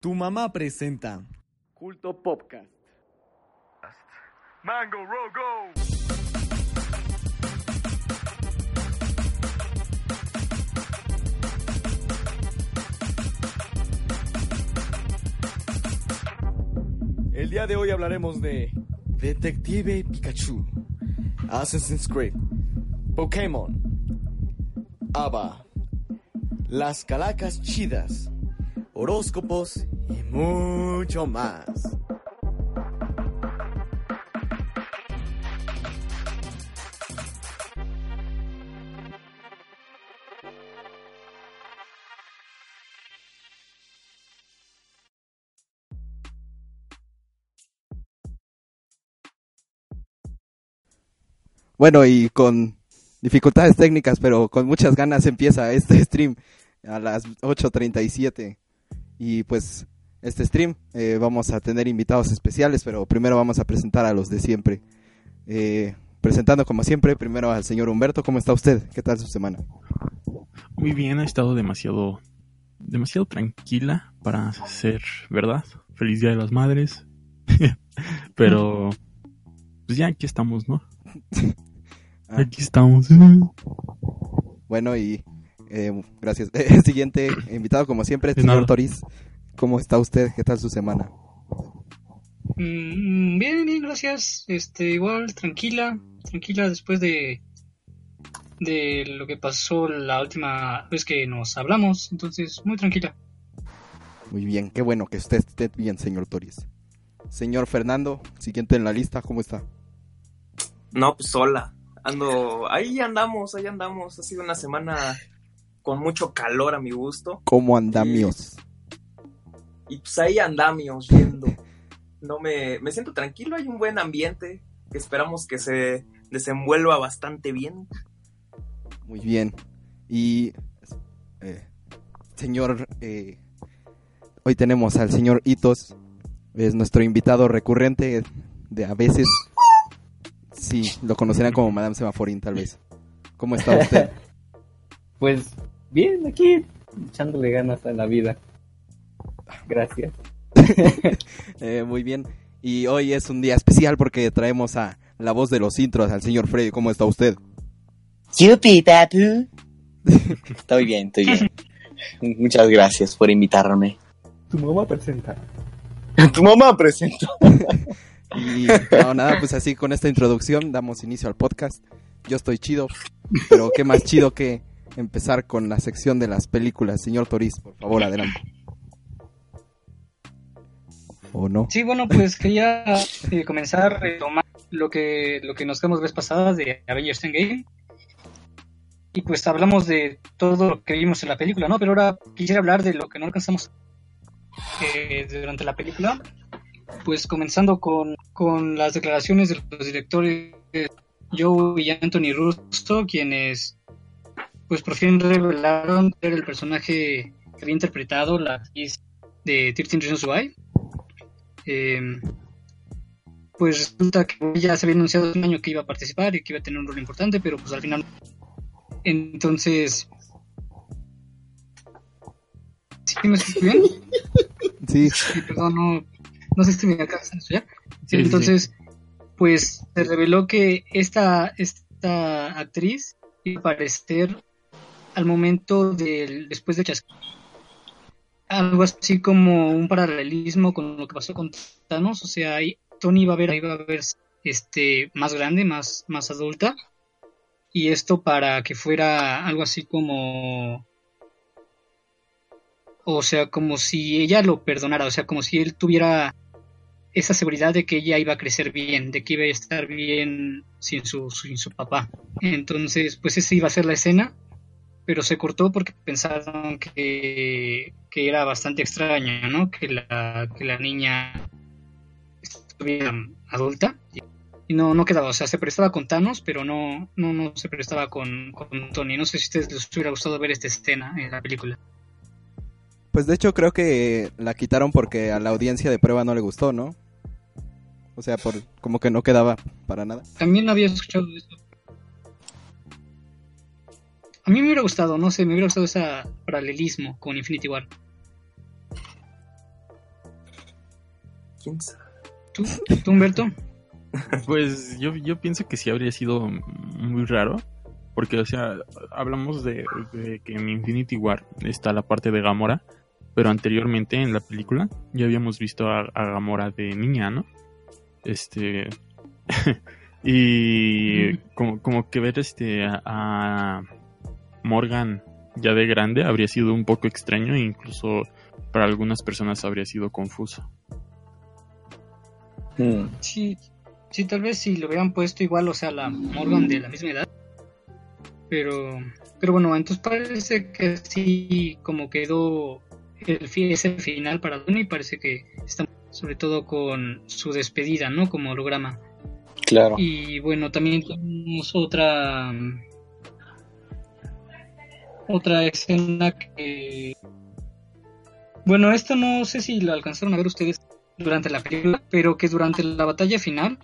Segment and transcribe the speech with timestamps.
[0.00, 1.24] Tu mamá presenta
[1.74, 2.70] Culto Podcast.
[4.62, 5.72] Mango Rogo.
[17.32, 18.72] El día de hoy hablaremos de
[19.22, 20.64] Detective Pikachu,
[21.48, 22.34] Assassin's Creed,
[23.14, 23.72] Pokémon,
[25.14, 25.64] ABBA,
[26.68, 28.28] las calacas chidas,
[28.94, 31.96] horóscopos y mucho más.
[51.82, 52.76] Bueno, y con
[53.22, 56.36] dificultades técnicas, pero con muchas ganas empieza este stream
[56.86, 58.56] a las 8.37.
[59.18, 59.88] Y pues
[60.20, 64.28] este stream eh, vamos a tener invitados especiales, pero primero vamos a presentar a los
[64.28, 64.80] de siempre.
[65.48, 68.88] Eh, presentando como siempre, primero al señor Humberto, ¿cómo está usted?
[68.94, 69.58] ¿Qué tal su semana?
[70.76, 72.20] Muy bien, ha estado demasiado,
[72.78, 75.64] demasiado tranquila para ser verdad.
[75.96, 77.08] Feliz Día de las Madres.
[78.36, 78.90] Pero,
[79.88, 80.80] pues ya aquí estamos, ¿no?
[82.32, 83.08] Ah, Aquí estamos.
[84.68, 85.22] bueno, y
[85.68, 86.50] eh, gracias.
[86.54, 88.64] El siguiente invitado, como siempre, señor.
[88.64, 89.02] Toriz.
[89.56, 90.30] ¿Cómo está usted?
[90.34, 91.10] ¿Qué tal su semana?
[92.56, 94.44] Mm, bien, bien, gracias.
[94.48, 97.42] Este, igual, tranquila, tranquila después de
[98.60, 103.14] de lo que pasó la última vez que nos hablamos, entonces muy tranquila.
[104.30, 106.66] Muy bien, qué bueno que usted esté bien, señor Toriz.
[107.28, 109.64] Señor Fernando, siguiente en la lista, ¿cómo está?
[110.92, 111.74] No, pues sola.
[112.04, 114.18] Ando, ahí andamos, ahí andamos.
[114.18, 115.16] Ha sido una semana
[115.82, 117.40] con mucho calor a mi gusto.
[117.44, 118.56] ¿Cómo andamios?
[119.88, 121.46] Y pues ahí andamios viendo.
[122.20, 127.52] No me, me siento tranquilo, hay un buen ambiente que esperamos que se desenvuelva bastante
[127.52, 127.88] bien.
[129.06, 129.54] Muy bien.
[130.08, 130.52] Y,
[131.40, 131.66] eh,
[132.36, 133.38] señor, eh,
[134.44, 135.96] hoy tenemos al señor Itos,
[136.54, 138.22] es nuestro invitado recurrente
[138.70, 139.28] de a veces.
[140.62, 142.78] Sí, lo conocerán como Madame Semaforín, tal vez.
[143.36, 144.10] ¿Cómo está usted?
[145.18, 145.50] Pues
[145.92, 146.64] bien, aquí
[147.08, 148.36] echándole ganas a la vida.
[149.68, 150.12] Gracias.
[151.60, 152.26] Eh, muy bien.
[152.60, 156.22] Y hoy es un día especial porque traemos a la voz de los intros, al
[156.22, 156.72] señor Freddy.
[156.72, 157.36] ¿Cómo está usted?
[158.36, 159.46] Yupi, papu.
[160.56, 161.50] Estoy bien, estoy bien.
[162.38, 163.96] Muchas gracias por invitarme.
[164.50, 165.36] Tu mamá presenta.
[166.32, 167.28] Tu mamá presenta.
[168.36, 171.84] Y no, nada, pues así con esta introducción damos inicio al podcast.
[172.28, 172.88] Yo estoy chido,
[173.48, 174.62] pero qué más chido que
[174.96, 177.02] empezar con la sección de las películas.
[177.02, 178.40] Señor Toriz, por favor, adelante.
[181.32, 181.66] ¿O no?
[181.70, 182.84] Sí, bueno, pues quería
[183.30, 187.64] eh, comenzar a retomar lo que lo que nos quedamos vez pasada de Avengers Endgame.
[189.14, 191.78] Y pues hablamos de todo lo que vimos en la película, ¿no?
[191.78, 193.70] Pero ahora quisiera hablar de lo que no alcanzamos
[194.82, 196.20] eh, durante la película.
[197.04, 200.54] Pues comenzando con, con las declaraciones de los directores
[201.36, 203.78] Joe y Anthony Russo, quienes
[204.68, 209.02] pues por fin revelaron ser el personaje que había interpretado la actriz
[209.44, 210.54] de 13 Reasons Why.
[211.66, 212.20] Eh,
[213.58, 216.42] pues resulta que ya se había anunciado hace un año que iba a participar y
[216.42, 218.04] que iba a tener un rol importante, pero pues al final.
[219.04, 220.08] Entonces.
[223.04, 223.82] ¿Sí me escuchas bien?
[224.88, 226.04] Sí, Sí, perdón, no,
[226.56, 227.66] no sé si me alcanzan a escuchar.
[228.06, 228.72] Sí, sí, Entonces,
[229.36, 234.42] pues se reveló que esta, esta actriz iba a aparecer
[235.14, 237.20] al momento del después de Chasquilla.
[238.48, 241.50] Algo así como un paralelismo con lo que pasó con
[241.88, 244.00] Thanos, o sea, ahí Tony iba a ver, iba a ver
[244.44, 246.76] este más grande, más, más adulta,
[247.72, 250.84] y esto para que fuera algo así como
[253.04, 256.34] o sea, como si ella lo perdonara, o sea, como si él tuviera
[257.14, 260.64] esa seguridad de que ella iba a crecer bien, de que iba a estar bien
[260.78, 262.08] sin su, sin su papá.
[262.40, 264.34] Entonces, pues esa iba a ser la escena,
[265.04, 269.70] pero se cortó porque pensaron que, que era bastante extraño, ¿no?
[269.70, 271.48] Que la, que la niña
[272.40, 273.12] estuviera
[273.48, 273.96] adulta.
[274.68, 277.68] Y no, no quedaba, o sea, se prestaba con Thanos, pero no, no, no se
[277.68, 279.18] prestaba con, con Tony.
[279.18, 281.78] No sé si a ustedes les hubiera gustado ver esta escena en la película.
[283.10, 286.40] pues de hecho creo que la quitaron porque a la audiencia de prueba no le
[286.40, 286.94] gustó, ¿no?
[288.14, 289.56] O sea, por como que no quedaba
[289.86, 290.22] para nada.
[290.38, 291.48] También había escuchado eso.
[294.44, 296.04] A mí me hubiera gustado, no sé, me hubiera gustado ese
[296.44, 297.86] paralelismo con Infinity War.
[301.62, 302.02] ¿Quién sabe?
[302.52, 302.64] ¿Tú,
[303.04, 303.50] tú Humberto?
[304.46, 306.46] Pues yo, yo pienso que sí habría sido
[306.98, 307.56] muy raro.
[308.14, 308.76] Porque, o sea,
[309.10, 312.82] hablamos de, de que en Infinity War está la parte de Gamora.
[313.34, 317.46] Pero anteriormente en la película ya habíamos visto a, a Gamora de niña, ¿no?
[318.24, 318.88] Este.
[320.22, 323.82] y como, como que ver este a, a
[324.62, 325.22] Morgan
[325.56, 328.22] ya de grande habría sido un poco extraño e incluso
[328.72, 330.70] para algunas personas habría sido confuso.
[332.78, 333.04] Mm.
[333.20, 333.56] Sí,
[334.10, 337.10] sí, tal vez si lo hubieran puesto igual, o sea, la Morgan de la misma
[337.10, 337.28] edad.
[338.48, 338.98] Pero,
[339.40, 342.80] pero bueno, entonces parece que sí, como quedó
[343.26, 348.28] el, fi- ese final para Tony, parece que está sobre todo con su despedida, ¿no?
[348.28, 349.00] Como holograma.
[349.66, 349.96] Claro.
[349.98, 352.52] Y bueno, también tenemos otra
[355.28, 357.14] otra escena que
[358.64, 360.80] bueno, esto no sé si lo alcanzaron a ver ustedes
[361.18, 363.78] durante la película, pero que durante la batalla final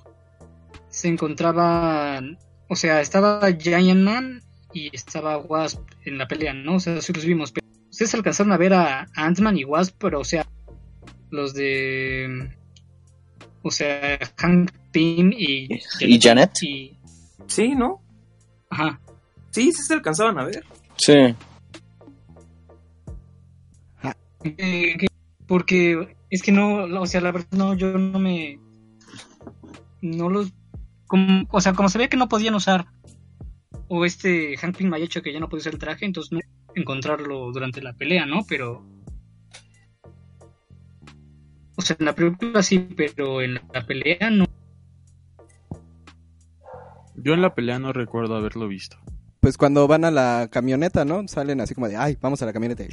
[0.89, 2.39] se encontraban,
[2.69, 4.43] o sea, estaba Giant Man
[4.73, 6.77] y estaba Wasp en la pelea, ¿no?
[6.77, 10.21] O sea, sí los vimos, pero ustedes alcanzaron a ver a Ant-Man y Wasp, pero
[10.21, 10.47] o sea,
[11.31, 12.51] los de
[13.63, 15.69] o sea, Hank Pym y
[16.01, 16.51] ¿Y Janet?
[16.63, 16.97] y
[17.47, 18.01] Sí, ¿no?
[18.71, 19.01] ajá,
[19.51, 20.65] Sí, sí se alcanzaban a ver.
[20.97, 21.35] Sí.
[24.45, 25.07] Eh, que-
[25.47, 28.59] porque es que no, o sea, la verdad no, yo no me,
[30.03, 30.53] no los,
[31.07, 32.87] como, o sea, como se ve que no podían usar,
[33.89, 36.33] o este Hank Pym me ha hecho que ya no podía usar el traje, entonces
[36.33, 36.41] no
[36.75, 38.45] encontrarlo durante la pelea, ¿no?
[38.49, 38.85] Pero,
[41.89, 44.45] sea, en la película sí, pero en la pelea no.
[47.17, 48.97] Yo en la pelea no recuerdo haberlo visto.
[49.41, 51.27] Pues cuando van a la camioneta, ¿no?
[51.29, 52.85] Salen así como de, ay, vamos a la camioneta.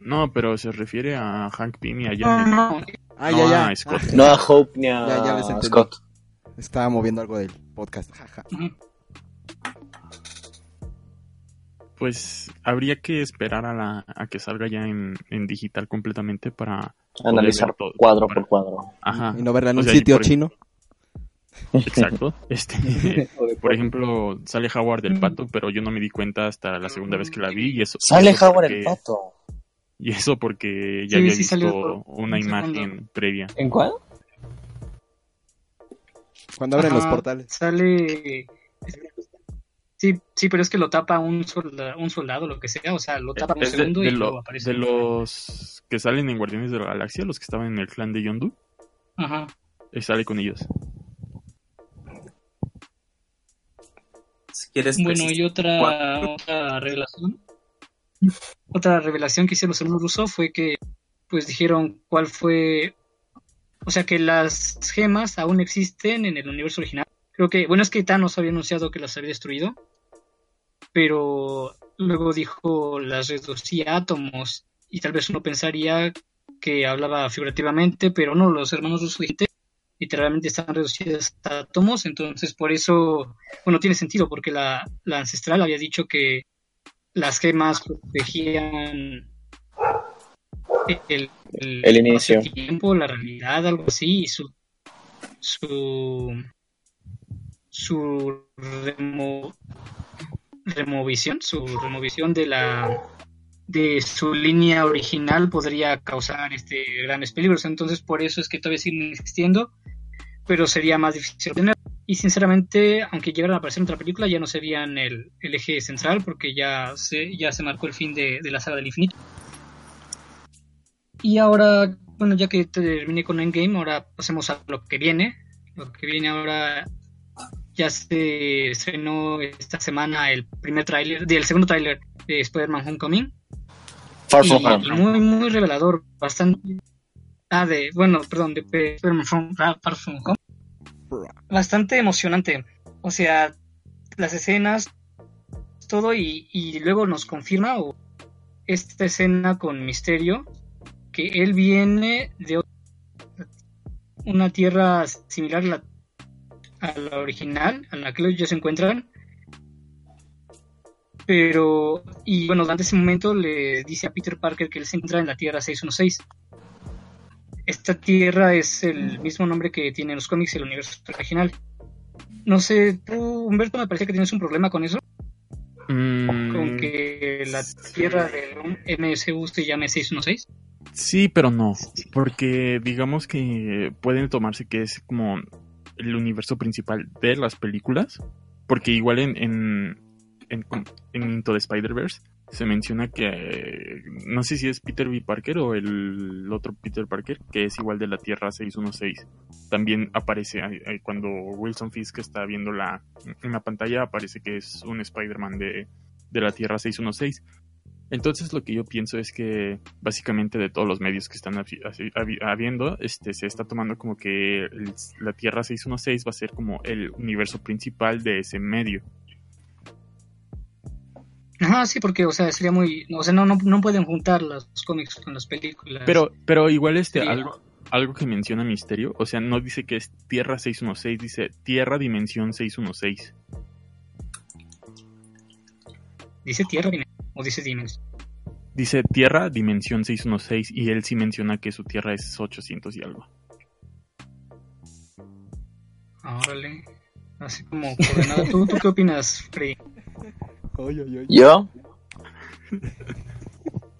[0.00, 2.54] No, pero se refiere a Hank Pym y a No, Janet.
[2.54, 2.80] no,
[3.18, 3.68] Ah, No, ya, ya.
[3.68, 4.02] a Scott.
[4.12, 5.66] No a Hope ni a Ya, ya les entendí.
[5.66, 5.96] Scott.
[6.56, 8.12] Estaba moviendo algo del podcast.
[8.12, 8.44] Jaja.
[11.98, 16.94] Pues habría que esperar a, la, a que salga ya en, en digital completamente para...
[17.24, 17.92] Analizar todo.
[17.96, 18.76] cuadro Para- por cuadro.
[19.00, 19.34] Ajá.
[19.38, 20.52] Y no verla en O un sea, sitio por- chino.
[21.72, 22.34] Exacto.
[22.50, 23.28] Este, de
[23.60, 27.16] por ejemplo, sale Howard del Pato, pero yo no me di cuenta hasta la segunda
[27.16, 27.96] vez que la vi y eso.
[27.98, 29.18] Sale eso Howard porque- el pato.
[29.98, 33.02] Y eso porque ya Sí, había sí visto salió una un imagen segundo.
[33.14, 33.46] previa.
[33.56, 33.92] ¿En cuál?
[36.58, 37.46] Cuando abren los portales.
[37.48, 38.46] Sale.
[39.98, 42.92] Sí, sí, pero es que lo tapa un, solda- un soldado, lo que sea.
[42.94, 44.72] O sea, lo tapa un de, segundo de y lo- luego aparece.
[44.72, 48.12] de los que salen en Guardianes de la Galaxia, los que estaban en el clan
[48.12, 48.52] de Yondu,
[49.16, 49.46] Ajá.
[49.92, 50.66] eh, sale con ellos.
[54.52, 57.40] Si quieres, Bueno, precis- y otra, otra revelación.
[58.68, 60.76] Otra revelación que hicieron los hermanos Russo fue que,
[61.28, 62.94] pues dijeron cuál fue.
[63.84, 67.04] O sea, que las gemas aún existen en el universo original.
[67.32, 69.74] Creo que, bueno, es que Thanos había anunciado que las había destruido.
[70.96, 74.64] Pero luego dijo las reducía a átomos.
[74.88, 76.10] Y tal vez uno pensaría
[76.58, 79.22] que hablaba figurativamente, pero no, los hermanos Russo
[79.98, 83.36] literalmente están reducidas a átomos, entonces por eso
[83.66, 86.44] bueno, tiene sentido porque la, la ancestral había dicho que
[87.12, 89.28] las gemas protegían
[91.10, 92.40] el, el, El inicio.
[92.40, 94.50] el tiempo, la realidad, algo así, y su
[95.40, 96.42] su
[97.68, 99.54] su remo-
[100.66, 103.02] removisión, su removisión de la
[103.68, 107.64] de su línea original podría causar este grandes peligros.
[107.64, 109.72] Entonces, por eso es que todavía siguen existiendo,
[110.46, 111.74] pero sería más difícil obtener.
[112.08, 115.80] Y sinceramente, aunque llegaran a aparecer en otra película, ya no serían el, el eje
[115.80, 119.16] central, porque ya se, ya se marcó el fin de, de la saga del infinito.
[121.22, 125.36] Y ahora, bueno, ya que terminé con Endgame, ahora pasemos a lo que viene.
[125.74, 126.86] Lo que viene ahora
[127.76, 133.32] ya se estrenó esta semana el primer tráiler, del segundo tráiler de Spider-Man Homecoming.
[134.28, 135.00] Far Y, From y Home.
[135.00, 136.78] muy, muy revelador, bastante.
[137.50, 141.28] Ah, de, bueno, perdón, de Spider-Man From- Far From Home.
[141.48, 142.64] Bastante emocionante.
[143.02, 143.54] O sea,
[144.16, 144.90] las escenas,
[145.86, 147.94] todo, y, y luego nos confirma o,
[148.66, 150.44] esta escena con Misterio
[151.12, 152.60] que él viene de
[154.24, 155.82] una tierra similar a la,
[156.86, 159.08] a la original, a la que ellos se encuentran.
[161.26, 165.20] Pero, y bueno, durante ese momento le dice a Peter Parker que él se encuentra
[165.20, 166.18] en la Tierra 616.
[167.66, 171.50] esta tierra es el mismo nombre que tiene en los cómics el universo original.
[172.44, 175.00] No sé, tú, Humberto, me parece que tienes un problema con eso,
[175.88, 177.62] Mm, con que la
[177.94, 180.48] tierra del MSU se llame 616.
[180.92, 181.74] Sí, pero no.
[182.12, 185.40] Porque digamos que pueden tomarse que es como
[185.96, 188.18] el universo principal de las películas.
[188.66, 190.00] Porque igual en, en,
[190.48, 190.64] en,
[191.12, 195.20] en Into the Spider-Verse se menciona que no sé si es Peter B.
[195.20, 199.26] Parker o el otro Peter Parker, que es igual de la Tierra 616.
[199.68, 200.60] También aparece
[201.02, 203.02] cuando Wilson Fisk está viendo la,
[203.42, 205.88] en la pantalla, aparece que es un Spider-Man de,
[206.30, 207.42] de la Tierra 616.
[208.10, 211.54] Entonces lo que yo pienso es que básicamente de todos los medios que están
[212.42, 216.80] habiendo, este, se está tomando como que el- la Tierra 616 va a ser como
[216.84, 219.02] el universo principal de ese medio.
[221.58, 223.06] Ajá, sí, porque, o sea, sería muy.
[223.14, 226.02] O sea, no, no, no pueden juntar los cómics con las películas.
[226.06, 227.26] Pero, pero igual este, Sí.
[227.28, 227.60] algo,
[227.90, 232.52] algo que menciona Misterio, o sea, no dice que es Tierra 616, dice Tierra Dimensión
[232.52, 233.34] 616.
[236.44, 237.05] ¿Dice tierra Dimen-
[237.36, 238.02] o dice Dimension?
[238.74, 243.26] Dice Tierra Dimensión 616 y él sí menciona que su Tierra es 800 y algo.
[246.22, 246.84] Ah, Órale.
[247.38, 248.44] Así como coordenada.
[248.50, 249.76] ¿Tú, ¿Tú qué opinas, Freddy?
[250.76, 251.26] Oy, oy, oy.
[251.28, 251.68] ¿Yo?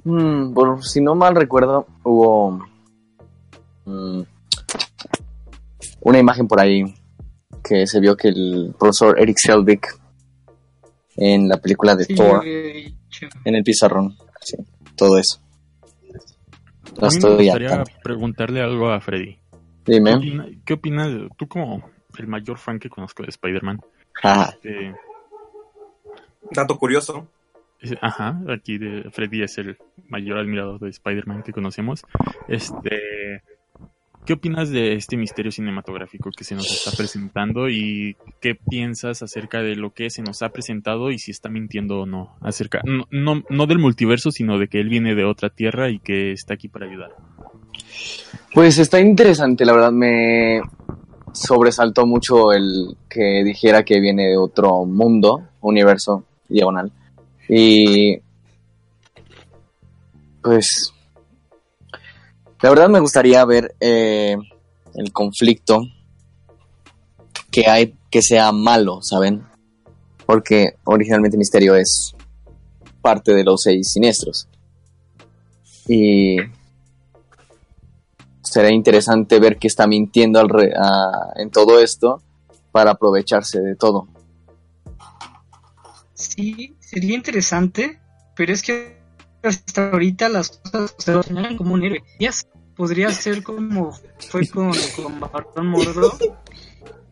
[0.08, 2.64] Mm, por si no mal recuerdo, hubo
[3.86, 4.20] mm,
[6.02, 6.84] una imagen por ahí
[7.64, 9.80] que se vio que el profesor Eric Selvig
[11.16, 12.44] en la película de Sí, Thor,
[13.44, 14.56] en el pizarrón, sí,
[14.96, 15.40] todo eso.
[17.00, 19.38] A mí me gustaría preguntarle algo a Freddy.
[19.84, 20.58] ¿Qué, Dime.
[20.64, 23.80] qué opinas, de- tú como el mayor fan que conozco de Spider-Man?
[24.22, 24.94] Ah, este,
[26.50, 27.28] Dato curioso.
[28.00, 29.76] Ajá, aquí de Freddy es el
[30.08, 32.04] mayor admirador de Spider-Man que conocemos.
[32.48, 32.98] Este,
[34.26, 39.62] ¿qué opinas de este misterio cinematográfico que se nos está presentando y qué piensas acerca
[39.62, 43.06] de lo que se nos ha presentado y si está mintiendo o no acerca no
[43.48, 46.68] no, del multiverso, sino de que él viene de otra tierra y que está aquí
[46.68, 47.14] para ayudar?
[48.52, 50.60] Pues está interesante, la verdad me
[51.32, 56.90] sobresaltó mucho el que dijera que viene de otro mundo, universo, diagonal.
[57.48, 58.18] Y
[60.42, 60.92] pues
[62.62, 64.36] la verdad me gustaría ver eh,
[64.94, 65.82] el conflicto
[67.50, 69.44] que hay que sea malo, ¿saben?
[70.24, 72.14] Porque originalmente Misterio es
[73.00, 74.48] parte de los seis siniestros.
[75.86, 76.36] Y
[78.42, 80.72] será interesante ver que está mintiendo al re-
[81.36, 82.22] en todo esto
[82.72, 84.08] para aprovecharse de todo.
[86.14, 88.00] Sí, sería interesante,
[88.34, 89.00] pero es que
[89.48, 92.02] hasta ahorita las cosas se lo señalan como un héroe.
[92.20, 92.30] Ya
[92.76, 93.92] podría ser como
[94.30, 96.18] fue con, con Barón Mordo,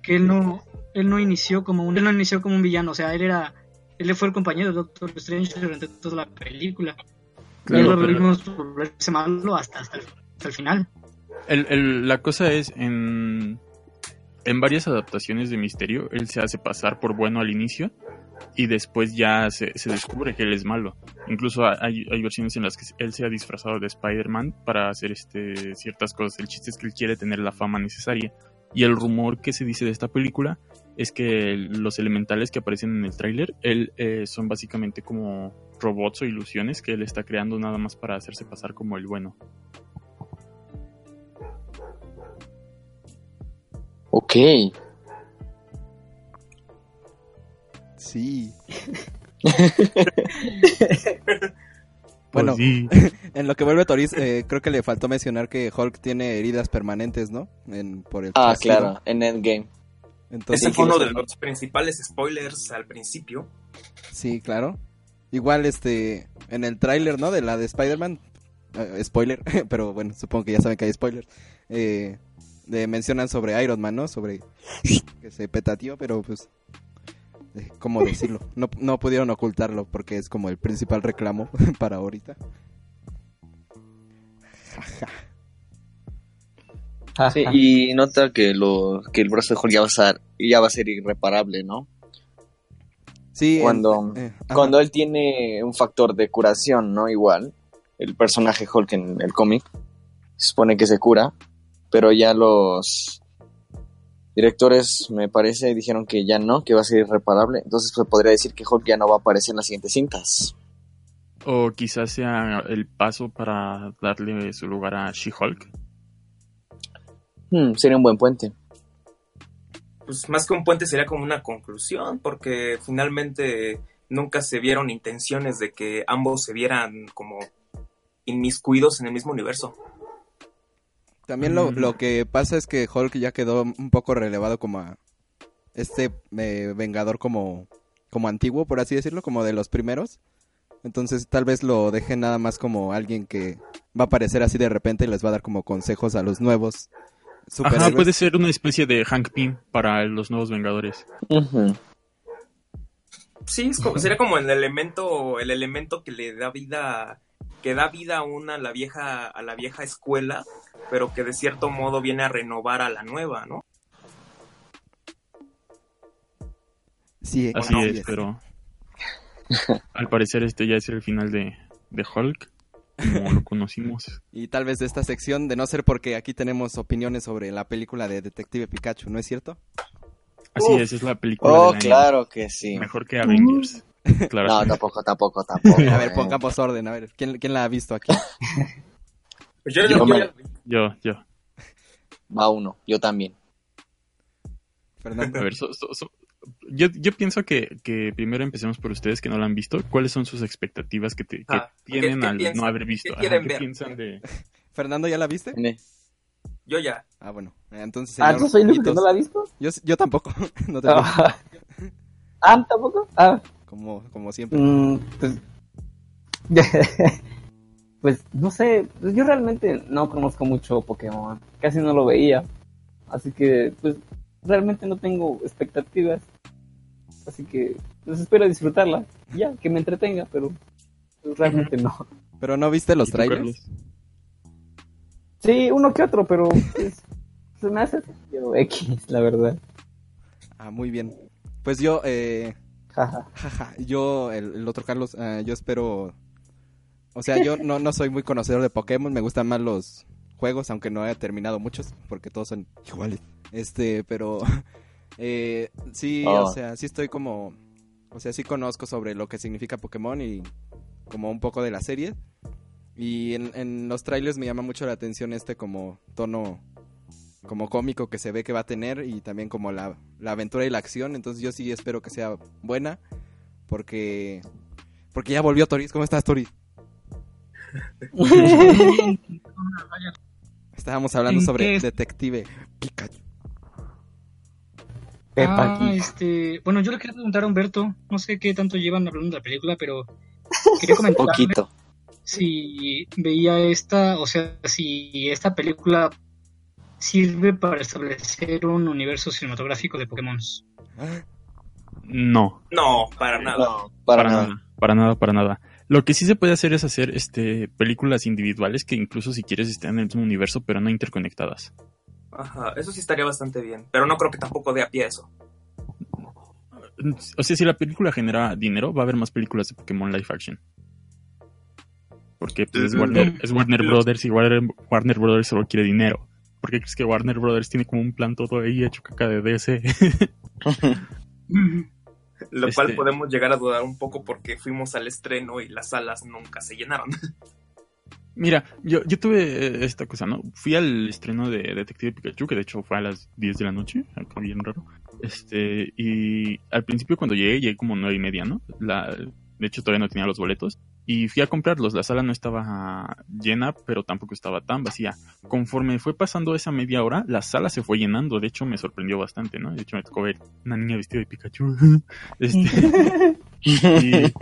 [0.02, 0.62] que él no,
[0.94, 3.54] él no inició como un, él no inició como un villano, o sea, él era,
[3.98, 6.94] él fue el compañero de Doctor Strange durante toda la película.
[7.68, 10.04] y él lo vimos volverse malo hasta, hasta, el,
[10.36, 10.88] hasta el final.
[11.48, 13.58] El- el- la cosa es, en,
[14.44, 17.90] en varias adaptaciones de Misterio, él se hace pasar por bueno al inicio
[18.56, 20.96] y después ya se, descubre que él es malo.
[21.28, 25.12] Incluso hay, hay versiones en las que él se ha disfrazado de Spider-Man para hacer
[25.12, 26.38] este, ciertas cosas.
[26.40, 28.32] El chiste es que él quiere tener la fama necesaria.
[28.74, 30.58] Y el rumor que se dice de esta película
[30.96, 36.24] es que los elementales que aparecen en el tráiler, eh, son básicamente como robots o
[36.24, 39.36] ilusiones que él está creando nada más para hacerse pasar como el bueno.
[44.16, 44.34] Ok.
[47.96, 48.52] Sí.
[52.30, 52.88] Pues Bueno, sí.
[53.34, 56.68] en lo que vuelve Toris, eh, creo que le faltó mencionar que Hulk tiene heridas
[56.68, 57.48] permanentes, ¿no?
[57.68, 59.68] En, por el Ah, claro, en Endgame.
[60.30, 63.46] Entonces, Ese fue uno de los principales spoilers al principio.
[64.10, 64.78] sí, claro.
[65.30, 67.30] Igual, este, en el tráiler, ¿no?
[67.30, 68.18] De la de Spider-Man,
[68.78, 71.28] eh, spoiler, pero bueno, supongo que ya saben que hay spoilers.
[71.68, 72.18] Eh,
[72.66, 74.08] mencionan sobre Iron Man, ¿no?
[74.08, 74.40] Sobre
[75.20, 76.48] que se petateó, pero pues,
[77.54, 78.40] eh, ¿cómo decirlo?
[78.54, 82.36] No, no pudieron ocultarlo porque es como el principal reclamo para ahorita.
[87.32, 90.60] Sí, y nota que lo que el brazo de Hulk ya va a ser, ya
[90.60, 91.86] va a ser irreparable, ¿no?
[93.32, 97.08] Sí, Cuando, eh, cuando él tiene un factor de curación, ¿no?
[97.08, 97.52] Igual,
[97.98, 99.64] el personaje Hulk en el cómic
[100.36, 101.32] se supone que se cura,
[101.94, 103.22] pero ya los
[104.34, 107.60] directores, me parece, dijeron que ya no, que va a ser irreparable.
[107.62, 110.56] Entonces se podría decir que Hulk ya no va a aparecer en las siguientes cintas.
[111.46, 115.70] O quizás sea el paso para darle su lugar a She-Hulk.
[117.52, 118.50] Hmm, sería un buen puente.
[120.04, 125.60] Pues más que un puente sería como una conclusión, porque finalmente nunca se vieron intenciones
[125.60, 127.38] de que ambos se vieran como
[128.24, 129.76] inmiscuidos en el mismo universo.
[131.26, 134.96] También lo, lo que pasa es que Hulk ya quedó un poco relevado como a
[135.74, 137.66] este eh, Vengador como,
[138.10, 140.20] como antiguo, por así decirlo, como de los primeros.
[140.82, 143.56] Entonces tal vez lo dejen nada más como alguien que
[143.98, 146.40] va a aparecer así de repente y les va a dar como consejos a los
[146.42, 146.90] nuevos.
[147.64, 151.06] Ajá, puede ser una especie de Hank Pym para los nuevos Vengadores.
[153.46, 157.20] Sí, es como- sería como el elemento, el elemento que le da vida,
[157.64, 160.44] que da vida a una a la vieja, a la vieja escuela,
[160.90, 163.64] pero que de cierto modo viene a renovar a la nueva, ¿no?
[167.22, 168.38] Sí, Así así es, pero
[169.94, 171.56] al parecer este ya es el final de,
[171.88, 172.50] de Hulk,
[172.98, 174.20] como lo conocimos.
[174.30, 177.66] Y tal vez de esta sección, de no ser porque aquí tenemos opiniones sobre la
[177.66, 179.56] película de Detective Pikachu, ¿no es cierto?
[180.52, 181.80] Así es, es la película Oh, del año.
[181.80, 182.78] claro que sí.
[182.78, 183.82] Mejor que Avengers.
[184.30, 184.48] Claro.
[184.48, 185.80] No, tampoco, tampoco, tampoco.
[185.90, 188.12] A ver, pongamos orden, a ver, ¿quién, quién la ha visto aquí?
[189.62, 190.32] Pues yo, Yo yo- me- yo-
[190.64, 191.24] Yo, yo.
[192.36, 193.34] Va uno, yo también.
[195.00, 195.38] Fernando.
[195.38, 196.10] A ver, so- so- so-
[196.70, 199.78] yo, yo pienso que, que primero empecemos por ustedes que no la han visto.
[199.90, 203.08] ¿Cuáles son sus expectativas que, te- que Ah, tienen ¿qué- qué al no haber visto?
[203.08, 203.58] ¿Qué Ajá, quieren ¿qué ver?
[203.58, 204.20] piensan de...?
[204.72, 205.54] Fernando, ¿ya la viste?
[206.66, 207.04] Yo ya.
[207.20, 209.44] Ah, bueno, entonces Ah, ¿tú soy el único que no la ha visto?
[209.60, 210.30] Yo, yo tampoco,
[210.68, 211.36] no te preocupes, Ah,
[212.40, 213.08] Ah, ¿tampoco?
[213.16, 213.40] Ah,
[213.74, 214.58] como, como siempre.
[214.58, 215.38] mm, pues...
[218.00, 222.44] pues, no sé, pues yo realmente no conozco mucho Pokémon, casi no lo veía,
[223.08, 223.96] así que, pues,
[224.42, 226.22] realmente no tengo expectativas,
[227.26, 230.52] así que, pues espero disfrutarla, ya, que me entretenga, pero
[231.22, 231.94] pues, realmente no.
[232.40, 233.70] Pero no viste los ¿Y tú, trailers.
[235.38, 237.02] Sí, uno que otro, pero pues,
[237.58, 239.56] se me hace sentido X, la verdad.
[240.58, 241.14] Ah, muy bien.
[241.62, 242.54] Pues yo, eh,
[242.94, 243.28] Jaja.
[243.34, 246.14] jaja, yo, el, el otro Carlos, eh, yo espero,
[247.14, 250.70] o sea, yo no, no soy muy conocedor de Pokémon, me gustan más los juegos,
[250.70, 253.20] aunque no he terminado muchos, porque todos son iguales.
[253.52, 254.38] Este, pero,
[255.18, 256.44] eh, sí, Oh.
[256.44, 257.52] o sea, sí estoy como,
[258.10, 260.42] o sea, sí conozco sobre lo que significa Pokémon y
[261.10, 262.14] como un poco de la serie.
[262.96, 266.60] Y en, en los trailers me llama mucho la atención este como tono
[267.44, 270.64] como cómico que se ve que va a tener y también como la, la aventura
[270.64, 271.14] y la acción.
[271.14, 272.98] Entonces yo sí espero que sea buena
[273.68, 274.42] porque
[275.12, 275.92] porque ya volvió Toris.
[275.92, 276.48] ¿Cómo estás, Toris?
[280.76, 282.44] Estábamos hablando ¿En sobre Detective
[282.78, 283.24] Pikachu.
[285.34, 289.08] Pepa Ah, este, bueno, yo le quería preguntar a Humberto, no sé qué tanto llevan
[289.08, 290.06] hablando de la película, pero
[290.80, 291.68] quería comentar Poquito.
[292.22, 296.10] si veía esta, o sea, si esta película
[297.04, 300.38] sirve para establecer un universo cinematográfico de Pokémon.
[302.04, 303.58] No, No, para nada.
[303.58, 304.46] No, para, para nada.
[304.48, 305.60] nada, para nada, para nada.
[305.88, 309.68] Lo que sí se puede hacer es hacer este películas individuales que incluso si quieres
[309.68, 311.72] estén en el mismo universo, pero no interconectadas.
[312.32, 315.30] Ajá, eso sí estaría bastante bien, pero no creo que tampoco dé a pie eso.
[317.36, 320.26] O sea, si la película genera dinero, va a haber más películas de Pokémon Live
[320.30, 320.58] Action.
[322.38, 323.00] Porque pues, es, Mm.
[323.00, 326.26] Warner, es Warner Brothers y Warner, Warner Brothers solo quiere dinero.
[326.64, 329.42] ¿Por qué crees que Warner Brothers tiene como un plan todo ahí hecho caca de
[329.42, 329.82] DC?
[332.50, 335.90] Lo Este- cual podemos llegar a dudar un poco porque fuimos al estreno y las
[335.90, 337.10] salas nunca se llenaron.
[338.34, 340.40] Mira, yo, yo tuve eh, esta cosa, ¿no?
[340.54, 343.72] Fui al estreno de Detective Pikachu, que de hecho fue a las 10 de la
[343.72, 344.86] noche, algo bien raro.
[345.20, 348.62] Este, y al principio cuando llegué, llegué como nueve y media, ¿no?
[348.80, 350.78] La, de hecho todavía no tenía los boletos.
[351.06, 351.92] Y fui a comprarlos.
[351.92, 355.14] La sala no estaba llena, pero tampoco estaba tan vacía.
[355.48, 358.40] Conforme fue pasando esa media hora, la sala se fue llenando.
[358.40, 359.70] De hecho, me sorprendió bastante, ¿no?
[359.74, 361.76] De hecho, me tocó ver una niña vestida de Pikachu.
[362.40, 364.32] Este, y,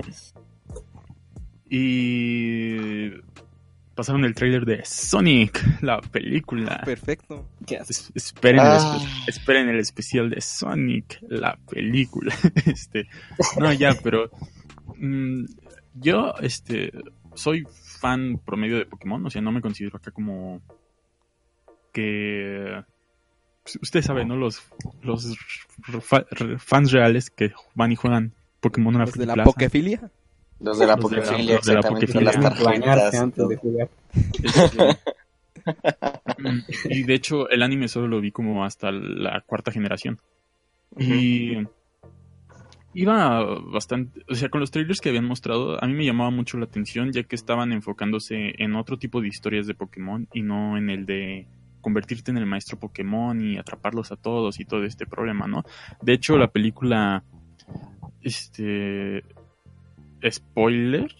[1.70, 3.10] y
[3.94, 6.80] pasaron el tráiler de Sonic, la película.
[6.84, 7.48] Perfecto.
[7.68, 8.98] Es- esperen, el Ah.
[8.98, 12.34] espe- esperen el especial de Sonic, la película.
[12.66, 13.08] este,
[13.58, 14.30] no, ya, pero
[14.96, 15.44] mm,
[15.94, 16.92] yo, este,
[17.34, 20.60] soy fan promedio de Pokémon, o sea, no me considero acá como
[21.92, 22.82] que
[23.62, 24.36] pues, usted sabe, ¿no?
[24.36, 24.62] Los,
[25.02, 25.36] los
[26.02, 26.26] fa-
[26.58, 29.50] fans reales que van y juegan Pokémon a la Los de la Plaza.
[29.50, 30.10] Pokefilia.
[30.60, 32.12] Los de la Los de la- Pokefilia, los de la exactamente.
[32.64, 32.96] Pokefilia.
[32.96, 33.88] Las antes de jugar.
[36.90, 40.18] Y de hecho, el anime solo lo vi como hasta la cuarta generación.
[40.98, 41.56] Y
[42.94, 46.58] iba bastante, o sea, con los trailers que habían mostrado, a mí me llamaba mucho
[46.58, 50.76] la atención ya que estaban enfocándose en otro tipo de historias de Pokémon y no
[50.76, 51.46] en el de
[51.80, 55.64] convertirte en el maestro Pokémon y atraparlos a todos y todo este problema, ¿no?
[56.00, 57.24] De hecho, la película,
[58.20, 59.24] este,
[60.30, 61.12] spoiler,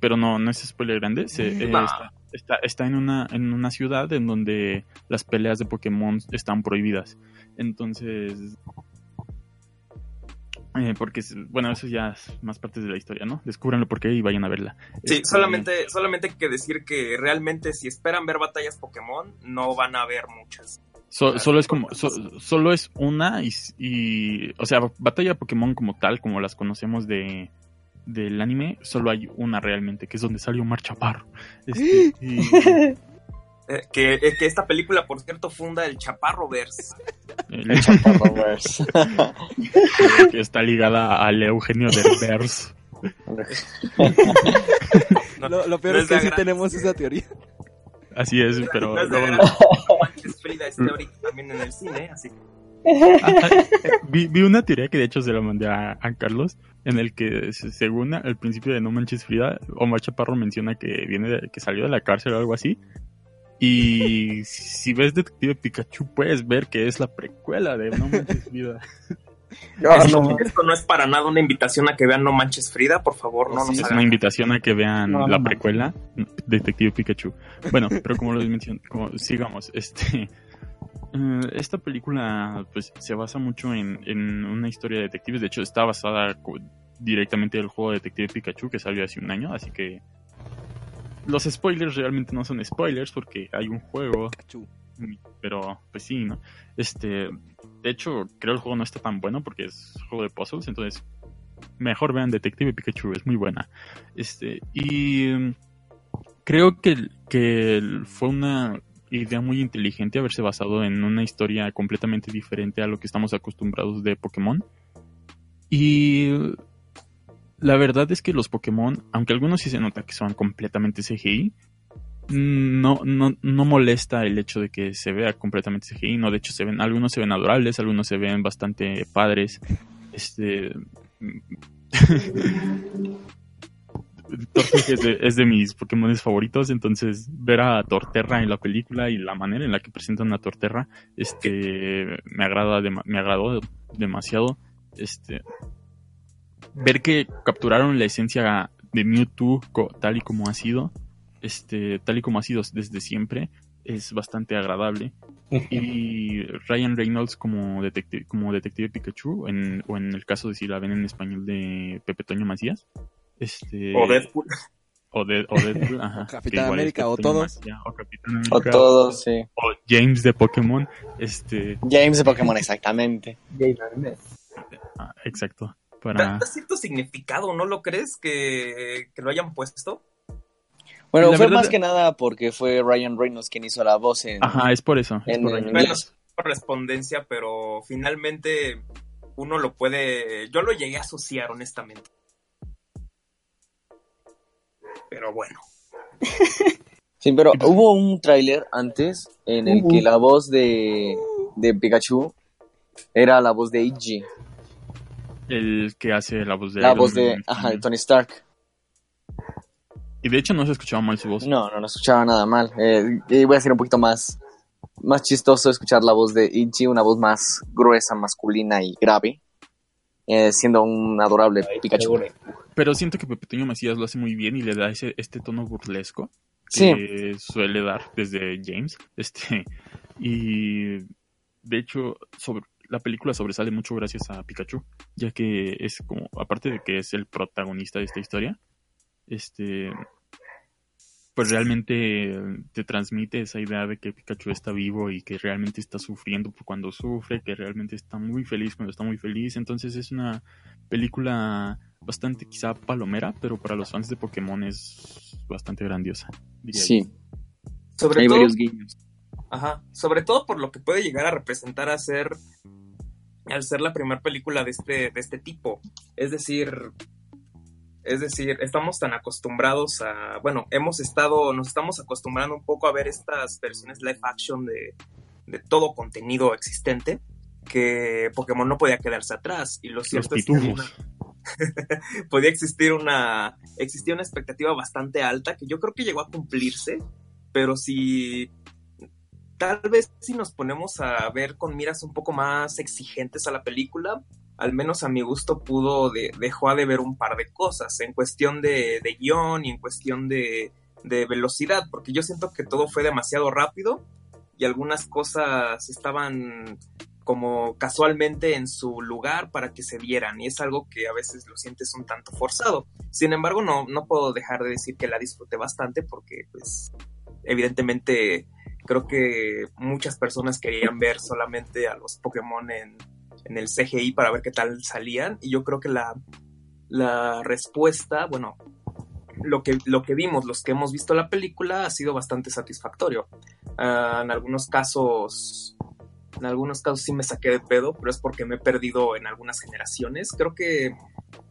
[0.00, 3.70] pero no, no es spoiler grande, se, eh, está, está, está en, una, en una
[3.70, 7.18] ciudad en donde las peleas de Pokémon están prohibidas.
[7.56, 8.56] Entonces,
[10.80, 13.40] eh, porque, bueno, eso ya es más partes de la historia, ¿no?
[13.44, 14.76] Descúbranlo por qué y vayan a verla.
[15.04, 19.74] Sí, Este, solamente, solamente hay que decir que realmente si esperan ver batallas Pokémon, no
[19.74, 20.80] van a ver muchas.
[21.10, 26.20] So- solo es como so- solo es una y, o sea batalla Pokémon como tal
[26.20, 27.50] como las conocemos de
[28.04, 31.26] del anime solo hay una realmente que es donde salió Mar Chaparro
[31.66, 32.40] Este, y-
[33.92, 36.94] que, eh, que esta película, por cierto, funda el Chaparroverse.
[37.50, 38.84] el- Chaparroverse.
[40.30, 42.74] que está ligada al Eugenio Derbez
[45.40, 47.24] No, Lo, lo peor no es que de sí tenemos esa teoría.
[48.16, 49.36] así es pero No es luego-
[50.42, 52.36] Frida está ahorita también en el cine, así que
[54.08, 57.12] vi, vi una teoría que de hecho se la mandé a, a Carlos en el
[57.12, 61.50] que se- según al principio de No Manches Frida Omar Chaparro menciona que viene de-
[61.52, 62.78] que salió de la cárcel o algo así
[63.60, 68.80] y si ves Detective Pikachu puedes ver que es la precuela de No Manches Frida
[70.04, 73.14] esto, esto no es para nada una invitación a que vean No Manches Frida, por
[73.14, 73.96] favor, no Sí, nos es hagan.
[73.98, 75.44] una invitación a que vean No, no, la no.
[75.44, 75.94] precuela
[76.46, 77.32] Detective Pikachu
[77.72, 80.28] bueno pero como lo mencioné como sigamos este
[81.14, 85.62] eh, esta película pues se basa mucho en, en una historia de detectives de hecho
[85.62, 86.38] está basada
[87.00, 90.02] directamente del juego Detective Pikachu que salió hace un año así que
[91.28, 94.66] los spoilers realmente no son spoilers porque hay un juego Pikachu.
[95.40, 96.40] pero pues sí, ¿no?
[96.76, 97.28] Este,
[97.82, 101.04] de hecho, creo el juego no está tan bueno porque es juego de puzzles, entonces
[101.78, 103.68] mejor vean Detective Pikachu, es muy buena.
[104.16, 105.54] Este, y mm,
[106.44, 112.82] creo que, que fue una idea muy inteligente haberse basado en una historia completamente diferente
[112.82, 114.64] a lo que estamos acostumbrados de Pokémon.
[115.68, 116.30] Y
[117.60, 121.52] la verdad es que los Pokémon, aunque algunos sí se nota que son completamente CGI,
[122.30, 126.52] no, no, no molesta el hecho de que se vea completamente CGI, no, de hecho
[126.52, 129.60] se ven, algunos se ven adorables, algunos se ven bastante padres,
[130.12, 130.72] este
[134.52, 139.08] Torterra es de, es de mis Pokémon favoritos, entonces ver a Torterra en la película
[139.10, 143.60] y la manera en la que presentan a Torterra, este me agrada me agradó
[143.96, 144.58] demasiado.
[144.96, 145.42] Este
[146.84, 149.60] ver que capturaron la esencia de Mewtwo
[150.00, 150.92] tal y como ha sido,
[151.42, 153.48] este, tal y como ha sido desde siempre,
[153.84, 155.12] es bastante agradable.
[155.70, 160.66] Y Ryan Reynolds como detective, como detective Pikachu, en, o en el caso de si
[160.66, 162.86] la ven en español de Pepe Toño Macías,
[163.40, 164.44] este, O Deadpool.
[165.08, 167.56] o, de, o Deadpool, ajá, Capitán América, Pepe o Toño todos.
[167.56, 169.40] Macías, o Capitán O América, todos, sí.
[169.54, 170.86] o James de Pokémon,
[171.18, 173.38] este, James de Pokémon, exactamente.
[174.98, 176.38] ah, exacto, para...
[176.38, 180.02] da cierto significado, ¿no lo crees que, que lo hayan puesto?
[181.10, 184.24] Bueno, La fue verdad- más que nada porque fue Ryan Reynolds quien hizo la voz
[184.26, 184.44] en...
[184.44, 185.22] Ajá, es por eso.
[185.26, 186.14] es En- por en Ryan Bueno, inglés.
[186.34, 188.82] correspondencia, pero finalmente
[189.36, 190.50] uno lo puede.
[190.50, 192.10] Yo lo llegué a asociar, honestamente.
[195.10, 195.58] Pero bueno.
[197.20, 201.16] Sí, pero hubo un tráiler antes en el que la voz de,
[201.56, 202.32] de Pikachu
[203.12, 204.22] era la voz de Iggy,
[205.48, 208.28] el que hace la voz de la Iron voz de, ajá, de Tony Stark.
[210.22, 211.46] Y de hecho no se escuchaba mal su voz.
[211.46, 212.72] No, no, no escuchaba nada mal.
[212.78, 214.38] Eh, y voy a decir un poquito más,
[215.02, 219.40] más chistoso escuchar la voz de Iggy, una voz más gruesa, masculina y grave,
[220.26, 222.20] eh, siendo un adorable Pikachu.
[222.74, 225.40] Pero siento que Pepe Toño Macías lo hace muy bien y le da ese, este
[225.40, 226.30] tono burlesco
[226.70, 228.96] Sí, que suele dar desde James.
[229.16, 229.64] Este,
[230.18, 230.98] y
[231.62, 234.82] de hecho, sobre, la película sobresale mucho gracias a Pikachu,
[235.14, 238.58] ya que es como, aparte de que es el protagonista de esta historia,
[239.26, 239.90] este
[241.34, 242.36] pues realmente
[242.72, 246.64] te transmite esa idea de que Pikachu está vivo y que realmente está sufriendo por
[246.64, 249.56] cuando sufre, que realmente está muy feliz cuando está muy feliz.
[249.56, 250.42] Entonces es una
[250.88, 256.26] película bastante quizá palomera, pero para los fans de Pokémon es bastante grandiosa.
[256.60, 257.04] diría sí.
[257.04, 257.10] yo.
[257.94, 258.98] Sobre Hay todo, varios guiños.
[259.50, 262.36] Ajá, sobre todo por lo que puede llegar a representar a ser
[263.46, 265.80] al ser la primera película de este, de este tipo.
[266.16, 266.92] Es decir,
[268.04, 272.92] es decir, estamos tan acostumbrados a, bueno, hemos estado, nos estamos acostumbrando un poco a
[272.92, 274.94] ver estas versiones live action de,
[275.46, 277.20] de todo contenido existente,
[277.68, 279.78] que Pokémon no podía quedarse atrás.
[279.82, 280.74] Y lo Los cierto es que
[282.30, 286.98] podía existir una, existía una expectativa bastante alta que yo creo que llegó a cumplirse,
[287.52, 288.50] pero si
[289.58, 293.62] tal vez si nos ponemos a ver con miras un poco más exigentes a la
[293.62, 294.22] película,
[294.56, 298.12] al menos a mi gusto pudo, de, dejó de ver un par de cosas en
[298.12, 300.72] cuestión de, guion y en cuestión de,
[301.04, 304.04] de velocidad, porque yo siento que todo fue demasiado rápido
[304.56, 306.78] y algunas cosas estaban
[307.22, 311.46] como casualmente en su lugar para que se vieran y es algo que a veces
[311.46, 312.86] lo sientes un tanto forzado.
[313.10, 316.90] Sin embargo, no, no puedo dejar de decir que la disfruté bastante porque pues
[317.44, 318.46] evidentemente
[318.88, 322.96] creo que muchas personas querían ver solamente a los Pokémon en,
[323.44, 326.14] el CGI para ver qué tal salían y yo creo que la,
[326.88, 328.56] la respuesta, bueno,
[329.42, 333.28] lo que, lo que vimos, los que hemos visto la película, ha sido bastante satisfactorio.
[333.78, 335.76] Uh, en algunos casos
[336.36, 339.26] en algunos casos sí me saqué de pedo, pero es porque me he perdido en
[339.26, 340.30] algunas generaciones.
[340.36, 340.92] Creo que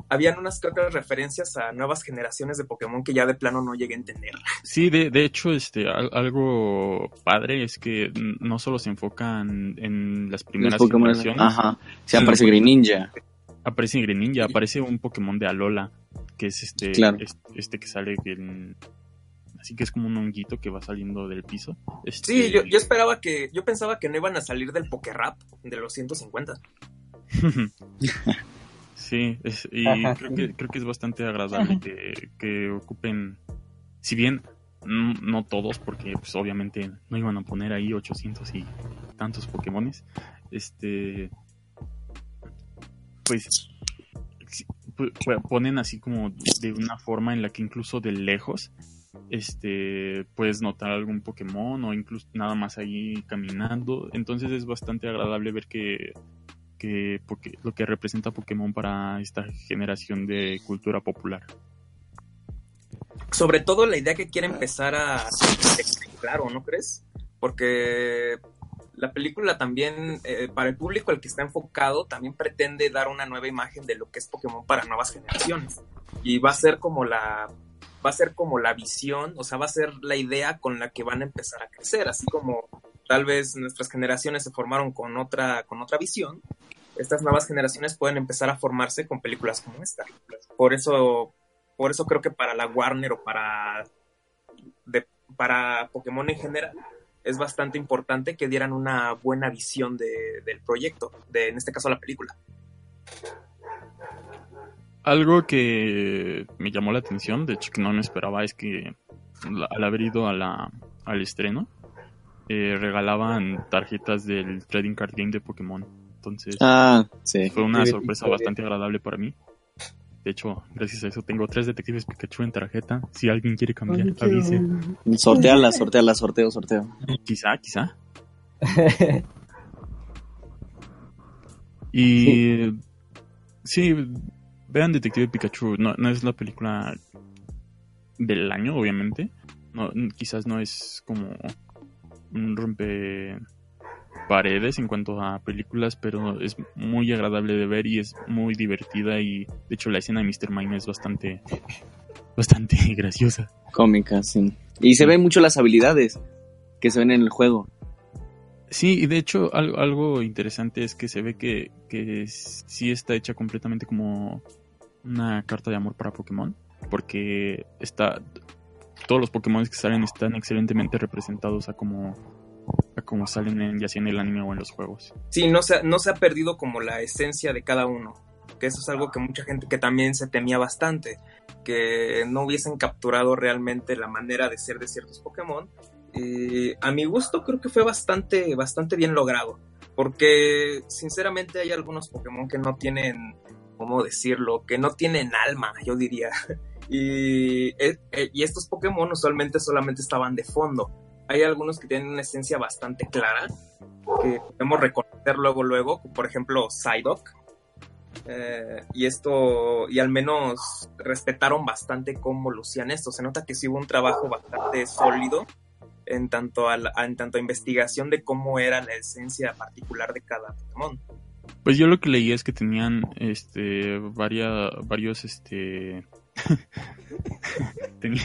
[0.09, 3.73] habían unas que otras referencias a nuevas generaciones de Pokémon que ya de plano no
[3.75, 4.31] llegué a entender.
[4.63, 10.43] Sí, de, de hecho, este, algo padre es que no solo se enfocan en las
[10.43, 11.41] primeras Pokémon, generaciones.
[11.41, 11.77] Ajá.
[12.05, 13.11] Se aparece Greninja.
[13.63, 15.91] Aparece Greninja, aparece un Pokémon de Alola,
[16.37, 17.17] que es este, Claro.
[17.19, 18.77] este, este que sale en-
[19.59, 21.75] así que es como un honguito que va saliendo del piso.
[22.05, 25.37] Este, Sí, yo, yo esperaba que, yo pensaba que no iban a salir del Pokérap
[25.63, 26.53] de los 150.
[28.97, 30.35] sí, es- y Ajá, creo, sí.
[30.35, 33.37] que, creo que es bastante agradable que, que ocupen,
[34.01, 34.41] si bien
[34.85, 38.65] mm, no todos, porque pues obviamente no iban a poner ahí 800 y
[39.17, 40.03] tantos Pokémones,
[40.51, 41.29] este,
[43.23, 43.69] pues
[45.49, 46.31] ponen así como
[46.61, 48.71] de una forma en la que incluso de lejos
[49.29, 55.51] este puedes notar algún Pokémon o incluso nada más ahí caminando entonces es bastante agradable
[55.51, 56.13] ver que
[56.77, 57.21] que
[57.63, 61.43] lo que representa Pokémon para esta generación de cultura popular
[63.31, 65.25] Sobre todo la idea que quiere empezar a
[66.19, 67.03] claro, ¿no crees?
[67.39, 68.37] Porque
[68.95, 73.25] la película también, eh, para el público al que está enfocado, también pretende dar una
[73.25, 75.81] nueva imagen de lo que es Pokémon para nuevas generaciones.
[76.23, 77.47] Y va a ser como la
[78.05, 80.89] va a ser como la visión, o sea, va a ser la idea con la
[80.89, 82.67] que van a empezar a crecer, así como
[83.07, 86.41] tal vez nuestras generaciones se formaron con otra con otra visión,
[86.97, 90.03] estas nuevas generaciones pueden empezar a formarse con películas como esta.
[90.55, 91.33] Por eso
[91.75, 93.83] por eso creo que para la Warner o para
[94.85, 96.71] de- para Pokémon en general
[97.23, 101.89] es bastante importante que dieran una buena visión de- del proyecto, de en este caso
[101.89, 102.35] la película.
[105.03, 108.95] Algo que me llamó la atención, de hecho que no me esperaba, es que
[109.43, 110.71] al haber ido la,
[111.05, 111.67] al estreno,
[112.49, 115.85] eh, regalaban tarjetas del Trading Card Game de Pokémon.
[116.15, 117.49] Entonces Ah, sí.
[117.49, 118.31] fue una Sí, sorpresa sí.
[118.31, 119.33] bastante agradable para mí.
[120.23, 123.01] De hecho, gracias a eso tengo tres detectives Pikachu en tarjeta.
[123.13, 124.59] Si alguien quiere cambiar, avise.
[125.15, 126.97] Sorteala, sorteala, sorteo, sorteo.
[127.23, 127.95] Quizá, quizá.
[131.91, 132.73] Y
[133.63, 133.95] sí,
[134.67, 135.75] vean Detective Pikachu.
[135.77, 136.93] No, no es la película
[138.19, 139.31] del año, obviamente.
[139.73, 141.29] No, quizás no es como
[142.31, 143.37] rompe
[144.27, 149.19] paredes en cuanto a películas, pero es muy agradable de ver y es muy divertida
[149.19, 150.51] y de hecho la escena de Mr.
[150.51, 151.41] Mime es bastante
[152.35, 153.51] bastante graciosa.
[153.71, 154.53] Cómica, sí.
[154.81, 156.19] Y se ven mucho las habilidades
[156.79, 157.67] que se ven en el juego.
[158.69, 163.15] Sí, y de hecho algo, algo interesante es que se ve que, que sí está
[163.15, 164.41] hecha completamente como
[165.03, 166.53] una carta de amor para Pokémon,
[166.89, 168.21] porque está
[169.07, 172.15] todos los Pokémon que salen están excelentemente representados a como
[172.95, 175.13] a salen en, ya sea en el anime o en los juegos.
[175.29, 178.13] Sí, no se, no se ha perdido como la esencia de cada uno,
[178.59, 181.19] que eso es algo que mucha gente que también se temía bastante,
[181.63, 185.69] que no hubiesen capturado realmente la manera de ser de ciertos Pokémon.
[186.13, 189.59] Y a mi gusto creo que fue bastante, bastante bien logrado,
[189.95, 193.37] porque sinceramente hay algunos Pokémon que no tienen,
[193.77, 194.65] ¿cómo decirlo?
[194.65, 196.29] Que no tienen alma, yo diría.
[196.89, 200.91] Y, eh, eh, y estos Pokémon usualmente solamente estaban de fondo.
[201.27, 203.47] Hay algunos que tienen una esencia bastante clara,
[204.21, 207.29] que podemos reconocer luego, luego, por ejemplo, Psyduck.
[208.25, 213.11] Eh, y esto, y al menos respetaron bastante cómo lucían esto.
[213.11, 215.45] Se nota que sí hubo un trabajo bastante sólido
[216.05, 220.55] en tanto a, la- en tanto investigación de cómo era la esencia particular de cada
[220.55, 220.99] Pokémon.
[221.63, 226.05] Pues yo lo que leí es que tenían este varia, varios este
[227.99, 228.21] Teni-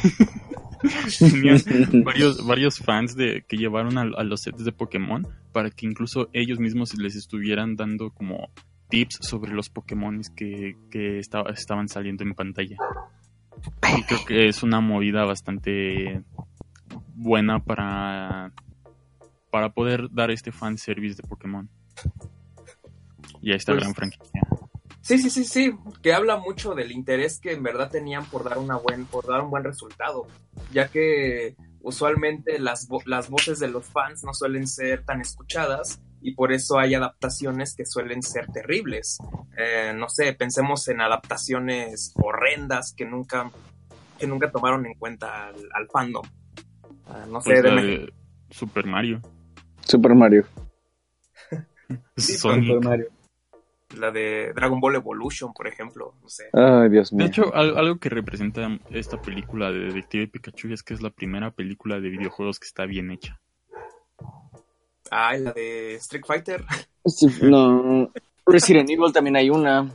[1.19, 5.87] tenían varios, varios fans de que llevaron a, a los sets de Pokémon para que
[5.87, 8.51] incluso ellos mismos les estuvieran dando como
[8.89, 12.77] tips sobre los Pokémon que, que estaba- estaban saliendo en pantalla.
[13.99, 16.23] Y creo que es una movida bastante
[17.15, 18.53] buena para
[19.51, 21.69] para poder dar este fan service de Pokémon.
[23.43, 24.41] Y a esta Pues- gran franquicia.
[25.03, 28.59] Sí, sí, sí, sí, que habla mucho del interés que en verdad tenían por dar
[28.59, 30.27] una buen, por dar un buen resultado,
[30.73, 36.01] ya que usualmente las, vo- las voces de los fans no suelen ser tan escuchadas
[36.21, 39.19] y por eso hay adaptaciones que suelen ser terribles.
[39.59, 43.51] Eh, no sé, pensemos en adaptaciones horrendas que nunca,
[44.21, 46.23] que nunca tomaron en cuenta al, al fandom.
[47.09, 48.13] Ah, no sé, Pues de
[48.51, 49.21] Super Mario.
[49.85, 50.47] Super Mario.
[52.17, 52.69] Sí, Sonic.
[52.69, 53.07] Super Mario.
[53.99, 56.45] La de Dragon Ball Evolution, por ejemplo, no sé.
[56.53, 57.27] Ay, Dios De mío.
[57.27, 61.51] hecho, al- algo que representa esta película de Detective Pikachu es que es la primera
[61.51, 63.41] película de videojuegos que está bien hecha.
[65.11, 66.65] Ah, la de Street Fighter.
[67.05, 68.11] Sí, no.
[68.47, 69.91] Resident Evil también hay una.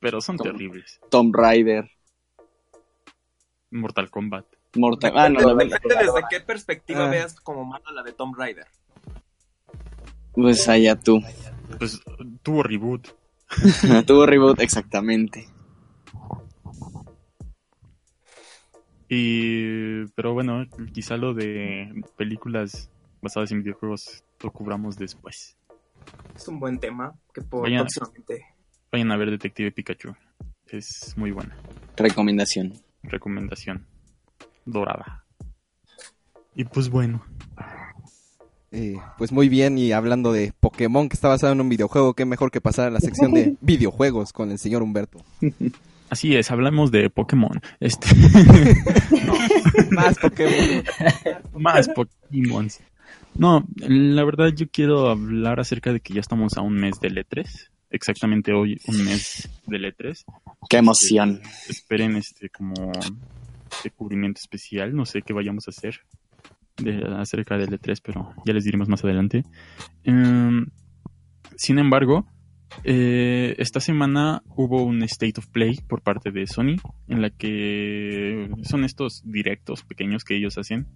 [0.00, 1.00] Pero son Tom- terribles.
[1.10, 1.90] Tomb Raider.
[3.70, 4.46] Mortal Kombat.
[4.76, 5.12] Mortal.
[5.16, 5.78] Ah, no, la verdad.
[5.82, 7.10] Depende desde qué perspectiva Ah.
[7.10, 8.66] veas como mala la de Tomb Raider.
[10.32, 11.20] Pues allá tú.
[11.78, 12.00] Pues
[12.42, 13.08] tuvo reboot.
[14.06, 15.46] Tuvo reboot, exactamente.
[19.08, 25.56] Y, pero bueno, quizá lo de películas basadas en videojuegos lo cubramos después.
[26.34, 27.82] Es un buen tema que por Vayan.
[27.82, 28.46] próximamente.
[28.90, 30.14] Vayan a ver Detective Pikachu.
[30.66, 31.56] Es muy buena.
[31.96, 32.72] Recomendación.
[33.02, 33.86] Recomendación.
[34.64, 35.24] Dorada.
[36.54, 37.24] Y pues bueno,
[38.74, 42.24] Eh, pues muy bien, y hablando de Pokémon que está basado en un videojuego, qué
[42.24, 45.22] mejor que pasar a la sección de videojuegos con el señor Humberto.
[46.08, 47.60] así es, hablamos de Pokémon.
[47.80, 48.08] Este,
[49.90, 50.84] Más Pokémon.
[51.58, 52.68] más Pokémon.
[53.34, 57.16] No, la verdad yo quiero hablar acerca de que ya estamos a un mes del
[57.16, 57.46] E3.
[57.90, 60.24] Exactamente hoy, un mes del E3.
[60.70, 61.42] Qué emoción.
[61.68, 62.90] esperen este como
[63.70, 66.00] este cubrimiento especial, no sé qué vayamos a hacer
[66.76, 69.44] de, acerca del E3, pero ya les diremos más adelante.
[70.04, 70.66] Em,
[71.56, 72.26] sin embargo,
[72.84, 76.76] eh, esta semana hubo un State of Play por parte de Sony,
[77.08, 80.86] en la que son estos directos pequeños que ellos hacen.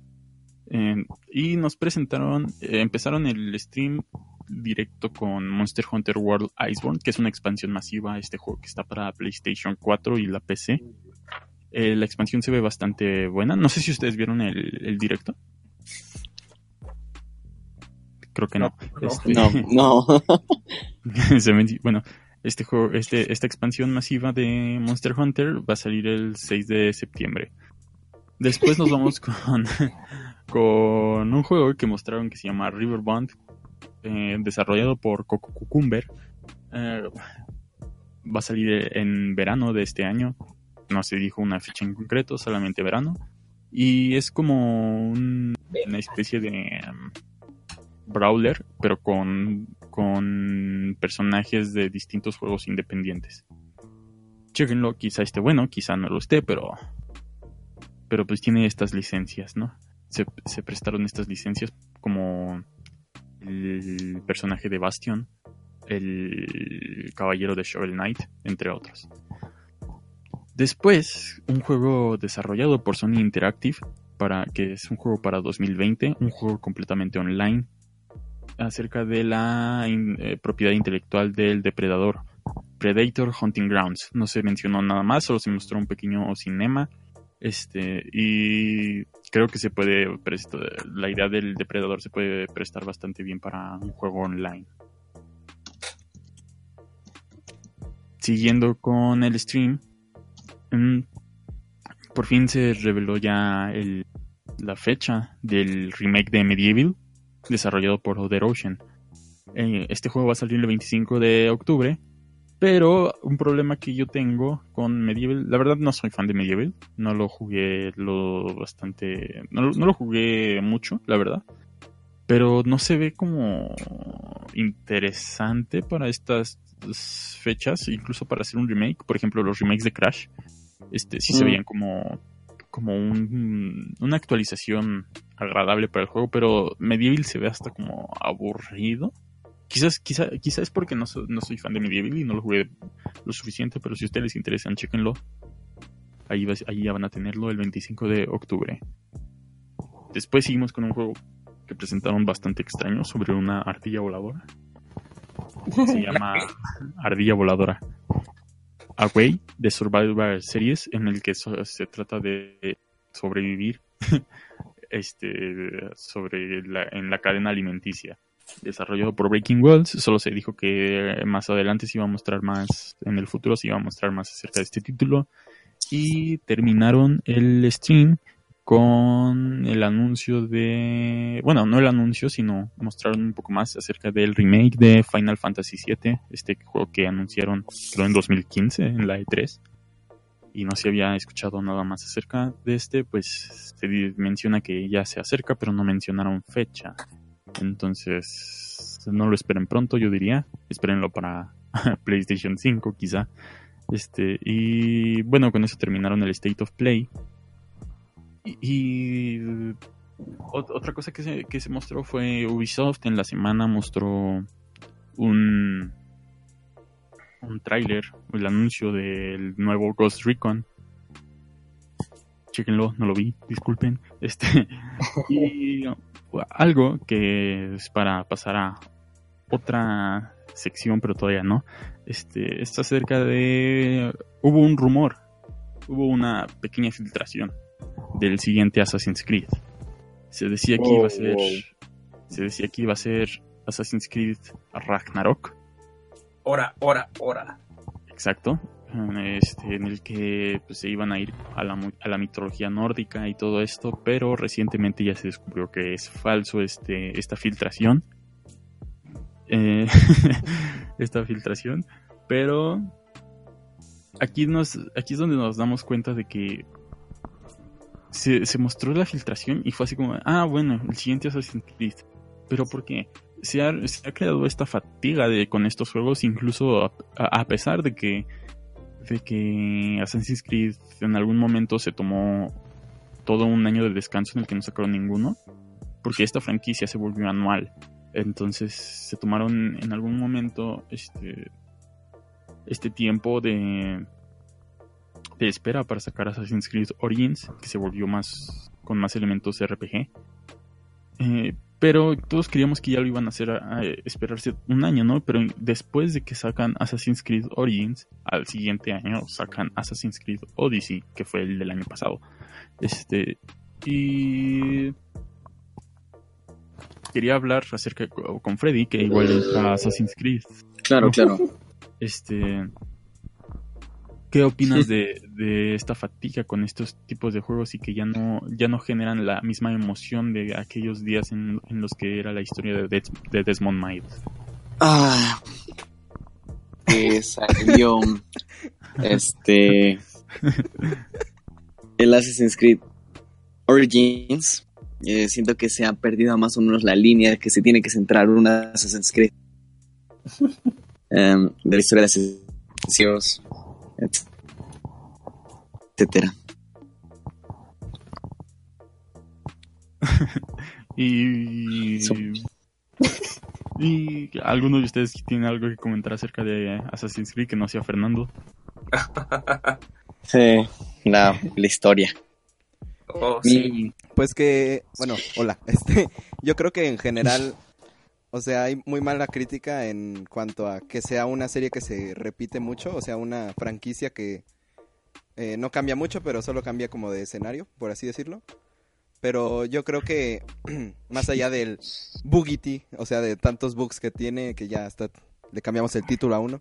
[0.68, 4.02] em, y nos presentaron, eh, empezaron el stream
[4.48, 8.82] directo con Monster Hunter World Iceborne, que es una expansión masiva este juego que está
[8.82, 10.80] para PlayStation 4 y la PC.
[11.70, 13.54] Eh, la expansión se ve bastante buena.
[13.54, 15.36] No sé si ustedes vieron el directo.
[18.36, 18.76] Creo que no.
[19.00, 20.06] No, Este- No,
[21.04, 22.02] ven- bueno,
[22.42, 26.92] este juego, este, esta expansión masiva de Monster Hunter va a salir el 6 de
[26.92, 27.50] septiembre.
[28.38, 29.64] Después nos vamos con,
[30.50, 33.30] con un juego que mostraron que se llama Riverbond,
[34.02, 36.06] eh, desarrollado por Coco Cucumber.
[36.72, 37.02] Eh,
[38.26, 40.36] va a salir en verano de este año.
[40.90, 43.14] No se dijo una fecha en concreto, solamente verano.
[43.72, 45.54] Y es como un-
[45.86, 47.10] una especie de um,
[48.06, 53.44] brawler, pero con, con personajes de distintos juegos independientes.
[54.52, 56.72] Chequenlo, quizá esté bueno, quizá no lo esté, pero
[58.08, 59.74] pero pues tiene estas licencias, ¿no?
[60.08, 62.62] Se, se prestaron estas licencias como
[63.40, 65.28] el personaje de Bastion,
[65.88, 69.08] el caballero de Shovel Knight, entre otros.
[70.54, 73.78] Después, un juego desarrollado por Sony Interactive,
[74.16, 77.66] para, que es un juego para 2020, un juego completamente online,
[78.58, 82.20] acerca de la eh, propiedad intelectual del depredador.
[82.78, 84.10] Predator Hunting Grounds.
[84.12, 86.88] No se mencionó nada más, solo se mostró un pequeño cinema.
[87.40, 93.22] Este, y creo que se puede prestar, la idea del depredador se puede prestar bastante
[93.22, 94.64] bien para un juego online.
[98.18, 99.78] Siguiendo con el stream,
[100.72, 101.00] mm,
[102.14, 104.06] por fin se reveló ya el-
[104.58, 106.96] la fecha del remake de Medieval,
[107.48, 108.78] desarrollado por Other Ocean.
[109.54, 111.98] Eh, este juego va a salir el 25 de octubre,
[112.58, 116.74] pero un problema que yo tengo con Medieval, la verdad no soy fan de Medieval,
[116.96, 121.42] no lo jugué lo bastante, no, lo- no lo jugué mucho, la verdad,
[122.26, 123.74] pero no se ve como
[124.54, 126.58] interesante para estas
[127.40, 130.26] fechas, incluso para hacer un remake, por ejemplo los remakes de Crash,
[130.90, 131.46] este sí se Mm.
[131.46, 132.20] veían como
[132.76, 135.06] como un- una actualización
[135.36, 139.12] agradable para el juego, pero Medieval se ve hasta como aburrido.
[139.66, 142.42] Quizás, quizá, quizás es porque no, so- no soy fan de Medieval y no lo
[142.42, 142.68] jugué
[143.24, 145.14] lo suficiente, pero si a ustedes les interesan, chéquenlo.
[146.28, 148.78] Ahí, va- ahí ya van a tenerlo el 25 de octubre.
[150.12, 151.14] Después seguimos con un juego
[151.66, 154.44] que presentaron bastante extraño sobre una ardilla voladora.
[155.86, 156.34] Se llama
[156.98, 157.80] Ardilla Voladora.
[158.96, 162.78] Away de Survivor Series, en el que se trata de
[163.12, 163.80] sobrevivir
[164.90, 168.18] este sobre la, en la cadena alimenticia.
[168.62, 172.96] Desarrollado por Breaking Worlds, solo se dijo que más adelante se iba a mostrar más,
[173.04, 175.26] en el futuro se iba a mostrar más acerca de este título.
[175.90, 178.18] Y terminaron el stream
[178.66, 184.34] con el anuncio de, bueno, no el anuncio, sino mostraron un poco más acerca del
[184.34, 187.64] remake de Final Fantasy VII, este juego que anunciaron
[187.94, 189.60] creo en 2015 en la E3
[190.52, 193.86] y no se había escuchado nada más acerca de este, pues se
[194.16, 196.96] menciona que ya se acerca, pero no mencionaron fecha.
[197.60, 200.44] Entonces, no lo esperen pronto, yo diría.
[200.68, 201.54] Espérenlo para
[202.04, 203.28] PlayStation 5, quizá.
[203.92, 207.08] Este, y bueno, con eso terminaron el State of Play.
[208.46, 209.40] Y,
[210.52, 214.44] otra cosa que se, que se mostró fue Ubisoft en la semana mostró
[215.16, 215.92] un,
[217.42, 220.64] un tráiler, el anuncio del nuevo Ghost Recon.
[222.52, 224.00] Chequenlo, no lo vi, disculpen.
[224.20, 224.46] Este
[225.28, 225.84] y
[226.50, 228.74] algo que es para pasar a
[229.50, 231.64] otra sección, pero todavía no.
[232.06, 235.16] Este está cerca de hubo un rumor,
[235.88, 237.52] hubo una pequeña filtración
[238.20, 239.48] del siguiente Assassin's Creed.
[240.30, 241.36] Se decía que iba a ser.
[242.28, 243.28] Se decía que iba a ser
[243.66, 244.38] Assassin's Creed
[244.72, 245.54] Ragnarok.
[246.42, 247.58] Hora, hora, hora.
[248.08, 248.60] Exacto.
[249.18, 253.28] Este, en el que pues, se iban a ir a la, a la mitología nórdica
[253.28, 258.04] y todo esto, pero recientemente ya se descubrió que es falso este, esta filtración.
[259.48, 259.86] Eh,
[260.98, 261.84] esta filtración.
[262.28, 262.80] Pero
[264.20, 266.64] aquí, nos, aquí es donde nos damos cuenta de que
[268.16, 271.94] se, mostró la filtración y fue así como, ah, bueno, el siguiente Assassin's Creed.
[272.48, 273.08] Pero ¿por qué?
[273.42, 277.94] Se ha, se ha creado esta fatiga de, con estos juegos, incluso a, pesar de
[277.94, 278.26] que,
[279.08, 282.52] de que Assassin's Creed en algún momento se tomó
[283.24, 285.36] todo un año de descanso en el que no sacaron ninguno,
[286.02, 287.72] porque esta franquicia se volvió anual.
[288.14, 291.50] Entonces se tomaron en algún momento este,
[292.66, 294.06] este tiempo de,
[295.38, 299.66] de espera para sacar Assassin's Creed Origins, que se volvió más con más elementos de
[299.66, 300.08] RPG.
[301.18, 305.20] Eh, pero todos queríamos que ya lo iban a hacer a, esperarse un año, ¿no?
[305.20, 311.04] Pero después de que sacan Assassin's Creed Origins, al siguiente año sacan Assassin's Creed Odyssey,
[311.14, 312.20] que fue el del año pasado.
[312.80, 313.38] Este
[313.84, 314.92] y
[317.12, 320.42] quería hablar acerca con Freddy, que igual es Assassin's Creed.
[320.82, 321.38] Claro, claro.
[322.00, 322.68] Este
[324.30, 328.68] ¿Qué opinas de, esta fatiga con estos tipos de juegos y que ya no, ya
[328.68, 333.02] no generan la misma emoción de aquellos días en, los que era la historia de,
[333.30, 334.22] de Desmond Miles?
[334.80, 335.40] Ah,
[336.86, 338.00] que salió
[339.02, 339.98] este
[341.98, 342.78] el Assassin's Creed
[343.66, 344.66] Origins.
[345.04, 347.90] Eh, siento que se ha perdido más o menos la línea que se tiene que
[347.90, 349.32] centrar una Assassin's Creed
[351.10, 353.42] em, de la historia de Assassin's
[355.96, 356.34] etcétera.
[360.96, 361.98] y,
[363.78, 367.82] y alguno de ustedes tiene algo que comentar acerca de Assassin's Creed que no sea
[367.82, 368.30] Fernando.
[370.22, 370.66] sí,
[371.04, 372.14] la, la historia.
[373.08, 373.92] Oh, sí.
[374.14, 375.58] Pues que, bueno, hola.
[375.66, 376.08] Este,
[376.42, 377.54] yo creo que en general
[378.36, 382.12] o sea, hay muy mala crítica en cuanto a que sea una serie que se
[382.14, 384.44] repite mucho, o sea, una franquicia que
[385.36, 388.42] eh, no cambia mucho, pero solo cambia como de escenario, por así decirlo.
[389.20, 390.42] Pero yo creo que
[391.08, 391.80] más allá del
[392.24, 395.08] Boogity, o sea, de tantos bugs que tiene, que ya hasta
[395.50, 396.60] le cambiamos el título a uno,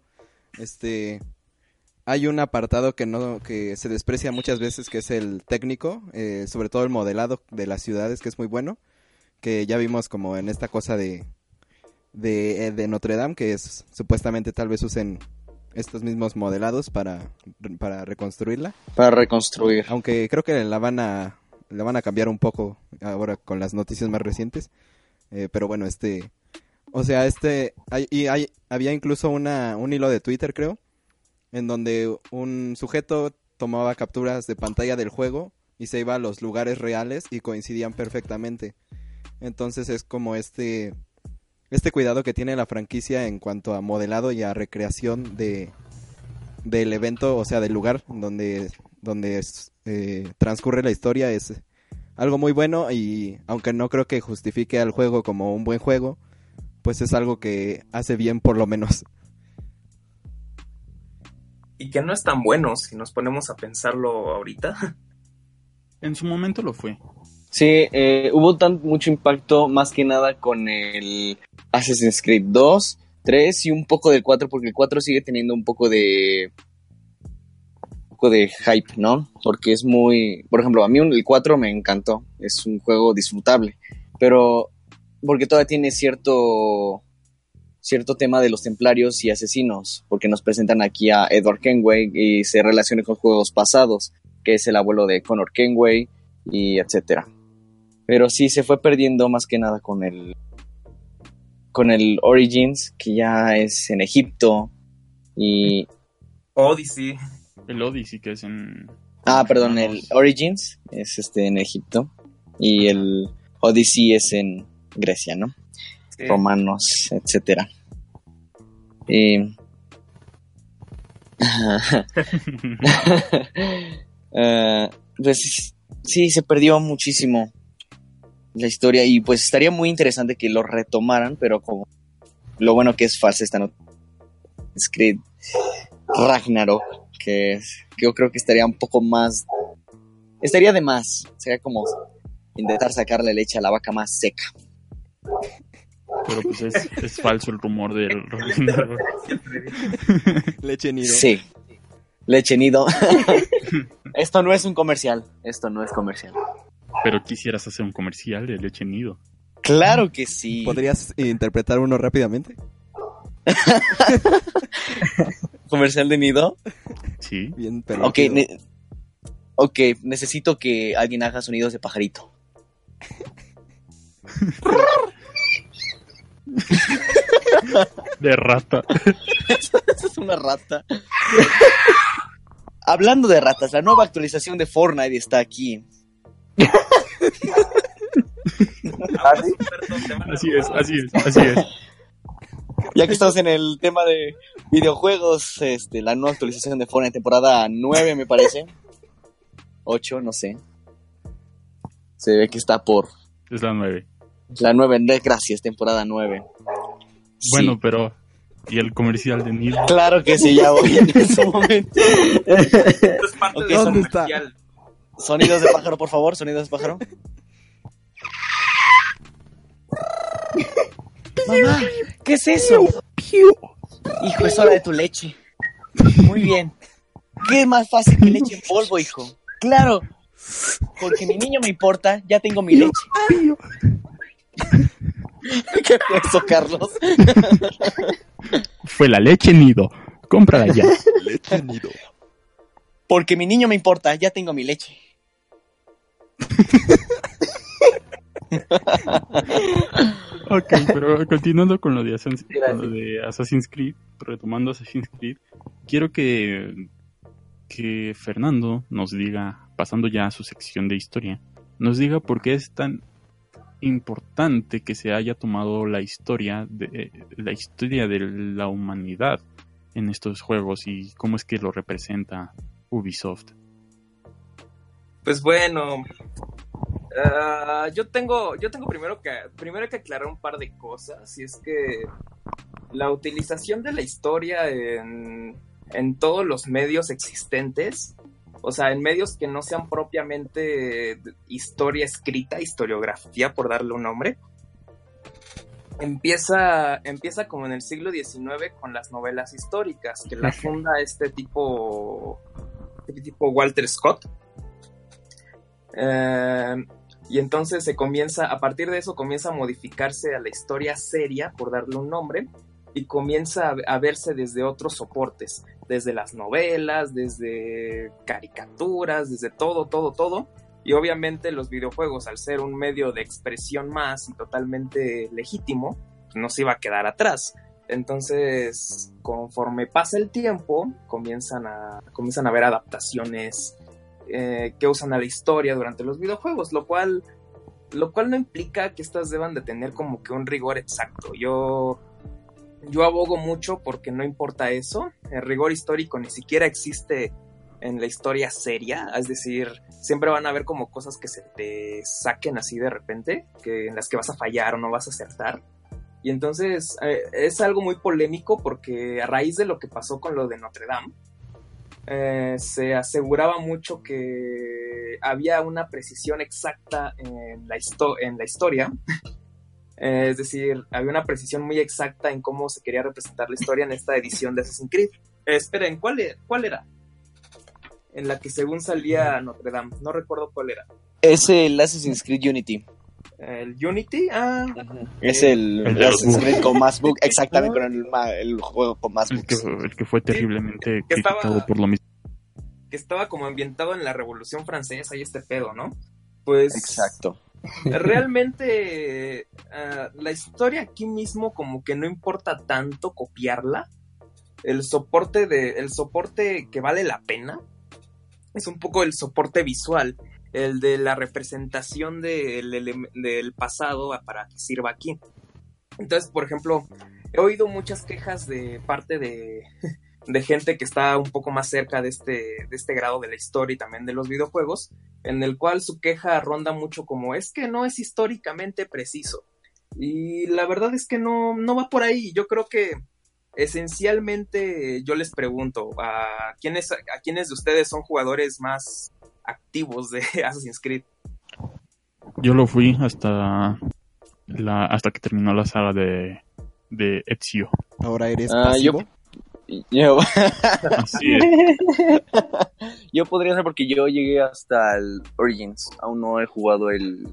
[0.58, 1.20] este,
[2.06, 6.46] hay un apartado que no que se desprecia muchas veces, que es el técnico, eh,
[6.48, 8.78] sobre todo el modelado de las ciudades, que es muy bueno,
[9.42, 11.26] que ya vimos como en esta cosa de
[12.16, 15.20] de, eh, de Notre Dame, que es supuestamente tal vez usen
[15.74, 17.32] estos mismos modelados para,
[17.80, 18.74] para reconstruirla.
[18.96, 19.86] Para reconstruir.
[19.90, 21.38] Aunque creo que la van a
[21.70, 24.70] la van a cambiar un poco ahora con las noticias más recientes.
[25.32, 26.32] Eh, pero bueno, este
[26.92, 30.80] o sea, este hay, y hay, había incluso una, un hilo de Twitter, creo,
[31.52, 36.42] en donde un sujeto tomaba capturas de pantalla del juego y se iba a los
[36.42, 38.76] lugares reales y coincidían perfectamente.
[39.42, 40.94] Entonces es como este
[41.76, 45.72] este cuidado que tiene la franquicia en cuanto a modelado y a recreación de
[46.64, 48.72] del evento, o sea, del lugar donde
[49.02, 49.42] donde
[49.86, 51.62] eh, transcurre la historia es
[52.16, 56.18] algo muy bueno y aunque no creo que justifique al juego como un buen juego,
[56.82, 59.06] pues es algo que hace bien por lo menos.
[61.78, 64.96] Y que no es tan bueno si nos ponemos a pensarlo ahorita.
[66.02, 67.00] En su momento lo fue.
[67.56, 71.38] Sí, eh, hubo tan mucho impacto más que nada con el
[71.72, 75.64] Assassin's Creed 2, 3 y un poco del 4 porque el 4 sigue teniendo un
[75.64, 76.52] poco de
[77.80, 79.30] un poco de hype, ¿no?
[79.42, 83.78] Porque es muy, por ejemplo, a mí el 4 me encantó, es un juego disfrutable,
[84.20, 84.72] pero
[85.26, 87.04] porque todavía tiene cierto
[87.80, 92.44] cierto tema de los templarios y asesinos, porque nos presentan aquí a Edward Kenway y
[92.44, 94.12] se relaciona con juegos pasados,
[94.44, 96.10] que es el abuelo de Connor Kenway
[96.52, 97.26] y etcétera.
[98.08, 100.36] Pero sí se fue perdiendo más que nada con el
[101.72, 104.72] con el Origins, que ya es en Egipto
[105.36, 105.86] y
[106.54, 107.18] Odyssey.
[107.68, 108.88] El Odyssey, que es en.
[109.26, 112.10] ah, perdón, el Origins es este en Egipto
[112.60, 113.28] y el
[113.60, 115.48] Odyssey es en Grecia, ¿no?
[116.18, 116.26] Sí.
[116.28, 116.82] romanos,
[117.12, 117.68] etcétera.
[119.08, 119.36] Y...
[124.32, 124.90] Eh,
[125.22, 127.52] pues sí, se perdió muchísimo
[128.56, 131.88] la historia y pues estaría muy interesante que lo retomaran, pero como
[132.58, 133.76] lo bueno que es falsa esta nota.
[134.92, 135.18] Creed
[136.08, 136.82] Ragnarok,
[137.20, 139.46] que, es- que yo creo que estaría un poco más...
[140.42, 141.84] Estaría de más, sería como
[142.56, 144.44] intentar sacarle leche a la vaca más seca.
[146.28, 149.00] Pero pues es, es falso el rumor del Ragnarok.
[150.62, 151.14] Leche nido.
[151.14, 151.42] Sí.
[152.28, 152.86] Leche nido.
[154.14, 155.24] Esto no es un comercial.
[155.44, 156.34] Esto no es comercial.
[157.06, 159.20] Pero quisieras hacer un comercial de leche nido.
[159.62, 160.64] Claro que sí.
[160.64, 162.56] ¿Podrías interpretar uno rápidamente?
[165.70, 166.58] ¿Comercial de nido?
[167.20, 167.54] Sí.
[167.56, 168.08] Bien, pero.
[168.08, 168.60] Ok, ne-
[169.54, 172.32] ok, necesito que alguien haga sonidos de pajarito.
[178.20, 178.84] De rata.
[179.48, 180.86] Esa es una rata.
[182.82, 185.84] Hablando de ratas, la nueva actualización de Fortnite está aquí.
[190.32, 191.56] Así es, así es, así es.
[192.94, 194.36] Ya que estamos en el tema de
[194.72, 198.66] videojuegos, este, la nueva actualización de Fortnite, temporada 9 me parece.
[199.84, 200.58] 8, no sé.
[202.18, 203.08] Se ve que está por
[203.50, 204.06] Es la 9.
[204.60, 206.44] la 9, gracias, temporada 9.
[207.40, 207.50] Sí.
[207.52, 208.14] Bueno, pero.
[208.68, 209.78] ¿Y el comercial de Nido?
[209.86, 212.00] Claro que sí, ya voy en ese momento.
[212.48, 212.56] Esto
[213.26, 214.24] es parte Ok, del ¿dónde está?
[214.24, 214.56] comercial.
[215.18, 217.00] Sonidos de pájaro, por favor, sonidos de pájaro.
[221.48, 221.82] Mamá,
[222.24, 222.88] ¿qué es eso?
[224.24, 225.36] Hijo, es hora de tu leche.
[226.24, 226.72] Muy bien.
[227.50, 229.38] ¿Qué es más fácil que leche en polvo, hijo?
[229.60, 230.02] Claro,
[231.00, 232.92] porque mi niño me importa, ya tengo mi leche.
[235.84, 236.92] ¿Qué fue eso, Carlos?
[238.86, 239.90] Fue la leche Nido.
[240.28, 240.86] Cómprala ya.
[241.24, 241.90] Leche nido.
[243.08, 244.98] Porque mi niño me importa, ya tengo mi leche.
[250.50, 255.38] Ok, pero continuando con lo de Assassin's, con lo de Assassin's Creed, retomando Assassin's Creed,
[255.88, 256.88] quiero que,
[257.68, 261.42] que Fernando nos diga, pasando ya a su sección de historia,
[261.80, 263.02] nos diga por qué es tan
[263.82, 269.42] importante que se haya tomado la historia de la historia de la humanidad
[269.94, 272.54] en estos juegos y cómo es que lo representa
[272.90, 273.52] Ubisoft.
[275.26, 276.04] Pues bueno,
[277.26, 281.44] ah, yo tengo, yo tengo primero que, primero que aclarar un par de cosas, y
[281.44, 282.06] es que
[282.94, 285.60] la utilización de la historia en,
[285.94, 288.16] en todos los medios existentes,
[288.62, 294.38] o sea, en medios que no sean propiamente historia escrita, historiografía, por darle un nombre,
[296.00, 301.32] empieza, empieza como en el siglo XIX con las novelas históricas, que la funda este
[301.32, 302.40] tipo,
[303.08, 304.28] este tipo Walter Scott.
[305.96, 306.76] Eh,
[307.30, 311.54] y entonces se comienza, a partir de eso comienza a modificarse a la historia seria,
[311.58, 312.48] por darle un nombre,
[312.94, 319.88] y comienza a, a verse desde otros soportes, desde las novelas, desde caricaturas, desde todo,
[319.88, 320.48] todo, todo.
[320.84, 325.98] Y obviamente los videojuegos, al ser un medio de expresión más y totalmente legítimo,
[326.36, 327.54] no se iba a quedar atrás.
[327.88, 333.76] Entonces, conforme pasa el tiempo, comienzan a, comienzan a haber adaptaciones
[334.30, 337.24] eh, que usan a la historia durante los videojuegos, lo cual,
[337.92, 341.34] lo cual no implica que estas deban de tener como que un rigor exacto.
[341.40, 342.00] Yo,
[342.90, 345.12] yo abogo mucho porque no importa eso.
[345.32, 347.34] El rigor histórico ni siquiera existe
[347.82, 349.70] en la historia seria, es decir,
[350.02, 353.96] siempre van a haber como cosas que se te saquen así de repente, que en
[353.96, 355.62] las que vas a fallar o no vas a acertar.
[356.24, 360.36] Y entonces eh, es algo muy polémico porque a raíz de lo que pasó con
[360.36, 361.14] lo de Notre Dame,
[362.08, 368.92] eh, se aseguraba mucho que había una precisión exacta en la, histo- en la historia.
[369.98, 373.86] Eh, es decir, había una precisión muy exacta en cómo se quería representar la historia
[373.86, 375.08] en esta edición de Assassin's Creed.
[375.46, 376.86] Eh, esperen, ¿cuál, e- ¿cuál era?
[378.14, 379.96] En la que según salía Notre Dame.
[380.02, 380.86] No recuerdo cuál era.
[381.22, 382.86] Es el Assassin's Creed Unity.
[383.38, 384.28] ¿El Unity?
[384.32, 384.66] Ah,
[385.22, 386.62] Es el, El de bugs.
[386.62, 387.16] Con más bug.
[387.22, 389.84] Exactamente, con el, juego con más El que, bugs.
[389.84, 392.06] el que fue terriblemente que estaba- criticado por lo mismo.
[392.90, 395.90] que estaba como ambientado en la Revolución Francesa y este pedo, ¿no?
[396.46, 397.42] Pues Exacto.
[397.84, 403.90] realmente ah, la historia aquí mismo como que no importa tanto copiarla.
[404.64, 407.60] El soporte de el soporte que vale la pena
[408.54, 410.16] es un poco el soporte visual,
[410.56, 412.72] el de la representación del,
[413.14, 415.20] del pasado para que sirva aquí.
[415.98, 416.88] Entonces, por ejemplo,
[417.34, 419.64] he oído muchas quejas de parte de,
[420.28, 423.36] de gente que está un poco más cerca de este, de este grado de la
[423.36, 424.92] historia y también de los videojuegos,
[425.24, 429.44] en el cual su queja ronda mucho como es que no es históricamente preciso.
[429.98, 432.32] Y la verdad es que no, no va por ahí.
[432.34, 432.94] Yo creo que
[433.58, 439.12] esencialmente yo les pregunto a quiénes, a quiénes de ustedes son jugadores más
[439.46, 441.04] activos de Assassin's Creed.
[442.38, 443.78] Yo lo fui hasta
[444.48, 446.42] la hasta que terminó la saga de,
[446.90, 447.70] de Ezio.
[448.00, 449.04] Ahora eres Ah, pasivo.
[449.90, 451.44] Yo, Así es.
[453.12, 455.90] yo podría ser porque yo llegué hasta el Origins.
[456.04, 457.28] Aún no he jugado el.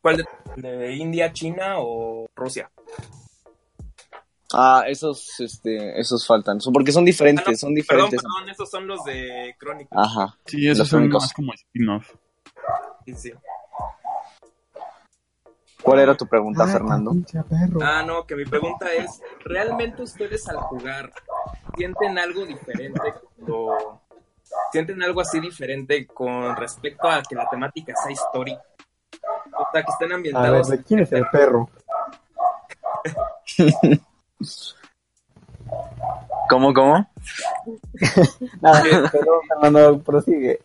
[0.00, 2.70] ¿Cuál de, de India, China o Rusia?
[4.52, 6.60] Ah, esos, este, esos faltan.
[6.60, 7.74] Son- Porque son diferentes, Ah, no, son Perdón,
[8.10, 8.22] diferentes.
[8.22, 9.90] perdón, esos son los de Crónica.
[10.00, 10.36] Ajá.
[10.46, 12.08] Sí, esos Los son más como spin-off.
[13.04, 13.32] Sí, sí.
[15.82, 17.12] ¿Cuál era tu pregunta, Fernando?
[17.82, 21.12] Ah, no, que mi pregunta es, ¿realmente ustedes al jugar
[21.76, 23.00] sienten algo diferente
[23.48, 24.00] o
[24.72, 28.62] sienten algo así diferente con respecto a que la temática sea histórica?
[29.58, 30.68] O sea, que estén A ver, ambientados.
[30.68, 31.68] ¿de quién es el perro?
[36.48, 37.08] ¿Cómo, cómo?
[38.60, 38.82] Nada,
[39.12, 40.60] perdón, Fernando, prosigue.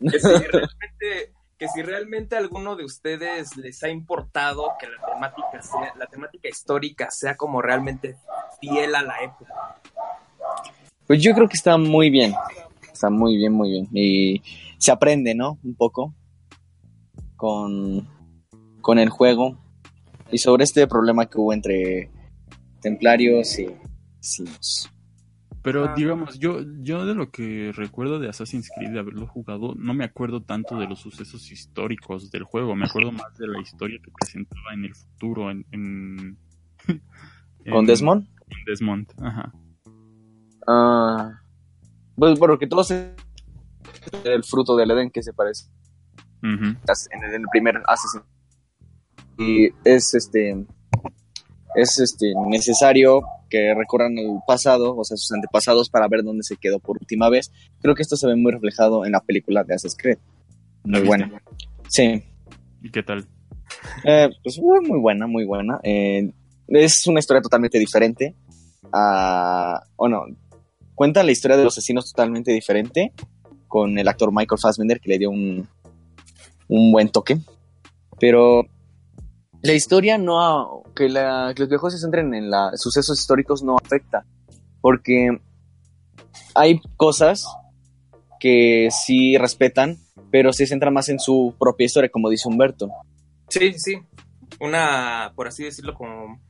[0.00, 5.06] que si realmente que si realmente a alguno de ustedes les ha importado que la
[5.06, 8.16] temática sea la temática histórica sea como realmente
[8.60, 9.54] fiel a la época.
[11.06, 12.34] Pues yo creo que está muy bien.
[12.92, 13.88] Está muy bien, muy bien.
[13.92, 14.42] Y
[14.78, 15.58] se aprende, ¿no?
[15.62, 16.12] Un poco
[17.36, 18.08] con,
[18.80, 19.56] con el juego.
[20.32, 22.10] Y sobre este problema que hubo entre
[22.84, 23.66] templarios y
[24.18, 24.90] vecinos.
[25.62, 25.94] Pero Ah.
[25.96, 30.04] digamos, yo, yo de lo que recuerdo de Assassin's Creed, de haberlo jugado, no me
[30.04, 34.10] acuerdo tanto de los sucesos históricos del juego, me acuerdo más de la historia que
[34.12, 35.64] presentaba en el futuro, en...
[35.72, 36.38] en-
[37.70, 38.28] ¿Con Desmond?
[38.48, 39.52] en Desmond, ajá.
[40.68, 41.40] Ah,
[42.14, 43.10] pues porque todos es
[44.24, 45.70] el fruto del Edén que se parece
[46.42, 48.20] en el, en el primer Assassin.
[49.38, 50.66] Y es este
[51.74, 56.56] es este necesario que recorran el pasado, o sea, sus antepasados para ver dónde se
[56.56, 57.50] quedó por última vez.
[57.80, 60.18] Creo que esto se ve muy reflejado en la película de Assassin's Creed.
[60.84, 61.42] ¿La Muy buena.
[61.88, 62.22] Sí.
[62.82, 63.26] ¿Y qué tal?
[64.04, 65.80] Eh, pues muy, muy buena, muy buena.
[65.82, 66.32] Eh,
[66.68, 68.34] es una historia totalmente diferente.
[68.92, 70.24] a o no,
[70.94, 73.12] cuenta la historia de los asesinos totalmente diferente
[73.66, 75.66] con el actor Michael Fassbender que le dio un,
[76.68, 77.38] un buen toque.
[78.18, 78.64] Pero
[79.64, 83.76] la historia no, que, la, que los viejos se centren en la, sucesos históricos no
[83.76, 84.24] afecta.
[84.80, 85.40] Porque
[86.54, 87.46] hay cosas
[88.38, 89.98] que sí respetan,
[90.30, 92.88] pero se centran más en su propia historia, como dice Humberto.
[93.48, 93.98] Sí, sí.
[94.60, 96.40] Una, por así decirlo, como,